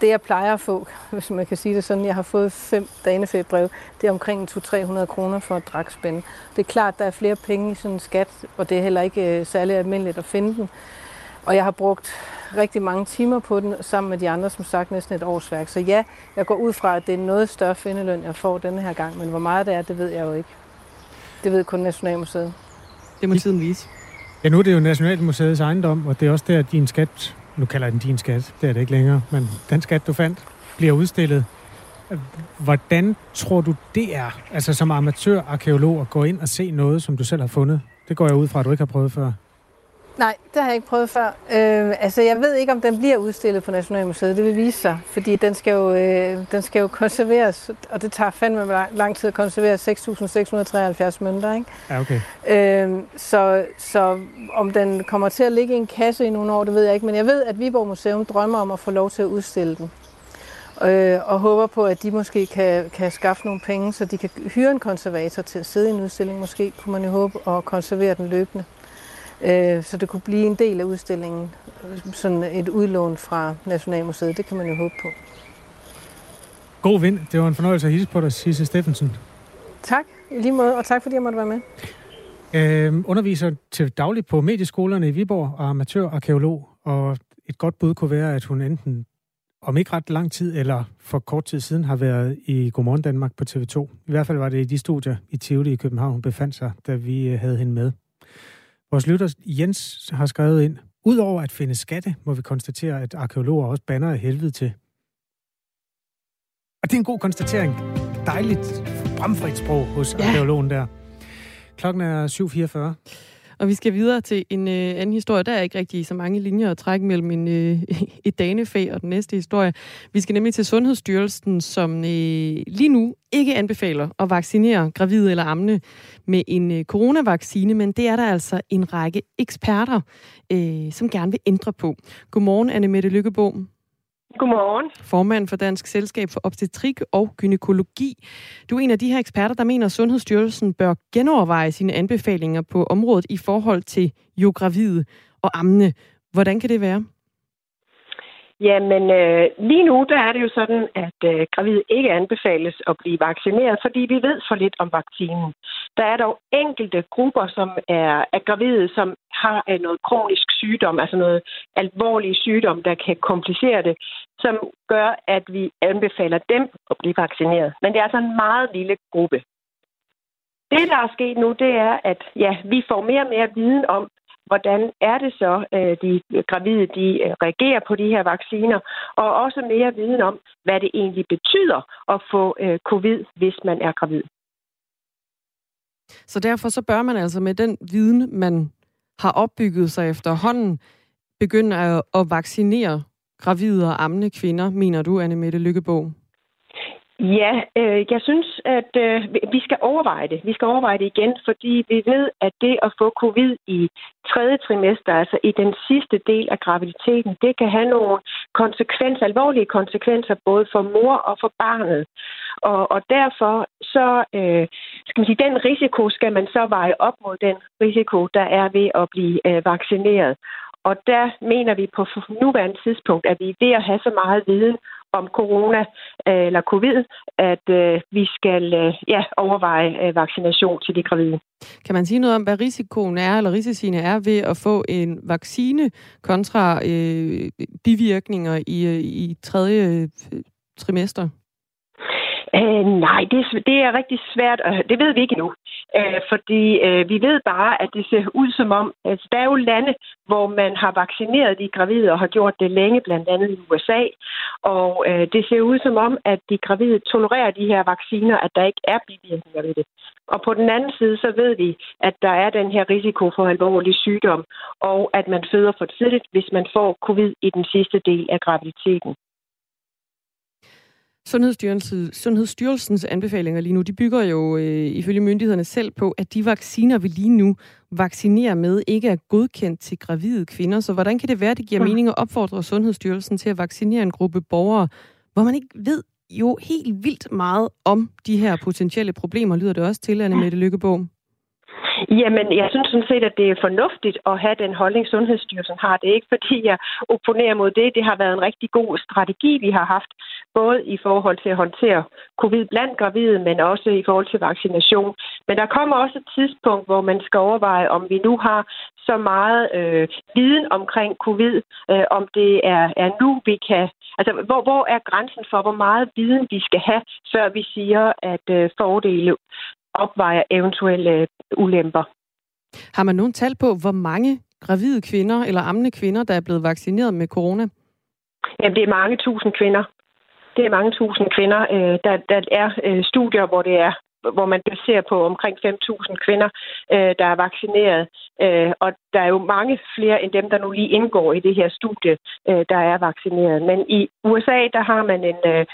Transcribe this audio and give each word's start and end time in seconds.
det 0.00 0.08
jeg 0.08 0.20
plejer 0.20 0.54
at 0.54 0.60
få, 0.60 0.86
hvis 1.10 1.30
man 1.30 1.46
kan 1.46 1.56
sige 1.56 1.74
det 1.74 1.84
sådan, 1.84 2.04
jeg 2.04 2.14
har 2.14 2.22
fået 2.22 2.52
fem 2.52 2.88
danefæ-brev, 3.04 3.68
det 4.00 4.06
er 4.06 4.10
omkring 4.10 4.48
200-300 4.50 5.04
kroner 5.04 5.38
for 5.38 5.56
et 5.56 5.68
drakspænde. 5.68 6.22
Det 6.56 6.62
er 6.62 6.72
klart, 6.72 6.98
der 6.98 7.04
er 7.04 7.10
flere 7.10 7.36
penge 7.36 7.72
i 7.72 7.74
sådan 7.74 7.90
en 7.90 8.00
skat, 8.00 8.28
og 8.56 8.68
det 8.68 8.78
er 8.78 8.82
heller 8.82 9.00
ikke 9.00 9.38
øh, 9.38 9.46
særlig 9.46 9.76
almindeligt 9.76 10.18
at 10.18 10.24
finde 10.24 10.54
den. 10.54 10.70
Og 11.46 11.56
jeg 11.56 11.64
har 11.64 11.70
brugt 11.70 12.14
rigtig 12.56 12.82
mange 12.82 13.04
timer 13.04 13.38
på 13.38 13.60
den, 13.60 13.74
sammen 13.80 14.10
med 14.10 14.18
de 14.18 14.30
andre, 14.30 14.50
som 14.50 14.64
sagt 14.64 14.90
næsten 14.90 15.14
et 15.14 15.22
års 15.22 15.52
værk. 15.52 15.68
Så 15.68 15.80
ja, 15.80 16.04
jeg 16.36 16.46
går 16.46 16.54
ud 16.54 16.72
fra, 16.72 16.96
at 16.96 17.06
det 17.06 17.14
er 17.14 17.18
noget 17.18 17.48
større 17.48 17.74
findeløn, 17.74 18.24
jeg 18.24 18.36
får 18.36 18.58
denne 18.58 18.82
her 18.82 18.92
gang, 18.92 19.18
men 19.18 19.28
hvor 19.28 19.38
meget 19.38 19.66
det 19.66 19.74
er, 19.74 19.82
det 19.82 19.98
ved 19.98 20.08
jeg 20.08 20.26
jo 20.26 20.32
ikke. 20.32 20.48
Det 21.44 21.52
ved 21.52 21.64
kun 21.64 21.80
Nationalmuseet. 21.80 22.54
Det 23.20 23.28
må 23.28 23.34
tiden 23.34 23.60
vise. 23.60 23.88
Ja, 24.44 24.48
nu 24.48 24.58
er 24.58 24.62
det 24.62 24.74
jo 24.74 24.80
Nationalmuseets 24.80 25.60
ejendom, 25.60 26.06
og 26.06 26.20
det 26.20 26.28
er 26.28 26.32
også 26.32 26.44
der, 26.48 26.58
at 26.58 26.72
din 26.72 26.86
skat, 26.86 27.36
nu 27.56 27.66
kalder 27.66 27.86
jeg 27.86 27.92
den 27.92 28.00
din 28.00 28.18
skat, 28.18 28.54
det 28.60 28.68
er 28.68 28.72
det 28.72 28.80
ikke 28.80 28.92
længere, 28.92 29.22
men 29.30 29.48
den 29.70 29.82
skat, 29.82 30.06
du 30.06 30.12
fandt, 30.12 30.38
bliver 30.76 30.92
udstillet. 30.92 31.44
Hvordan 32.58 33.16
tror 33.34 33.60
du, 33.60 33.74
det 33.94 34.16
er, 34.16 34.40
altså 34.52 34.74
som 34.74 34.90
amatørarkeolog, 34.90 36.00
at 36.00 36.10
gå 36.10 36.24
ind 36.24 36.40
og 36.40 36.48
se 36.48 36.70
noget, 36.70 37.02
som 37.02 37.16
du 37.16 37.24
selv 37.24 37.40
har 37.40 37.48
fundet? 37.48 37.80
Det 38.08 38.16
går 38.16 38.26
jeg 38.26 38.34
ud 38.34 38.48
fra, 38.48 38.60
at 38.60 38.66
du 38.66 38.70
ikke 38.70 38.80
har 38.80 38.86
prøvet 38.86 39.12
før. 39.12 39.32
Nej, 40.18 40.36
det 40.54 40.62
har 40.62 40.68
jeg 40.68 40.74
ikke 40.74 40.86
prøvet 40.86 41.10
før. 41.10 41.26
Øh, 41.26 41.94
altså, 42.00 42.22
jeg 42.22 42.36
ved 42.40 42.54
ikke, 42.54 42.72
om 42.72 42.80
den 42.80 42.98
bliver 42.98 43.16
udstillet 43.16 43.62
på 43.62 43.70
Nationalmuseet. 43.70 44.36
Det 44.36 44.44
vil 44.44 44.56
vise 44.56 44.78
sig, 44.78 44.98
fordi 45.06 45.36
den 45.36 45.54
skal 45.54 45.72
jo, 45.72 45.94
øh, 45.94 46.38
den 46.52 46.62
skal 46.62 46.80
jo 46.80 46.88
konserveres, 46.88 47.70
og 47.90 48.02
det 48.02 48.12
tager 48.12 48.30
fandme 48.30 48.86
lang 48.92 49.16
tid 49.16 49.28
at 49.28 49.34
konservere 49.34 49.74
6.673 49.74 51.24
mønter, 51.24 51.54
ikke? 51.54 51.66
Ja, 51.90 52.00
okay. 52.00 52.20
Øh, 52.48 53.02
så, 53.16 53.64
så 53.78 54.18
om 54.54 54.70
den 54.70 55.04
kommer 55.04 55.28
til 55.28 55.44
at 55.44 55.52
ligge 55.52 55.74
i 55.74 55.76
en 55.76 55.86
kasse 55.86 56.26
i 56.26 56.30
nogle 56.30 56.52
år, 56.52 56.64
det 56.64 56.74
ved 56.74 56.84
jeg 56.84 56.94
ikke, 56.94 57.06
men 57.06 57.14
jeg 57.14 57.26
ved, 57.26 57.42
at 57.42 57.58
Viborg 57.58 57.86
Museum 57.86 58.24
drømmer 58.24 58.58
om 58.58 58.70
at 58.70 58.78
få 58.78 58.90
lov 58.90 59.10
til 59.10 59.22
at 59.22 59.26
udstille 59.26 59.76
den. 59.76 59.90
Øh, 60.82 61.18
og 61.26 61.40
håber 61.40 61.66
på, 61.66 61.84
at 61.84 62.02
de 62.02 62.10
måske 62.10 62.46
kan, 62.46 62.90
kan 62.90 63.10
skaffe 63.10 63.46
nogle 63.46 63.60
penge, 63.60 63.92
så 63.92 64.04
de 64.04 64.18
kan 64.18 64.30
hyre 64.54 64.70
en 64.70 64.80
konservator 64.80 65.42
til 65.42 65.58
at 65.58 65.66
sidde 65.66 65.88
i 65.88 65.92
en 65.92 66.00
udstilling. 66.00 66.38
Måske 66.40 66.72
kunne 66.78 66.92
man 66.92 67.04
jo 67.04 67.10
håbe 67.10 67.38
at 67.50 67.64
konservere 67.64 68.14
den 68.14 68.28
løbende. 68.28 68.64
Øh, 69.42 69.82
så 69.82 69.96
det 69.96 70.08
kunne 70.08 70.20
blive 70.20 70.46
en 70.46 70.54
del 70.54 70.80
af 70.80 70.84
udstillingen, 70.84 71.50
sådan 72.12 72.42
et 72.42 72.68
udlån 72.68 73.16
fra 73.16 73.54
Nationalmuseet. 73.66 74.36
Det 74.36 74.46
kan 74.46 74.56
man 74.56 74.66
jo 74.66 74.74
håbe 74.74 74.94
på. 75.02 75.08
God 76.82 77.00
vind. 77.00 77.18
Det 77.32 77.40
var 77.40 77.48
en 77.48 77.54
fornøjelse 77.54 77.86
at 77.86 77.92
hilse 77.92 78.08
på 78.08 78.20
dig, 78.20 78.32
Sisse 78.32 78.66
Steffensen. 78.66 79.16
Tak, 79.82 80.04
i 80.30 80.34
lige 80.34 80.52
måde, 80.52 80.76
og 80.76 80.84
tak 80.84 81.02
fordi 81.02 81.14
jeg 81.14 81.22
måtte 81.22 81.36
være 81.36 81.46
med. 81.46 81.60
Øh, 82.54 83.04
underviser 83.06 83.50
til 83.70 83.88
dagligt 83.88 84.26
på 84.26 84.40
medieskolerne 84.40 85.08
i 85.08 85.10
Viborg 85.10 85.54
og 85.58 85.68
amatørarkeolog, 85.68 86.68
og 86.84 87.16
et 87.48 87.58
godt 87.58 87.78
bud 87.78 87.94
kunne 87.94 88.10
være, 88.10 88.34
at 88.34 88.44
hun 88.44 88.60
enten 88.60 89.06
om 89.62 89.76
ikke 89.76 89.92
ret 89.92 90.10
lang 90.10 90.32
tid 90.32 90.56
eller 90.56 90.84
for 91.00 91.18
kort 91.18 91.44
tid 91.44 91.60
siden 91.60 91.84
har 91.84 91.96
været 91.96 92.38
i 92.46 92.70
Godmorgen 92.70 93.02
Danmark 93.02 93.32
på 93.36 93.44
TV2. 93.50 93.80
I 94.06 94.10
hvert 94.10 94.26
fald 94.26 94.38
var 94.38 94.48
det 94.48 94.60
i 94.60 94.64
de 94.64 94.78
studier 94.78 95.16
i 95.30 95.36
Tivoli 95.36 95.72
i 95.72 95.76
København, 95.76 96.12
hun 96.12 96.22
befandt 96.22 96.54
sig, 96.54 96.72
da 96.86 96.94
vi 96.94 97.28
øh, 97.28 97.40
havde 97.40 97.56
hende 97.56 97.72
med. 97.72 97.92
Vores 98.90 99.06
lytter 99.06 99.34
Jens 99.46 100.10
har 100.12 100.26
skrevet 100.26 100.62
ind, 100.62 100.78
Udover 101.04 101.42
at 101.42 101.52
finde 101.52 101.74
skatte, 101.74 102.14
må 102.24 102.34
vi 102.34 102.42
konstatere, 102.42 103.02
at 103.02 103.14
arkeologer 103.14 103.66
også 103.66 103.82
banner 103.86 104.10
af 104.10 104.18
helvede 104.18 104.50
til. 104.50 104.72
Og 106.82 106.90
det 106.90 106.92
er 106.92 106.98
en 106.98 107.04
god 107.04 107.18
konstatering. 107.18 107.74
Dejligt 108.26 108.82
bramfrit 109.16 109.58
sprog 109.58 109.86
hos 109.86 110.16
ja. 110.18 110.26
arkeologen 110.26 110.70
der. 110.70 110.86
Klokken 111.76 112.00
er 112.00 112.26
7.44. 112.28 113.39
Og 113.60 113.68
vi 113.68 113.74
skal 113.74 113.94
videre 113.94 114.20
til 114.20 114.44
en 114.50 114.68
øh, 114.68 114.74
anden 114.74 115.12
historie. 115.12 115.42
Der 115.42 115.52
er 115.52 115.62
ikke 115.62 115.78
rigtig 115.78 116.06
så 116.06 116.14
mange 116.14 116.40
linjer 116.40 116.70
at 116.70 116.78
trække 116.78 117.06
mellem 117.06 117.30
en, 117.30 117.48
øh, 117.48 117.82
et 118.24 118.38
danefag 118.38 118.92
og 118.92 119.00
den 119.00 119.10
næste 119.10 119.36
historie. 119.36 119.72
Vi 120.12 120.20
skal 120.20 120.32
nemlig 120.32 120.54
til 120.54 120.64
Sundhedsstyrelsen, 120.64 121.60
som 121.60 121.96
øh, 121.96 122.62
lige 122.66 122.88
nu 122.88 123.14
ikke 123.32 123.54
anbefaler 123.54 124.08
at 124.18 124.30
vaccinere 124.30 124.90
gravide 124.90 125.30
eller 125.30 125.44
ammende 125.44 125.80
med 126.26 126.42
en 126.46 126.70
øh, 126.70 126.84
coronavaccine, 126.84 127.74
men 127.74 127.92
det 127.92 128.08
er 128.08 128.16
der 128.16 128.26
altså 128.26 128.60
en 128.68 128.92
række 128.92 129.22
eksperter, 129.38 130.00
øh, 130.52 130.92
som 130.92 131.10
gerne 131.10 131.32
vil 131.32 131.40
ændre 131.46 131.72
på. 131.72 131.94
Godmorgen, 132.30 132.70
Anne 132.70 132.88
Mette 132.88 133.08
Lykkebo. 133.08 133.56
Godmorgen. 134.38 134.90
Formand 135.00 135.48
for 135.48 135.56
Dansk 135.56 135.86
Selskab 135.86 136.30
for 136.30 136.40
Obstetrik 136.44 137.00
og 137.12 137.34
Gynækologi. 137.36 138.14
Du 138.70 138.76
er 138.76 138.80
en 138.80 138.90
af 138.90 138.98
de 138.98 139.08
her 139.08 139.18
eksperter, 139.18 139.54
der 139.54 139.64
mener, 139.64 139.86
at 139.86 139.92
Sundhedsstyrelsen 139.92 140.74
bør 140.74 140.94
genoverveje 141.12 141.72
sine 141.72 141.92
anbefalinger 141.92 142.62
på 142.62 142.84
området 142.84 143.26
i 143.28 143.36
forhold 143.36 143.82
til 143.82 144.12
jo 144.36 144.52
gravide 144.54 145.04
og 145.42 145.58
ammende. 145.58 145.92
Hvordan 146.32 146.60
kan 146.60 146.68
det 146.68 146.80
være? 146.80 147.04
Jamen, 148.60 149.10
øh, 149.10 149.50
lige 149.58 149.84
nu 149.84 150.06
der 150.08 150.18
er 150.18 150.32
det 150.32 150.42
jo 150.42 150.50
sådan, 150.54 150.88
at 150.94 151.18
øh, 151.24 151.46
gravide 151.54 151.82
ikke 151.88 152.12
anbefales 152.12 152.76
at 152.86 152.96
blive 152.98 153.20
vaccineret, 153.20 153.78
fordi 153.82 154.00
vi 154.00 154.14
ved 154.14 154.40
for 154.48 154.54
lidt 154.54 154.76
om 154.78 154.92
vaccinen. 154.92 155.52
Der 155.96 156.04
er 156.04 156.16
dog 156.16 156.38
enkelte 156.52 157.04
grupper, 157.10 157.46
som 157.46 157.68
er, 157.88 158.24
er 158.32 158.38
gravide, 158.46 158.88
som 158.94 159.14
har 159.32 159.64
øh, 159.68 159.80
noget 159.80 160.02
kronisk 160.02 160.46
sygdom, 160.60 161.00
altså 161.00 161.16
noget 161.16 161.42
alvorlig 161.76 162.36
sygdom, 162.36 162.82
der 162.82 162.94
kan 162.94 163.16
komplicere 163.16 163.82
det, 163.82 163.96
som 164.38 164.54
gør, 164.88 165.08
at 165.26 165.44
vi 165.48 165.70
anbefaler 165.82 166.38
dem 166.48 166.62
at 166.90 166.96
blive 166.98 167.14
vaccineret. 167.16 167.72
Men 167.82 167.92
det 167.92 167.98
er 167.98 168.02
altså 168.02 168.18
en 168.18 168.36
meget 168.36 168.70
lille 168.74 168.96
gruppe. 169.12 169.42
Det, 170.70 170.84
der 170.92 170.96
er 170.96 171.08
sket 171.12 171.36
nu, 171.38 171.48
det 171.52 171.72
er, 171.88 171.98
at 172.04 172.22
ja, 172.36 172.56
vi 172.64 172.82
får 172.88 173.00
mere 173.02 173.22
og 173.24 173.30
mere 173.30 173.48
viden 173.54 173.84
om, 173.86 174.08
hvordan 174.50 174.80
er 175.10 175.18
det 175.24 175.32
så, 175.42 175.52
øh, 175.76 175.94
de 176.02 176.10
gravide 176.50 176.86
de 176.98 177.06
øh, 177.24 177.32
reagerer 177.44 177.80
på 177.88 177.94
de 178.00 178.08
her 178.14 178.22
vacciner, 178.32 178.80
og 179.22 179.28
også 179.44 179.60
mere 179.72 179.94
viden 179.94 180.22
om, 180.30 180.34
hvad 180.64 180.78
det 180.80 180.90
egentlig 180.94 181.24
betyder 181.34 181.80
at 182.14 182.18
få 182.32 182.42
øh, 182.64 182.78
covid, 182.90 183.18
hvis 183.36 183.56
man 183.64 183.78
er 183.88 183.92
gravid. 183.92 184.22
Så 186.26 186.40
derfor 186.40 186.68
så 186.68 186.82
bør 186.82 187.02
man 187.02 187.16
altså 187.16 187.40
med 187.40 187.54
den 187.54 187.78
viden, 187.92 188.38
man 188.44 188.72
har 189.18 189.32
opbygget 189.32 189.90
sig 189.90 190.10
efterhånden, 190.10 190.78
begynde 191.40 191.76
at, 191.76 192.02
at 192.14 192.30
vaccinere 192.30 193.02
gravide 193.40 193.86
og 193.88 194.04
ammende 194.04 194.30
kvinder, 194.30 194.70
mener 194.70 195.02
du, 195.02 195.20
Anne 195.20 195.36
Mette 195.36 195.58
Lykkebog? 195.58 196.12
Ja, 197.20 197.62
øh, 197.76 198.06
jeg 198.10 198.20
synes, 198.22 198.60
at 198.64 198.92
øh, 198.96 199.22
vi 199.52 199.60
skal 199.60 199.78
overveje 199.80 200.28
det. 200.28 200.40
Vi 200.44 200.52
skal 200.52 200.68
overveje 200.68 200.98
det 200.98 201.06
igen, 201.06 201.36
fordi 201.44 201.84
vi 201.88 202.02
ved, 202.06 202.30
at 202.40 202.52
det 202.60 202.78
at 202.82 202.92
få 202.98 203.12
covid 203.20 203.56
i 203.66 203.88
tredje 204.28 204.56
trimester, 204.56 205.14
altså 205.14 205.38
i 205.44 205.52
den 205.56 205.74
sidste 205.88 206.20
del 206.26 206.48
af 206.50 206.60
graviditeten, 206.60 207.36
det 207.42 207.56
kan 207.56 207.68
have 207.68 207.88
nogle 207.88 208.18
konsekvenser, 208.54 209.24
alvorlige 209.24 209.66
konsekvenser, 209.66 210.34
både 210.44 210.66
for 210.72 210.82
mor 210.82 211.14
og 211.14 211.36
for 211.40 211.52
barnet. 211.58 212.06
Og, 212.62 212.92
og 212.92 213.02
derfor 213.10 213.66
så, 213.82 214.24
øh, 214.34 214.66
skal 215.08 215.20
man 215.20 215.26
sige, 215.26 215.44
den 215.46 215.64
risiko 215.64 216.10
skal 216.10 216.32
man 216.32 216.46
så 216.46 216.66
veje 216.66 216.94
op 216.98 217.14
mod 217.24 217.36
den 217.40 217.56
risiko, 217.80 218.26
der 218.34 218.46
er 218.60 218.68
ved 218.68 218.90
at 218.94 219.08
blive 219.10 219.40
øh, 219.46 219.64
vaccineret. 219.64 220.36
Og 220.84 220.96
der 221.06 221.30
mener 221.40 221.74
vi 221.74 221.86
på 221.96 222.06
nuværende 222.42 222.78
tidspunkt, 222.84 223.26
at 223.26 223.36
vi 223.40 223.48
er 223.50 223.60
ved 223.60 223.72
at 223.72 223.82
have 223.82 224.00
så 224.02 224.10
meget 224.24 224.44
viden 224.46 224.76
om 225.12 225.28
corona 225.38 225.80
øh, 226.28 226.46
eller 226.46 226.62
covid, 226.72 227.04
at 227.38 227.66
øh, 227.70 228.00
vi 228.10 228.24
skal 228.36 228.74
øh, 228.74 228.94
ja, 229.08 229.22
overveje 229.36 229.90
øh, 230.02 230.14
vaccination 230.14 230.80
til 230.84 230.94
de 230.94 231.02
gravide. 231.02 231.38
Kan 231.86 231.94
man 231.94 232.06
sige 232.06 232.18
noget 232.18 232.36
om, 232.36 232.42
hvad 232.42 232.60
risikoen 232.60 233.18
er, 233.18 233.36
eller 233.38 233.52
risiciene 233.52 233.98
er 233.98 234.20
ved 234.24 234.38
at 234.38 234.56
få 234.56 234.84
en 234.88 235.20
vaccine 235.22 235.90
kontra 236.22 236.80
øh, 236.86 237.50
bivirkninger 237.84 238.56
i, 238.66 238.86
øh, 238.86 239.00
i 239.00 239.36
tredje 239.42 240.02
øh, 240.02 240.08
trimester? 240.78 241.28
Øh, 242.54 242.84
nej, 243.06 243.22
det, 243.30 243.40
det 243.66 243.78
er 243.86 243.96
rigtig 243.98 244.18
svært, 244.34 244.60
og 244.60 244.72
det 244.88 244.98
ved 244.98 245.14
vi 245.14 245.20
ikke 245.20 245.32
endnu. 245.32 245.52
Øh, 245.98 246.20
fordi 246.28 246.62
øh, 246.86 247.08
vi 247.08 247.16
ved 247.26 247.40
bare, 247.44 247.82
at 247.82 247.90
det 247.94 248.06
ser 248.10 248.24
ud 248.34 248.50
som 248.52 248.72
om, 248.72 248.92
altså 249.04 249.28
der 249.32 249.38
er 249.38 249.44
jo 249.44 249.54
lande, 249.54 249.94
hvor 250.26 250.46
man 250.46 250.76
har 250.76 250.92
vaccineret 251.02 251.58
de 251.58 251.68
gravide 251.68 252.12
og 252.12 252.18
har 252.18 252.26
gjort 252.26 252.54
det 252.60 252.70
længe, 252.70 253.00
blandt 253.00 253.28
andet 253.28 253.50
i 253.50 253.58
USA. 253.70 254.02
Og 254.62 255.04
øh, 255.08 255.26
det 255.32 255.42
ser 255.48 255.60
ud 255.60 255.78
som 255.78 255.96
om, 255.96 256.18
at 256.24 256.40
de 256.50 256.58
gravide 256.58 256.98
tolererer 256.98 257.50
de 257.50 257.66
her 257.66 257.82
vacciner, 257.82 258.36
at 258.36 258.50
der 258.54 258.64
ikke 258.64 258.82
er 258.84 258.98
bivirkninger 259.06 259.62
ved 259.62 259.74
det. 259.74 259.86
Og 260.28 260.42
på 260.42 260.54
den 260.54 260.70
anden 260.70 260.92
side, 260.98 261.16
så 261.16 261.32
ved 261.36 261.56
vi, 261.56 261.76
at 262.00 262.14
der 262.22 262.34
er 262.44 262.50
den 262.50 262.70
her 262.72 262.84
risiko 262.90 263.30
for 263.36 263.46
alvorlig 263.48 263.94
sygdom, 263.94 264.44
og 264.80 265.10
at 265.12 265.28
man 265.28 265.44
føder 265.52 265.72
for 265.78 265.84
tidligt, 265.84 266.26
hvis 266.32 266.48
man 266.52 266.66
får 266.72 266.98
covid 267.06 267.32
i 267.42 267.50
den 267.54 267.64
sidste 267.64 268.00
del 268.06 268.26
af 268.30 268.40
graviditeten. 268.40 269.14
Sundhedsstyrelsen, 271.26 272.12
Sundhedsstyrelsens 272.12 273.04
anbefalinger 273.04 273.60
lige 273.60 273.72
nu, 273.72 273.82
de 273.82 273.92
bygger 273.92 274.22
jo 274.22 274.56
øh, 274.56 274.86
ifølge 274.86 275.20
myndighederne 275.20 275.64
selv 275.64 275.90
på, 275.90 276.14
at 276.18 276.34
de 276.34 276.44
vacciner, 276.44 276.98
vi 276.98 277.08
lige 277.08 277.28
nu 277.28 277.56
vaccinerer 277.90 278.54
med, 278.54 278.82
ikke 278.88 279.08
er 279.08 279.16
godkendt 279.28 279.80
til 279.80 279.98
gravide 279.98 280.46
kvinder. 280.46 280.80
Så 280.80 280.92
hvordan 280.92 281.18
kan 281.18 281.28
det 281.28 281.40
være, 281.40 281.54
det 281.54 281.68
giver 281.68 281.84
mening 281.84 282.08
at 282.08 282.14
opfordre 282.18 282.62
Sundhedsstyrelsen 282.62 283.38
til 283.38 283.50
at 283.50 283.58
vaccinere 283.58 284.02
en 284.02 284.10
gruppe 284.10 284.40
borgere, 284.40 284.88
hvor 285.32 285.42
man 285.42 285.54
ikke 285.54 285.68
ved 285.74 286.02
jo 286.30 286.58
helt 286.62 287.04
vildt 287.04 287.32
meget 287.32 287.68
om 287.84 288.10
de 288.26 288.36
her 288.36 288.56
potentielle 288.64 289.12
problemer, 289.12 289.56
lyder 289.56 289.72
det 289.72 289.84
også 289.84 290.00
til, 290.00 290.20
Anne 290.20 290.36
Mette 290.36 290.58
Lykkebog? 290.58 291.06
Jamen, 292.22 292.46
jeg 292.60 292.68
synes 292.70 292.88
sådan 292.88 293.10
set, 293.10 293.24
at 293.24 293.34
det 293.40 293.46
er 293.50 293.64
fornuftigt 293.66 294.18
at 294.30 294.40
have 294.44 294.56
den 294.64 294.74
holdning, 294.74 295.06
Sundhedsstyrelsen 295.06 295.78
har. 295.84 295.96
Det 295.96 296.08
er 296.10 296.14
ikke, 296.14 296.32
fordi 296.34 296.56
jeg 296.70 296.78
opponerer 297.08 297.54
mod 297.54 297.70
det. 297.70 297.94
Det 297.96 298.04
har 298.04 298.16
været 298.22 298.34
en 298.34 298.46
rigtig 298.48 298.70
god 298.70 298.98
strategi, 299.06 299.52
vi 299.66 299.70
har 299.70 299.86
haft, 299.94 300.10
både 300.54 300.84
i 300.84 300.96
forhold 301.02 301.38
til 301.42 301.48
at 301.48 301.56
håndtere 301.56 302.02
covid 302.42 302.64
blandt 302.70 302.98
gravide, 302.98 303.38
men 303.38 303.60
også 303.60 303.90
i 303.90 304.02
forhold 304.06 304.26
til 304.30 304.40
vaccination. 304.40 305.14
Men 305.48 305.56
der 305.56 305.66
kommer 305.66 305.96
også 305.96 306.18
et 306.18 306.28
tidspunkt, 306.36 306.86
hvor 306.86 307.00
man 307.00 307.20
skal 307.26 307.38
overveje, 307.38 307.88
om 307.88 308.06
vi 308.10 308.18
nu 308.24 308.36
har 308.38 308.60
så 309.08 309.16
meget 309.16 309.62
øh, 309.74 310.08
viden 310.34 310.72
omkring 310.72 311.16
covid, 311.26 311.56
øh, 311.90 312.04
om 312.10 312.28
det 312.34 312.60
er, 312.64 312.84
er 312.96 313.10
nu, 313.20 313.40
vi 313.46 313.58
kan... 313.68 313.88
Altså, 314.18 314.32
hvor, 314.48 314.62
hvor 314.62 314.82
er 314.94 314.98
grænsen 315.10 315.44
for, 315.50 315.62
hvor 315.62 315.76
meget 315.86 316.10
viden 316.16 316.46
vi 316.50 316.60
skal 316.60 316.80
have, 316.80 317.02
før 317.32 317.48
vi 317.48 317.62
siger, 317.74 318.12
at 318.22 318.46
øh, 318.50 318.70
fordele 318.80 319.36
opvejer 319.94 320.42
eventuelle 320.50 321.10
øh, 321.10 321.26
ulemper. 321.56 322.04
Har 322.94 323.02
man 323.02 323.16
nogen 323.16 323.32
tal 323.32 323.56
på, 323.60 323.66
hvor 323.82 323.92
mange 323.92 324.40
gravide 324.60 325.00
kvinder 325.10 325.44
eller 325.48 325.62
ammende 325.62 325.90
kvinder, 325.90 326.22
der 326.24 326.34
er 326.34 326.40
blevet 326.40 326.62
vaccineret 326.62 327.14
med 327.14 327.26
corona? 327.26 327.68
Jamen, 328.60 328.76
det 328.76 328.82
er 328.82 328.96
mange 328.98 329.16
tusind 329.16 329.52
kvinder. 329.58 329.84
Det 330.56 330.64
er 330.64 330.70
mange 330.70 330.90
tusind 330.90 331.30
kvinder. 331.36 331.60
Øh, 331.70 331.98
der, 332.04 332.16
der 332.28 332.40
er 332.52 332.70
øh, 332.84 333.04
studier, 333.04 333.46
hvor 333.46 333.62
det 333.62 333.76
er 333.80 333.92
hvor 334.36 334.46
man 334.46 334.62
baserer 334.70 335.02
på 335.08 335.26
omkring 335.26 335.56
5.000 335.66 336.16
kvinder, 336.24 336.48
øh, 336.92 337.14
der 337.18 337.26
er 337.32 337.42
vaccineret. 337.46 338.08
Øh, 338.42 338.72
og 338.80 338.92
der 339.12 339.20
er 339.20 339.26
jo 339.26 339.38
mange 339.38 339.78
flere 339.96 340.22
end 340.22 340.32
dem, 340.32 340.50
der 340.50 340.58
nu 340.58 340.70
lige 340.70 340.88
indgår 340.88 341.32
i 341.32 341.40
det 341.40 341.54
her 341.54 341.68
studie, 341.68 342.16
øh, 342.48 342.64
der 342.68 342.80
er 342.92 342.98
vaccineret. 342.98 343.62
Men 343.62 343.78
i 343.88 344.08
USA, 344.24 344.68
der 344.72 344.82
har 344.90 345.02
man 345.02 345.24
en, 345.24 345.66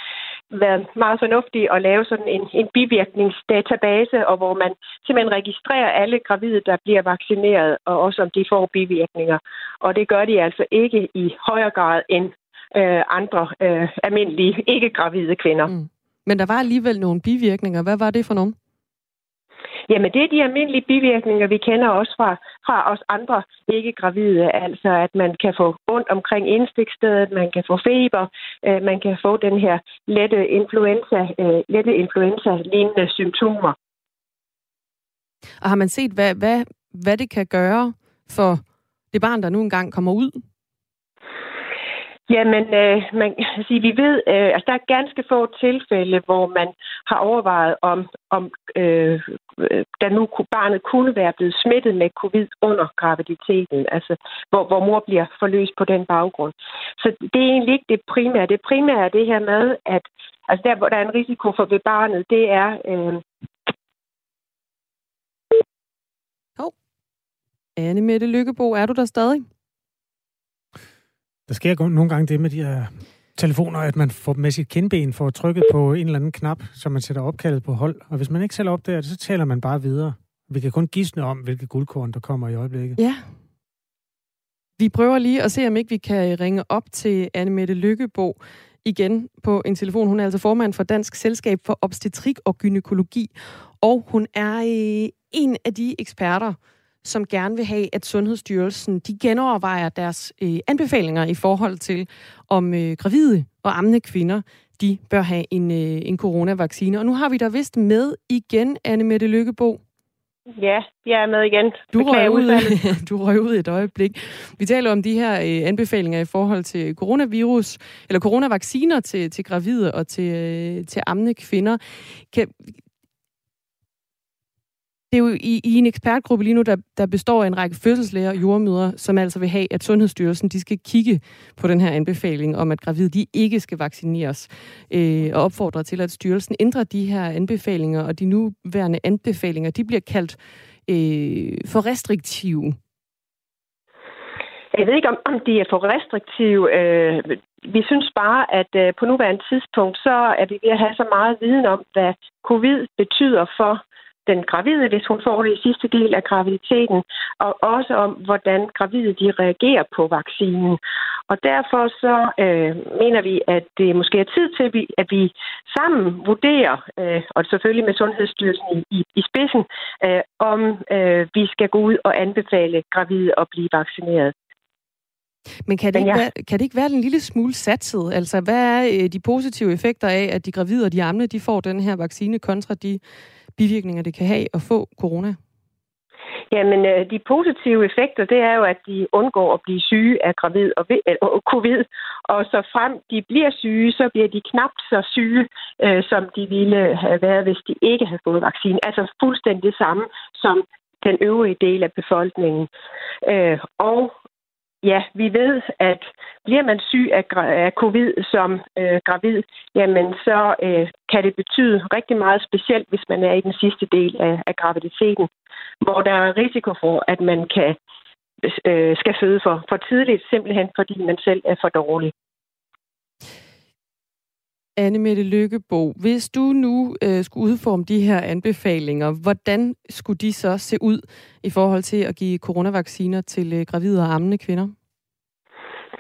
været 0.50 0.86
meget 0.96 1.18
fornuftig 1.18 1.70
at 1.70 1.82
lave 1.82 2.04
sådan 2.04 2.28
en, 2.28 2.48
en 2.52 2.68
bivirkningsdatabase, 2.74 4.26
og 4.26 4.36
hvor 4.36 4.54
man 4.54 4.72
simpelthen 5.06 5.32
registrerer 5.32 5.90
alle 5.90 6.18
gravide, 6.18 6.60
der 6.66 6.76
bliver 6.84 7.02
vaccineret, 7.02 7.76
og 7.86 8.00
også 8.00 8.22
om 8.22 8.30
de 8.30 8.44
får 8.48 8.68
bivirkninger. 8.72 9.38
Og 9.80 9.96
det 9.96 10.08
gør 10.08 10.24
de 10.24 10.42
altså 10.42 10.64
ikke 10.70 11.08
i 11.14 11.34
højere 11.48 11.70
grad 11.70 12.02
end 12.08 12.32
øh, 12.76 13.02
andre 13.08 13.48
øh, 13.60 13.88
almindelige 14.02 14.64
ikke-gravide 14.74 15.36
kvinder. 15.36 15.66
Mm. 15.66 15.88
Men 16.26 16.38
der 16.38 16.46
var 16.46 16.58
alligevel 16.58 17.00
nogle 17.00 17.20
bivirkninger. 17.20 17.82
Hvad 17.82 17.98
var 17.98 18.10
det 18.10 18.26
for 18.26 18.34
nogle? 18.34 18.54
Jamen, 19.88 20.12
det 20.12 20.22
er 20.22 20.28
de 20.28 20.42
almindelige 20.42 20.88
bivirkninger, 20.88 21.46
vi 21.46 21.58
kender 21.58 21.88
også 21.88 22.14
fra, 22.16 22.30
fra 22.66 22.92
os 22.92 23.02
andre 23.08 23.42
ikke-gravide. 23.68 24.50
Altså, 24.50 24.88
at 24.88 25.14
man 25.14 25.36
kan 25.42 25.54
få 25.56 25.76
ondt 25.88 26.08
omkring 26.08 26.48
indstikstedet, 26.48 27.30
man 27.32 27.50
kan 27.54 27.64
få 27.66 27.76
feber, 27.88 28.24
øh, 28.66 28.82
man 28.82 29.00
kan 29.00 29.16
få 29.24 29.36
den 29.36 29.60
her 29.60 29.78
lette 30.06 30.48
influenza, 30.48 31.20
øh, 31.42 31.60
lette 31.68 31.92
influenza-lignende 31.96 33.06
symptomer. 33.18 33.72
Og 35.62 35.68
har 35.68 35.76
man 35.76 35.88
set, 35.88 36.12
hvad, 36.12 36.34
hvad, 36.34 36.64
hvad 37.04 37.16
det 37.16 37.30
kan 37.30 37.46
gøre 37.46 37.92
for 38.30 38.58
det 39.12 39.20
barn, 39.20 39.42
der 39.42 39.48
nu 39.48 39.60
engang 39.60 39.92
kommer 39.92 40.12
ud? 40.12 40.30
Jamen, 42.30 42.64
øh, 42.74 43.02
man 43.12 43.34
kan 43.34 43.64
sige, 43.68 43.80
vi 43.80 43.92
ved, 44.02 44.14
øh, 44.32 44.48
altså 44.54 44.64
der 44.66 44.72
er 44.72 44.94
ganske 44.96 45.24
få 45.28 45.46
tilfælde, 45.60 46.22
hvor 46.24 46.46
man 46.46 46.68
har 47.06 47.18
overvejet, 47.18 47.76
om, 47.82 48.08
om 48.30 48.50
øh, 48.76 49.20
øh 49.58 49.84
der 50.00 50.08
nu 50.08 50.28
barnet 50.56 50.82
kunne 50.82 51.16
være 51.16 51.32
blevet 51.36 51.56
smittet 51.62 51.94
med 51.94 52.10
covid 52.20 52.48
under 52.62 52.86
graviditeten, 52.96 53.86
altså 53.92 54.16
hvor, 54.50 54.64
hvor 54.64 54.80
mor 54.86 55.00
bliver 55.06 55.26
forløst 55.38 55.72
på 55.78 55.84
den 55.84 56.06
baggrund. 56.06 56.52
Så 56.98 57.08
det 57.32 57.40
er 57.42 57.52
egentlig 57.54 57.72
ikke 57.74 57.88
det 57.88 58.00
primære. 58.08 58.46
Det 58.46 58.60
primære 58.68 59.04
er 59.04 59.08
det 59.08 59.26
her 59.26 59.38
med, 59.38 59.76
at 59.86 60.02
altså 60.48 60.62
der, 60.68 60.76
hvor 60.76 60.88
der 60.88 60.96
er 60.96 61.08
en 61.08 61.14
risiko 61.14 61.52
for 61.56 61.64
ved 61.64 61.80
barnet, 61.84 62.30
det 62.30 62.50
er... 62.50 62.68
Øh, 62.90 63.14
oh. 66.64 66.72
Anne 67.76 68.00
Mette 68.00 68.26
Lykkebo, 68.26 68.72
er 68.72 68.86
du 68.86 68.92
der 68.92 69.04
stadig? 69.04 69.55
Der 71.48 71.54
sker 71.54 71.88
nogle 71.88 72.08
gange 72.08 72.26
det 72.26 72.40
med 72.40 72.50
de 72.50 72.62
her 72.62 72.86
telefoner, 73.38 73.78
at 73.78 73.96
man 73.96 74.10
får 74.10 74.32
med 74.32 74.50
sit 74.50 74.68
kindben 74.68 75.12
får 75.12 75.30
trykket 75.30 75.64
på 75.72 75.92
en 75.92 76.06
eller 76.06 76.18
anden 76.18 76.32
knap, 76.32 76.62
så 76.74 76.88
man 76.88 77.02
sætter 77.02 77.22
opkaldet 77.22 77.62
på 77.62 77.72
hold. 77.72 78.00
Og 78.08 78.16
hvis 78.16 78.30
man 78.30 78.42
ikke 78.42 78.54
selv 78.54 78.68
opdager 78.68 79.00
det, 79.00 79.10
så 79.10 79.16
taler 79.16 79.44
man 79.44 79.60
bare 79.60 79.82
videre. 79.82 80.12
Vi 80.50 80.60
kan 80.60 80.70
kun 80.70 80.86
gisne 80.86 81.22
om, 81.22 81.38
hvilke 81.38 81.66
guldkorn, 81.66 82.12
der 82.12 82.20
kommer 82.20 82.48
i 82.48 82.54
øjeblikket. 82.54 82.98
Ja. 82.98 83.14
Vi 84.78 84.88
prøver 84.88 85.18
lige 85.18 85.42
at 85.42 85.52
se, 85.52 85.66
om 85.66 85.76
ikke 85.76 85.90
vi 85.90 85.96
kan 85.96 86.40
ringe 86.40 86.64
op 86.68 86.84
til 86.92 87.28
Anne 87.34 87.52
Mette 87.52 87.74
Lykkebo 87.74 88.40
igen 88.84 89.28
på 89.42 89.62
en 89.64 89.74
telefon. 89.74 90.08
Hun 90.08 90.20
er 90.20 90.24
altså 90.24 90.38
formand 90.38 90.72
for 90.72 90.82
Dansk 90.82 91.14
Selskab 91.14 91.58
for 91.64 91.78
Obstetrik 91.82 92.38
og 92.44 92.58
Gynækologi, 92.58 93.30
og 93.80 94.04
hun 94.08 94.26
er 94.34 94.56
øh, 94.56 95.08
en 95.32 95.56
af 95.64 95.74
de 95.74 95.94
eksperter, 95.98 96.52
som 97.06 97.26
gerne 97.26 97.56
vil 97.56 97.64
have, 97.64 97.88
at 97.92 98.06
Sundhedsstyrelsen 98.06 98.98
de 98.98 99.18
genovervejer 99.18 99.88
deres 99.88 100.32
øh, 100.42 100.58
anbefalinger 100.68 101.24
i 101.24 101.34
forhold 101.34 101.78
til, 101.78 102.08
om 102.48 102.74
øh, 102.74 102.92
gravide 102.92 103.44
og 103.62 103.78
ammende 103.78 104.00
kvinder 104.00 104.42
de 104.80 104.98
bør 105.10 105.20
have 105.20 105.44
en, 105.50 105.70
øh, 105.70 106.02
en 106.04 106.18
coronavaccine. 106.18 106.98
Og 106.98 107.06
nu 107.06 107.14
har 107.14 107.28
vi 107.28 107.36
der 107.36 107.48
vist 107.48 107.76
med 107.76 108.14
igen, 108.28 108.76
Anne 108.84 109.04
Mette 109.04 109.26
Lykkebo. 109.26 109.80
Ja, 110.62 110.80
jeg 111.06 111.22
er 111.22 111.26
med 111.26 111.42
igen. 111.42 111.72
Du 111.92 112.02
røg, 112.02 112.30
ud, 112.30 112.50
du 113.10 113.24
røg 113.24 113.40
ud 113.40 113.54
et 113.54 113.68
øjeblik. 113.68 114.18
Vi 114.58 114.66
taler 114.66 114.92
om 114.92 115.02
de 115.02 115.12
her 115.12 115.32
øh, 115.32 115.68
anbefalinger 115.68 116.20
i 116.20 116.24
forhold 116.24 116.64
til 116.64 116.94
coronavirus, 116.94 117.78
eller 118.08 118.20
coronavacciner 118.20 119.00
til, 119.00 119.30
til 119.30 119.44
gravide 119.44 119.94
og 119.94 120.08
til, 120.08 120.34
øh, 120.34 120.86
til 120.86 121.02
ammende 121.06 121.34
kvinder. 121.34 121.76
Kan, 122.32 122.48
det 125.16 125.22
er 125.22 125.28
jo 125.28 125.36
i, 125.52 125.60
i 125.64 125.78
en 125.78 125.86
ekspertgruppe 125.86 126.44
lige 126.44 126.54
nu, 126.54 126.62
der, 126.62 126.76
der 126.98 127.06
består 127.06 127.42
af 127.42 127.46
en 127.46 127.58
række 127.58 127.76
fødselslæger 127.84 128.30
og 128.30 128.36
jordmøder, 128.42 128.92
som 128.96 129.18
altså 129.18 129.38
vil 129.40 129.48
have, 129.48 129.66
at 129.70 129.84
Sundhedsstyrelsen 129.84 130.48
de 130.48 130.60
skal 130.60 130.78
kigge 130.90 131.20
på 131.60 131.68
den 131.68 131.80
her 131.80 131.90
anbefaling 131.90 132.56
om, 132.56 132.72
at 132.72 132.80
gravide 132.80 133.08
de 133.08 133.26
ikke 133.34 133.60
skal 133.60 133.78
vaccineres, 133.78 134.40
øh, 134.94 135.30
og 135.34 135.42
opfordre 135.44 135.82
til, 135.82 136.00
at 136.00 136.10
styrelsen 136.10 136.56
ændrer 136.60 136.84
de 136.84 137.04
her 137.12 137.24
anbefalinger, 137.40 138.02
og 138.08 138.18
de 138.20 138.26
nuværende 138.26 138.98
anbefalinger, 139.04 139.70
de 139.70 139.84
bliver 139.84 140.04
kaldt 140.14 140.32
øh, 140.90 141.58
for 141.72 141.80
restriktive. 141.90 142.74
Jeg 144.78 144.86
ved 144.86 144.94
ikke, 144.94 145.08
om, 145.08 145.18
om 145.24 145.40
de 145.46 145.60
er 145.60 145.64
for 145.70 145.80
restriktive. 145.94 146.62
Øh, 146.78 147.24
vi 147.74 147.82
synes 147.86 148.08
bare, 148.14 148.54
at 148.60 148.72
øh, 148.82 148.92
på 148.98 149.04
nuværende 149.06 149.42
tidspunkt, 149.50 149.96
så 149.98 150.16
er 150.40 150.46
vi 150.50 150.58
ved 150.62 150.70
at 150.72 150.78
have 150.78 150.94
så 150.94 151.06
meget 151.16 151.36
viden 151.40 151.66
om, 151.66 151.80
hvad 151.92 152.12
covid 152.48 152.86
betyder 152.96 153.46
for 153.56 153.74
den 154.26 154.40
gravide, 154.50 154.88
hvis 154.88 155.06
hun 155.06 155.20
får 155.26 155.42
det 155.42 155.52
i 155.52 155.62
sidste 155.66 155.88
del 155.88 156.14
af 156.14 156.24
graviditeten, 156.24 157.00
og 157.38 157.52
også 157.74 157.92
om, 158.04 158.10
hvordan 158.10 158.60
gravide 158.78 159.12
de 159.20 159.28
reagerer 159.42 159.84
på 159.96 160.02
vaccinen. 160.06 160.78
Og 161.30 161.36
derfor 161.42 161.82
så 162.02 162.16
øh, 162.44 162.72
mener 163.02 163.22
vi, 163.28 163.40
at 163.46 163.64
det 163.78 163.96
måske 163.96 164.18
er 164.20 164.32
tid 164.36 164.46
til, 164.56 164.86
at 164.98 165.06
vi 165.10 165.22
sammen 165.76 166.26
vurderer, 166.26 166.76
øh, 167.00 167.22
og 167.36 167.44
selvfølgelig 167.50 167.84
med 167.84 167.94
Sundhedsstyrelsen 167.94 168.66
i, 168.76 168.78
i, 168.96 169.00
i 169.20 169.22
spidsen, 169.28 169.62
øh, 170.06 170.22
om 170.38 170.60
øh, 170.96 171.26
vi 171.34 171.46
skal 171.46 171.68
gå 171.68 171.78
ud 171.88 171.96
og 172.04 172.20
anbefale 172.20 172.82
gravide 172.94 173.32
at 173.40 173.46
blive 173.50 173.68
vaccineret. 173.72 174.32
Men 175.66 175.76
kan 175.78 175.92
det, 175.94 176.00
ikke 176.00 176.10
ja. 176.10 176.16
være, 176.16 176.30
kan 176.48 176.58
det 176.58 176.64
ikke 176.64 176.76
være 176.76 176.92
en 176.92 177.00
lille 177.00 177.20
smule 177.20 177.54
satset? 177.54 178.12
Altså, 178.12 178.40
hvad 178.40 178.62
er 178.76 178.82
øh, 178.94 179.08
de 179.08 179.20
positive 179.20 179.72
effekter 179.72 180.08
af, 180.08 180.28
at 180.32 180.46
de 180.46 180.52
gravide 180.52 180.84
og 180.86 180.92
de 180.92 181.02
amne, 181.02 181.26
de 181.26 181.40
får 181.40 181.60
den 181.60 181.80
her 181.80 181.96
vaccine 181.96 182.38
kontra 182.38 182.74
de 182.74 182.98
bivirkninger, 183.58 184.02
det 184.02 184.14
kan 184.14 184.26
have 184.26 184.46
at 184.54 184.62
få 184.62 184.88
corona? 185.00 185.34
Jamen, 186.52 186.80
øh, 186.86 187.10
de 187.10 187.18
positive 187.18 187.84
effekter, 187.84 188.24
det 188.24 188.40
er 188.48 188.54
jo, 188.54 188.64
at 188.64 188.78
de 188.86 189.06
undgår 189.12 189.54
at 189.54 189.60
blive 189.64 189.80
syge 189.80 190.24
af 190.26 190.36
gravid 190.36 190.72
og, 190.76 190.86
øh, 190.90 191.40
covid. 191.52 191.84
Og 192.24 192.44
så 192.44 192.58
frem 192.72 192.92
de 193.10 193.22
bliver 193.28 193.50
syge, 193.50 193.92
så 193.92 194.08
bliver 194.12 194.28
de 194.28 194.40
knapt 194.50 194.80
så 194.92 195.00
syge, 195.14 195.48
øh, 195.84 196.02
som 196.10 196.22
de 196.36 196.46
ville 196.56 196.96
have 196.96 197.22
været, 197.22 197.44
hvis 197.44 197.62
de 197.68 197.74
ikke 197.82 198.06
havde 198.06 198.24
fået 198.24 198.42
vaccine. 198.42 198.78
Altså 198.86 199.02
fuldstændig 199.22 199.62
det 199.62 199.76
samme 199.78 200.04
som 200.34 200.56
den 201.04 201.16
øvrige 201.20 201.56
del 201.60 201.82
af 201.82 201.92
befolkningen. 201.92 202.68
Øh, 203.32 203.58
og 203.78 204.12
ja, 204.82 205.02
vi 205.14 205.32
ved, 205.32 205.62
at 205.78 206.02
bliver 206.44 206.62
man 206.62 206.80
syg 206.80 207.08
af, 207.12 207.24
af 207.36 207.72
covid 207.72 208.12
som 208.30 208.60
øh, 208.78 209.00
gravid, 209.04 209.42
jamen 209.74 210.14
så 210.24 210.54
øh, 210.62 210.88
kan 211.12 211.24
det 211.24 211.34
betyde 211.36 211.86
rigtig 211.96 212.16
meget 212.16 212.42
specielt, 212.42 212.88
hvis 212.88 213.08
man 213.08 213.24
er 213.24 213.32
i 213.32 213.40
den 213.40 213.52
sidste 213.52 213.86
del 213.92 214.16
af, 214.20 214.42
af 214.46 214.56
graviditeten, 214.56 215.28
hvor 215.80 216.02
der 216.02 216.12
er 216.12 216.36
risiko 216.36 216.74
for, 216.80 217.04
at 217.08 217.20
man 217.20 217.48
kan 217.54 217.76
øh, 218.66 218.96
skal 218.96 219.14
føde 219.20 219.40
for, 219.42 219.64
for 219.68 219.76
tidligt, 219.76 220.22
simpelthen 220.30 220.68
fordi 220.76 221.02
man 221.02 221.18
selv 221.18 221.42
er 221.44 221.56
for 221.60 221.68
dårlig. 221.68 222.12
Anne 224.76 224.98
Mette 224.98 225.22
Lykkebo, 225.22 225.92
hvis 226.02 226.28
du 226.28 226.40
nu 226.40 226.96
øh, 227.02 227.24
skulle 227.24 227.52
udforme 227.52 227.84
de 227.84 228.00
her 228.00 228.20
anbefalinger, 228.20 229.10
hvordan 229.22 229.74
skulle 229.90 230.18
de 230.18 230.32
så 230.32 230.58
se 230.58 230.76
ud 230.80 230.98
i 231.44 231.50
forhold 231.50 231.82
til 231.82 232.02
at 232.04 232.16
give 232.16 232.38
coronavacciner 232.38 233.20
til 233.20 233.52
øh, 233.52 233.66
gravide 233.70 234.02
og 234.02 234.14
ammende 234.14 234.38
kvinder? 234.38 234.68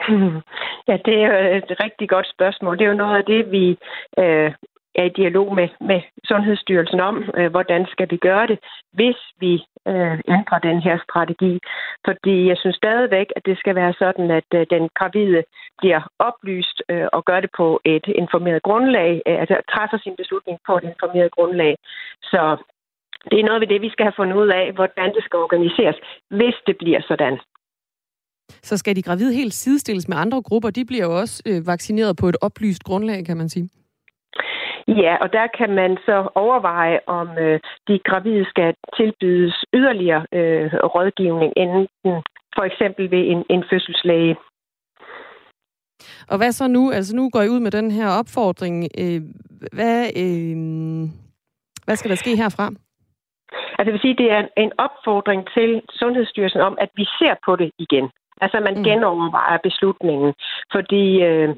Ja, 0.88 0.96
det 1.04 1.14
er 1.22 1.26
jo 1.26 1.56
et 1.56 1.80
rigtig 1.84 2.08
godt 2.08 2.28
spørgsmål. 2.34 2.78
Det 2.78 2.84
er 2.84 2.88
jo 2.88 3.02
noget 3.04 3.16
af 3.16 3.24
det, 3.24 3.50
vi 3.50 3.78
øh, 4.18 4.52
er 5.00 5.04
i 5.04 5.16
dialog 5.20 5.54
med, 5.54 5.68
med 5.80 6.00
Sundhedsstyrelsen 6.24 7.00
om, 7.00 7.16
øh, 7.38 7.50
hvordan 7.50 7.86
skal 7.92 8.10
vi 8.10 8.16
gøre 8.16 8.46
det, 8.46 8.58
hvis 8.92 9.18
vi 9.40 9.52
øh, 9.90 10.18
ændrer 10.34 10.58
den 10.68 10.78
her 10.86 10.96
strategi. 11.06 11.58
Fordi 12.06 12.48
jeg 12.48 12.56
synes 12.58 12.76
stadigvæk, 12.76 13.26
at 13.36 13.42
det 13.46 13.58
skal 13.58 13.74
være 13.74 13.94
sådan, 13.98 14.30
at 14.30 14.50
øh, 14.54 14.66
den 14.70 14.88
gravide 14.98 15.42
bliver 15.78 16.00
oplyst 16.18 16.82
øh, 16.88 17.06
og 17.12 17.24
gør 17.24 17.40
det 17.40 17.50
på 17.56 17.80
et 17.84 18.06
informeret 18.22 18.62
grundlag, 18.62 19.22
øh, 19.26 19.40
altså 19.40 19.56
træffer 19.72 19.98
sin 19.98 20.16
beslutning 20.16 20.58
på 20.66 20.72
et 20.78 20.84
informeret 20.92 21.30
grundlag. 21.36 21.76
Så 22.22 22.42
det 23.30 23.40
er 23.40 23.48
noget 23.48 23.60
ved 23.60 23.68
det, 23.68 23.80
vi 23.82 23.90
skal 23.90 24.04
have 24.04 24.18
fundet 24.20 24.36
ud 24.36 24.48
af, 24.48 24.72
hvordan 24.72 25.08
det 25.14 25.22
skal 25.24 25.38
organiseres, 25.46 25.96
hvis 26.30 26.56
det 26.66 26.76
bliver 26.78 27.00
sådan 27.10 27.38
så 28.62 28.76
skal 28.76 28.96
de 28.96 29.02
gravide 29.02 29.34
helt 29.34 29.54
sidestilles 29.54 30.08
med 30.08 30.16
andre 30.16 30.42
grupper. 30.42 30.70
De 30.70 30.84
bliver 30.84 31.04
jo 31.04 31.18
også 31.18 31.42
øh, 31.46 31.66
vaccineret 31.66 32.16
på 32.16 32.28
et 32.28 32.36
oplyst 32.40 32.82
grundlag, 32.84 33.24
kan 33.24 33.36
man 33.36 33.48
sige. 33.48 33.68
Ja, 34.88 35.16
og 35.20 35.32
der 35.32 35.46
kan 35.58 35.70
man 35.74 35.98
så 36.06 36.28
overveje, 36.34 37.00
om 37.06 37.38
øh, 37.38 37.60
de 37.88 37.98
gravide 37.98 38.46
skal 38.48 38.74
tilbydes 38.96 39.64
yderligere 39.74 40.26
øh, 40.32 40.74
rådgivning, 40.74 41.52
enten 41.56 42.22
for 42.56 42.62
eksempel 42.62 43.10
ved 43.10 43.24
en, 43.32 43.44
en 43.50 43.64
fødselslæge. 43.70 44.36
Og 46.30 46.36
hvad 46.38 46.52
så 46.52 46.68
nu? 46.68 46.90
Altså 46.90 47.16
nu 47.16 47.30
går 47.30 47.42
I 47.42 47.48
ud 47.48 47.60
med 47.60 47.70
den 47.70 47.90
her 47.90 48.08
opfordring. 48.08 48.88
Øh, 49.02 49.20
hvad, 49.72 50.02
øh, 50.22 50.56
hvad 51.84 51.96
skal 51.96 52.10
der 52.10 52.16
ske 52.16 52.36
herfra? 52.36 52.66
Altså 53.78 53.84
det 53.84 53.92
vil 53.92 54.00
sige, 54.00 54.16
det 54.22 54.30
er 54.30 54.42
en 54.56 54.72
opfordring 54.78 55.42
til 55.54 55.82
Sundhedsstyrelsen 55.90 56.60
om, 56.60 56.78
at 56.80 56.90
vi 56.96 57.04
ser 57.18 57.34
på 57.46 57.56
det 57.56 57.70
igen. 57.78 58.10
Altså, 58.40 58.60
man 58.60 58.76
mm. 58.76 58.84
genovervejer 58.84 59.58
beslutningen, 59.68 60.34
fordi 60.74 61.04
øh, 61.28 61.48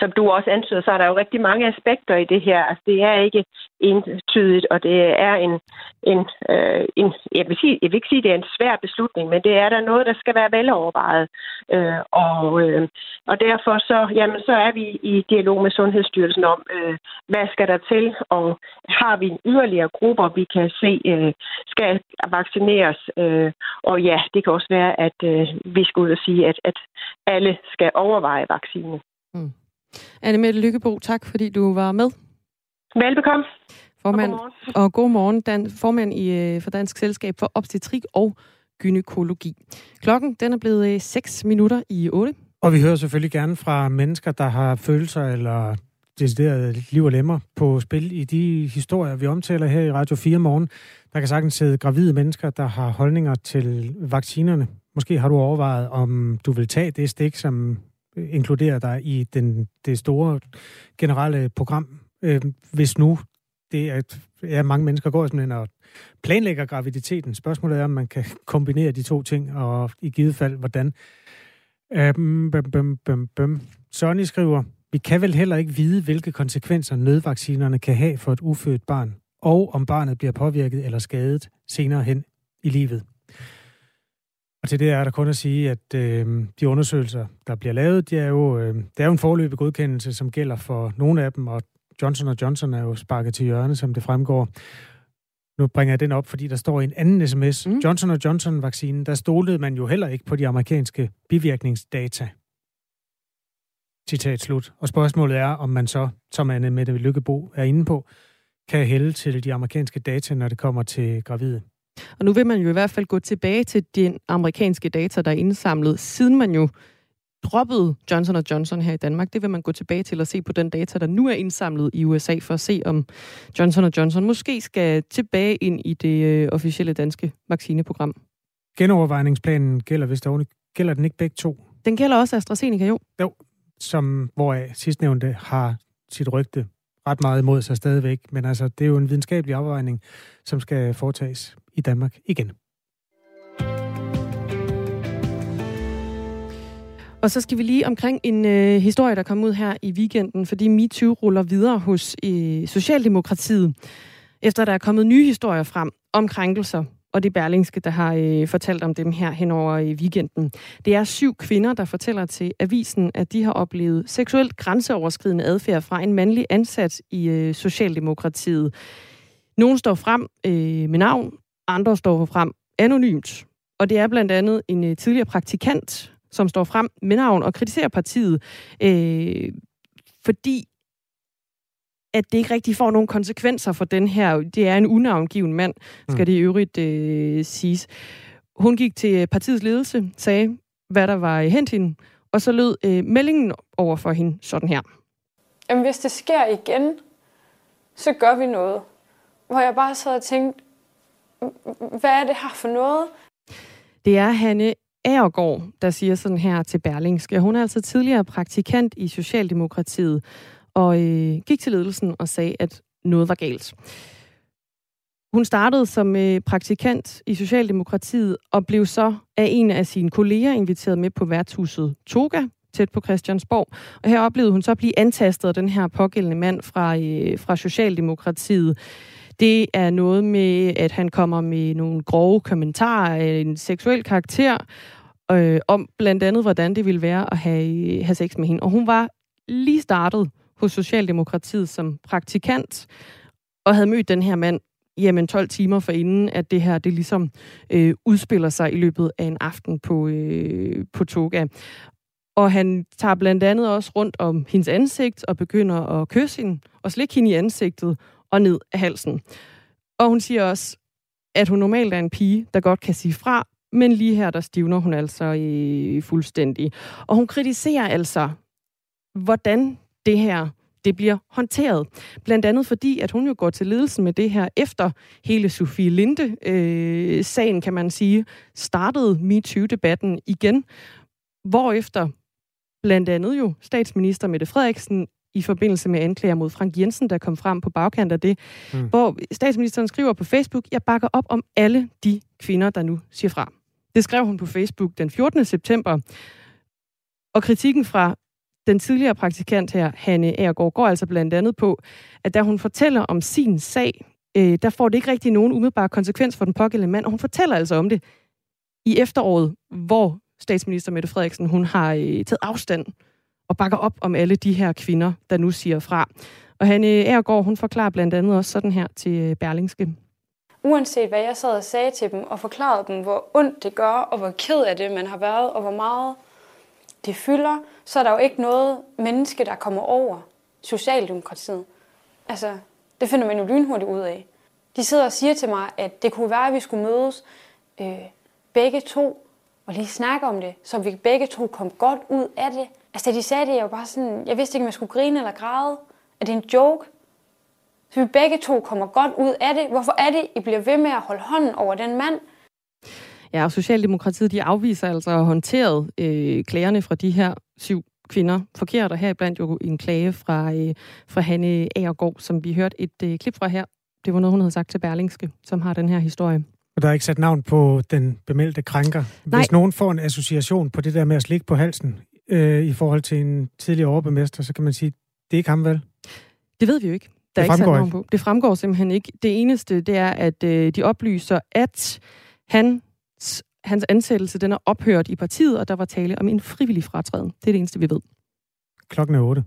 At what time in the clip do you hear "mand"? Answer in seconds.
185.52-185.74, 226.36-226.62, 244.36-244.60, 306.92-307.04, 351.96-352.20